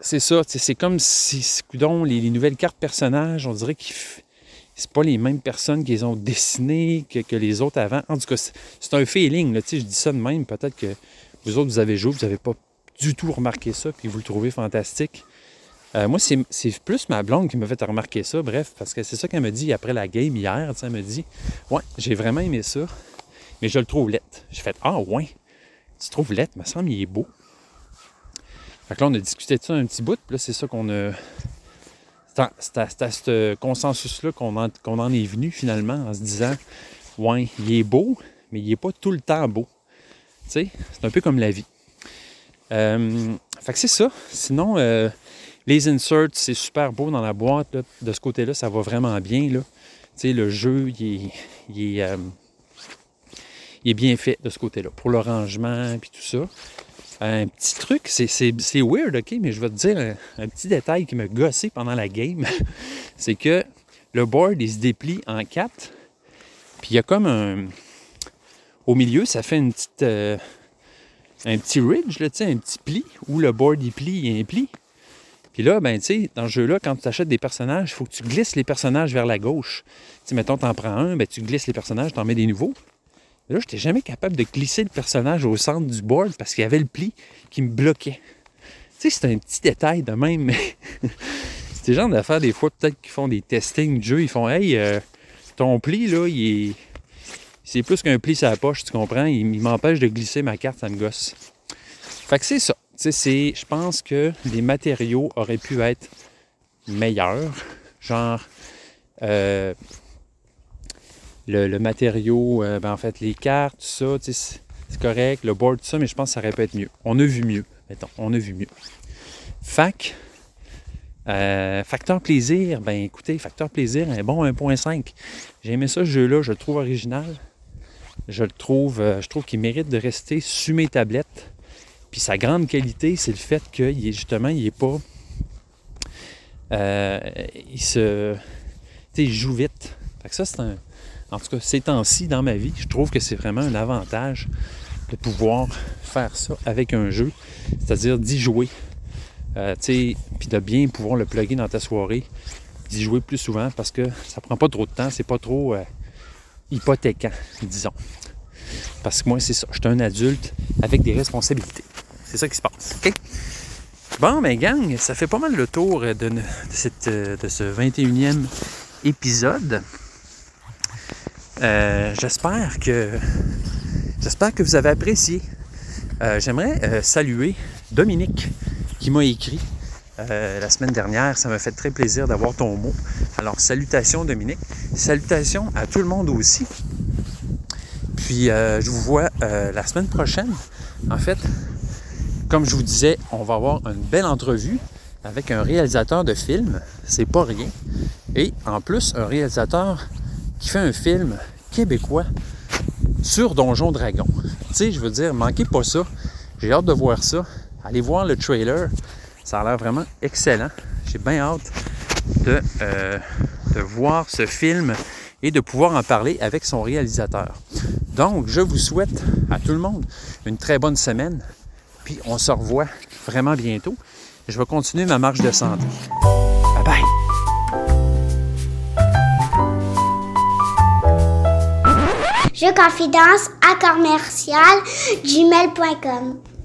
c'est 0.00 0.20
ça, 0.20 0.42
c'est 0.46 0.74
comme 0.74 0.98
si, 0.98 1.44
coudonc, 1.68 2.04
les, 2.04 2.20
les 2.20 2.30
nouvelles 2.30 2.56
cartes 2.56 2.78
personnages, 2.78 3.46
on 3.46 3.52
dirait 3.52 3.74
qu'ils 3.74 3.94
c'est 4.74 4.90
pas 4.90 5.02
les 5.02 5.18
mêmes 5.18 5.40
personnes 5.40 5.84
qui 5.84 5.92
les 5.92 6.04
ont 6.04 6.16
dessinées 6.16 7.04
que, 7.10 7.36
les 7.36 7.60
autres 7.60 7.78
avant. 7.78 8.02
En 8.08 8.16
tout 8.16 8.26
cas, 8.26 8.36
c'est- 8.36 8.94
un 8.94 9.04
feeling, 9.04 9.54
je 9.54 9.76
dis 9.76 9.92
ça 9.92 10.10
de 10.12 10.16
même, 10.16 10.46
peut-être 10.46 10.74
que 10.74 10.94
vous 11.44 11.58
autres, 11.58 11.68
vous 11.68 11.78
avez 11.78 11.96
joué, 11.98 12.12
vous 12.12 12.24
n'avez 12.24 12.38
pas 12.38 12.52
du 12.98 13.14
tout 13.14 13.30
remarqué 13.30 13.72
ça, 13.74 13.92
puis 13.92 14.08
vous 14.08 14.18
le 14.18 14.24
trouvez 14.24 14.50
fantastique. 14.50 15.24
Euh, 15.96 16.06
moi, 16.06 16.18
c'est 16.20 16.78
plus 16.84 17.08
ma 17.08 17.22
blonde 17.22 17.48
qui 17.50 17.56
m'a 17.56 17.66
fait 17.66 17.82
remarquer 17.82 18.22
ça, 18.22 18.42
bref, 18.42 18.74
parce 18.78 18.94
que 18.94 19.02
c'est 19.02 19.16
ça 19.16 19.26
qu'elle 19.26 19.42
me 19.42 19.50
dit 19.50 19.72
après 19.72 19.92
la 19.92 20.06
game 20.06 20.36
hier, 20.36 20.72
elle 20.82 20.90
me 20.90 21.02
dit 21.02 21.24
«Ouais, 21.70 21.82
j'ai 21.98 22.14
vraiment 22.14 22.40
aimé 22.40 22.62
ça, 22.62 22.86
mais 23.60 23.68
je 23.68 23.78
le 23.78 23.84
trouve 23.86 24.08
laid.» 24.08 24.22
J'ai 24.50 24.62
fait 24.62 24.76
«Ah 24.82 25.00
ouais, 25.00 25.28
tu 25.98 26.10
trouves? 26.10 26.32
Il 26.32 26.46
me 26.56 26.64
semble 26.64 26.90
il 26.90 27.02
est 27.02 27.06
beau.» 27.06 27.26
Fait 28.88 28.94
que 28.94 29.00
là, 29.00 29.08
on 29.08 29.14
a 29.14 29.18
discuté 29.18 29.56
de 29.56 29.62
ça 29.62 29.74
un 29.74 29.84
petit 29.86 30.02
bout, 30.02 30.18
puis 30.26 30.34
là, 30.34 30.38
c'est 30.38 30.52
ça 30.52 30.66
qu'on 30.68 30.88
a... 30.90 31.12
C'est 32.58 32.78
à, 32.78 32.82
à- 33.00 33.10
ce 33.10 33.54
consensus-là 33.56 34.30
qu'on 34.30 34.56
en, 34.56 34.68
en 34.86 35.12
est 35.12 35.26
venu 35.26 35.50
finalement 35.50 36.06
en 36.08 36.14
se 36.14 36.20
disant 36.20 36.54
Ouais, 37.18 37.48
il 37.58 37.72
est 37.72 37.82
beau, 37.82 38.16
mais 38.52 38.60
il 38.60 38.68
n'est 38.68 38.76
pas 38.76 38.92
tout 38.92 39.10
le 39.10 39.20
temps 39.20 39.46
beau. 39.48 39.66
Tu 40.44 40.50
sais, 40.50 40.68
c'est 40.92 41.04
un 41.04 41.10
peu 41.10 41.20
comme 41.20 41.38
la 41.40 41.50
vie. 41.50 41.64
Euh, 42.72 43.34
fait 43.60 43.72
que 43.72 43.78
c'est 43.78 43.88
ça. 43.88 44.10
Sinon, 44.30 44.78
euh, 44.78 45.10
les 45.70 45.86
inserts, 45.86 46.30
c'est 46.32 46.54
super 46.54 46.92
beau 46.92 47.12
dans 47.12 47.20
la 47.20 47.32
boîte. 47.32 47.76
De 48.02 48.12
ce 48.12 48.18
côté-là, 48.18 48.54
ça 48.54 48.68
va 48.68 48.80
vraiment 48.80 49.20
bien. 49.20 49.48
Le 50.24 50.50
jeu, 50.50 50.88
euh, 50.88 51.28
il 51.70 52.00
est 53.84 53.94
bien 53.94 54.16
fait 54.16 54.36
de 54.42 54.50
ce 54.50 54.58
côté-là. 54.58 54.90
Pour 54.90 55.10
le 55.10 55.20
rangement 55.20 55.96
puis 55.98 56.10
tout 56.10 56.22
ça. 56.22 56.48
Un 57.20 57.46
petit 57.46 57.76
truc, 57.76 58.08
c'est, 58.08 58.82
weird, 58.82 59.14
OK, 59.14 59.36
mais 59.40 59.52
je 59.52 59.60
vais 59.60 59.68
te 59.68 59.74
dire 59.74 60.16
un, 60.38 60.48
petit 60.48 60.66
détail 60.66 61.06
qui 61.06 61.14
m'a 61.14 61.28
gossé 61.28 61.70
pendant 61.70 61.94
la 61.94 62.08
game. 62.08 62.44
c'est 63.16 63.36
que 63.36 63.62
le 64.12 64.26
board, 64.26 64.60
il 64.60 64.72
se 64.72 64.78
déplie 64.78 65.20
en 65.28 65.44
quatre. 65.44 65.92
Puis 66.80 66.92
il 66.92 66.94
y 66.94 66.98
a 66.98 67.04
comme 67.04 67.26
un. 67.26 67.66
Au 68.86 68.96
milieu, 68.96 69.24
ça 69.24 69.44
fait 69.44 69.58
une 69.58 69.72
petite. 69.72 70.02
euh, 70.02 70.36
un 71.44 71.58
petit 71.58 71.80
ridge, 71.80 72.20
un 72.20 72.56
petit 72.56 72.78
pli 72.84 73.04
où 73.28 73.38
le 73.38 73.52
board 73.52 73.82
il 73.82 73.92
plie, 73.92 74.18
il 74.18 74.32
y 74.32 74.36
a 74.36 74.40
un 74.40 74.44
pli. 74.44 74.68
Puis 75.52 75.62
là, 75.62 75.80
ben, 75.80 75.98
tu 75.98 76.04
sais, 76.04 76.30
dans 76.34 76.46
ce 76.46 76.52
jeu-là, 76.52 76.78
quand 76.82 76.96
tu 76.96 77.08
achètes 77.08 77.28
des 77.28 77.38
personnages, 77.38 77.90
il 77.90 77.94
faut 77.94 78.04
que 78.04 78.10
tu 78.12 78.22
glisses 78.22 78.56
les 78.56 78.64
personnages 78.64 79.12
vers 79.12 79.26
la 79.26 79.38
gauche. 79.38 79.84
Tu 80.26 80.34
mettons, 80.34 80.56
t'en 80.56 80.74
prends 80.74 80.96
un, 80.96 81.16
ben, 81.16 81.26
tu 81.26 81.42
glisses 81.42 81.66
les 81.66 81.72
personnages, 81.72 82.12
t'en 82.12 82.24
mets 82.24 82.34
des 82.34 82.46
nouveaux. 82.46 82.74
Là, 83.48 83.58
je 83.58 83.64
n'étais 83.66 83.78
jamais 83.78 84.02
capable 84.02 84.36
de 84.36 84.44
glisser 84.44 84.84
le 84.84 84.90
personnage 84.90 85.44
au 85.44 85.56
centre 85.56 85.86
du 85.86 86.02
board 86.02 86.34
parce 86.38 86.54
qu'il 86.54 86.62
y 86.62 86.64
avait 86.64 86.78
le 86.78 86.84
pli 86.84 87.12
qui 87.50 87.62
me 87.62 87.68
bloquait. 87.68 88.20
Tu 89.00 89.10
sais, 89.10 89.18
c'est 89.18 89.32
un 89.32 89.38
petit 89.38 89.60
détail 89.60 90.04
de 90.04 90.12
même, 90.12 90.42
mais 90.42 90.76
c'est 91.72 91.86
des 91.86 91.94
gens 91.94 92.08
d'affaires, 92.08 92.40
des 92.40 92.52
fois, 92.52 92.70
peut-être 92.70 93.00
qui 93.00 93.10
font 93.10 93.26
des 93.26 93.42
testings 93.42 93.98
de 93.98 94.04
jeu, 94.04 94.22
ils 94.22 94.28
font 94.28 94.48
Hey, 94.48 94.76
euh, 94.76 95.00
ton 95.56 95.80
pli, 95.80 96.06
là, 96.06 96.28
il 96.28 96.70
est. 96.70 96.74
C'est 97.64 97.82
plus 97.82 98.02
qu'un 98.02 98.18
pli 98.18 98.36
sur 98.36 98.48
la 98.48 98.56
poche, 98.56 98.84
tu 98.84 98.92
comprends? 98.92 99.26
Il 99.26 99.60
m'empêche 99.60 99.98
de 99.98 100.06
glisser 100.06 100.42
ma 100.42 100.56
carte, 100.56 100.78
ça 100.78 100.88
me 100.88 100.96
gosse. 100.96 101.34
Fait 102.28 102.38
que 102.38 102.44
c'est 102.44 102.58
ça. 102.60 102.76
Je 103.02 103.64
pense 103.64 104.02
que 104.02 104.32
les 104.44 104.60
matériaux 104.60 105.30
auraient 105.36 105.58
pu 105.58 105.80
être 105.80 106.08
meilleurs. 106.86 107.54
Genre. 108.00 108.40
euh, 109.22 109.74
le, 111.46 111.78
matériau, 111.78 112.62
euh, 112.62 112.78
ben, 112.78 112.92
en 112.92 112.96
fait, 112.96 113.20
les 113.20 113.34
cartes, 113.34 113.78
tout 113.78 113.84
ça, 113.84 114.16
c'est 114.20 115.00
correct, 115.00 115.44
le 115.44 115.54
board, 115.54 115.80
tout 115.80 115.86
ça, 115.86 115.98
mais 115.98 116.06
je 116.06 116.14
pense 116.14 116.30
que 116.30 116.34
ça 116.34 116.40
aurait 116.40 116.52
pu 116.52 116.62
être 116.62 116.74
mieux. 116.74 116.90
On 117.04 117.18
a 117.18 117.24
vu 117.24 117.42
mieux, 117.42 117.64
mettons, 117.88 118.08
on 118.18 118.32
a 118.32 118.38
vu 118.38 118.54
mieux. 118.54 118.68
Fac, 119.62 120.14
euh, 121.28 121.82
facteur 121.84 122.20
plaisir, 122.20 122.80
ben 122.80 122.92
écoutez, 122.92 123.36
facteur 123.38 123.68
plaisir, 123.68 124.08
un 124.10 124.22
bon 124.22 124.44
1.5. 124.44 125.12
J'ai 125.64 125.72
aimé 125.72 125.88
ça, 125.88 126.02
ce 126.02 126.04
jeu-là, 126.04 126.42
je 126.42 126.52
le 126.52 126.56
trouve 126.56 126.76
original. 126.76 127.36
Je 128.28 128.44
le 128.44 128.50
trouve, 128.50 129.02
je 129.20 129.26
trouve 129.28 129.44
qu'il 129.44 129.60
mérite 129.60 129.88
de 129.88 129.98
rester 129.98 130.40
sur 130.40 130.74
mes 130.74 130.88
tablettes. 130.88 131.50
Puis 132.10 132.20
sa 132.20 132.38
grande 132.38 132.66
qualité, 132.66 133.16
c'est 133.16 133.30
le 133.30 133.36
fait 133.36 133.62
qu'il 133.70 134.06
est 134.06 134.12
justement, 134.12 134.48
il 134.48 134.66
est 134.66 134.70
pas. 134.76 134.98
euh, 136.72 137.20
il 137.72 137.80
se. 137.80 138.34
Tu 139.14 139.22
il 139.22 139.32
joue 139.32 139.54
vite. 139.54 139.96
Fait 140.22 140.28
que 140.28 140.34
ça, 140.34 140.44
c'est 140.44 140.60
un. 140.60 140.76
En 141.30 141.38
tout 141.38 141.48
cas, 141.48 141.60
ces 141.60 141.80
temps-ci, 141.80 142.26
dans 142.26 142.42
ma 142.42 142.54
vie, 142.54 142.72
je 142.76 142.88
trouve 142.88 143.10
que 143.10 143.20
c'est 143.20 143.36
vraiment 143.36 143.60
un 143.60 143.74
avantage 143.74 144.48
de 145.10 145.16
pouvoir 145.16 145.68
faire 146.02 146.34
ça 146.36 146.56
avec 146.66 146.92
un 146.92 147.10
jeu, 147.10 147.30
c'est-à-dire 147.78 148.18
d'y 148.18 148.38
jouer. 148.38 148.68
Euh, 149.56 149.74
puis 149.84 150.16
de 150.48 150.58
bien 150.60 150.86
pouvoir 150.88 151.16
le 151.16 151.26
plugger 151.26 151.56
dans 151.56 151.68
ta 151.68 151.80
soirée, 151.80 152.24
d'y 152.88 153.02
jouer 153.02 153.20
plus 153.20 153.38
souvent 153.38 153.70
parce 153.72 153.90
que 153.90 154.08
ça 154.26 154.40
prend 154.40 154.56
pas 154.56 154.68
trop 154.68 154.86
de 154.86 154.92
temps, 154.92 155.10
c'est 155.10 155.26
pas 155.26 155.38
trop 155.38 155.74
euh, 155.74 155.82
hypothéquant, 156.70 157.32
disons. 157.62 157.92
Parce 159.02 159.22
que 159.22 159.28
moi, 159.28 159.40
c'est 159.40 159.52
ça, 159.52 159.66
je 159.72 159.78
suis 159.80 159.88
un 159.88 159.98
adulte 159.98 160.54
avec 160.82 161.02
des 161.02 161.12
responsabilités. 161.12 161.82
C'est 162.30 162.36
ça 162.36 162.48
qui 162.48 162.56
se 162.56 162.62
passe, 162.62 162.96
OK? 162.96 163.12
Bon, 164.20 164.40
mais 164.40 164.56
gang, 164.56 164.96
ça 164.98 165.14
fait 165.14 165.26
pas 165.26 165.38
mal 165.38 165.56
le 165.56 165.66
tour 165.66 166.02
de, 166.02 166.12
de 166.12 166.40
cette, 166.70 167.08
de 167.08 167.48
ce 167.48 167.64
21e 167.64 168.44
épisode. 169.04 169.82
Euh, 171.62 172.14
j'espère 172.18 172.78
que 172.78 173.10
j'espère 174.20 174.54
que 174.54 174.62
vous 174.62 174.76
avez 174.76 174.90
apprécié. 174.90 175.42
Euh, 176.22 176.38
J'aimerais 176.38 176.80
euh, 176.84 177.02
saluer 177.02 177.54
Dominique 177.92 178.48
qui 178.98 179.10
m'a 179.10 179.24
écrit 179.24 179.60
la 180.28 180.68
semaine 180.68 180.92
dernière. 180.92 181.38
Ça 181.38 181.48
m'a 181.48 181.58
fait 181.58 181.72
très 181.72 181.90
plaisir 181.90 182.28
d'avoir 182.28 182.54
ton 182.54 182.76
mot. 182.76 182.92
Alors, 183.38 183.58
salutations 183.58 184.26
Dominique. 184.26 184.58
Salutations 184.94 185.72
à 185.74 185.86
tout 185.86 186.00
le 186.00 186.04
monde 186.04 186.28
aussi. 186.28 186.66
Puis, 188.16 188.48
je 188.48 188.90
vous 188.90 189.00
vois 189.00 189.30
la 189.40 189.86
semaine 189.86 190.08
prochaine. 190.08 190.52
En 191.10 191.16
fait, 191.16 191.38
comme 192.50 192.66
je 192.66 192.74
vous 192.74 192.82
disais, 192.82 193.16
on 193.30 193.44
va 193.44 193.54
avoir 193.54 193.80
une 193.86 194.02
belle 194.02 194.26
entrevue 194.26 194.80
avec 195.22 195.52
un 195.52 195.62
réalisateur 195.62 196.24
de 196.24 196.34
film. 196.34 196.80
C'est 197.04 197.24
pas 197.24 197.44
rien. 197.44 197.68
Et 198.34 198.52
en 198.66 198.80
plus, 198.80 199.14
un 199.16 199.24
réalisateur 199.24 200.08
qui 200.58 200.68
fait 200.68 200.80
un 200.80 200.92
film 200.92 201.38
québécois 201.70 202.24
sur 203.22 203.54
Donjon 203.54 203.92
Dragon. 203.92 204.26
Tu 204.68 204.74
sais, 204.74 204.92
je 204.92 204.98
veux 204.98 205.10
dire, 205.10 205.32
manquez 205.32 205.64
pas 205.64 205.84
ça. 205.84 206.04
J'ai 206.58 206.72
hâte 206.72 206.86
de 206.86 206.92
voir 206.92 207.22
ça. 207.22 207.46
Allez 207.84 208.00
voir 208.00 208.24
le 208.24 208.36
trailer. 208.36 208.88
Ça 209.44 209.60
a 209.60 209.64
l'air 209.64 209.76
vraiment 209.76 210.04
excellent. 210.20 210.70
J'ai 211.06 211.18
bien 211.18 211.38
hâte 211.38 211.72
de, 212.44 212.60
euh, 212.82 213.18
de 213.76 213.80
voir 213.80 214.28
ce 214.28 214.44
film 214.46 214.94
et 215.40 215.52
de 215.52 215.60
pouvoir 215.60 215.94
en 215.94 216.02
parler 216.02 216.36
avec 216.40 216.64
son 216.64 216.82
réalisateur. 216.82 217.54
Donc, 218.16 218.48
je 218.48 218.60
vous 218.60 218.76
souhaite 218.76 219.22
à 219.50 219.60
tout 219.60 219.72
le 219.72 219.78
monde 219.78 220.04
une 220.46 220.56
très 220.56 220.80
bonne 220.80 220.96
semaine. 220.96 221.40
Puis 222.04 222.18
on 222.24 222.38
se 222.38 222.52
revoit 222.52 222.88
vraiment 223.26 223.54
bientôt. 223.54 223.96
Je 224.48 224.58
vais 224.58 224.66
continuer 224.66 225.06
ma 225.06 225.18
marche 225.18 225.40
de 225.40 225.50
santé. 225.50 225.84
Bye 226.74 226.84
bye! 226.84 227.04
Je 232.52 232.66
confidence 232.74 233.50
à 233.62 233.74
commercial 233.76 234.82
gmail.com. 235.24 236.49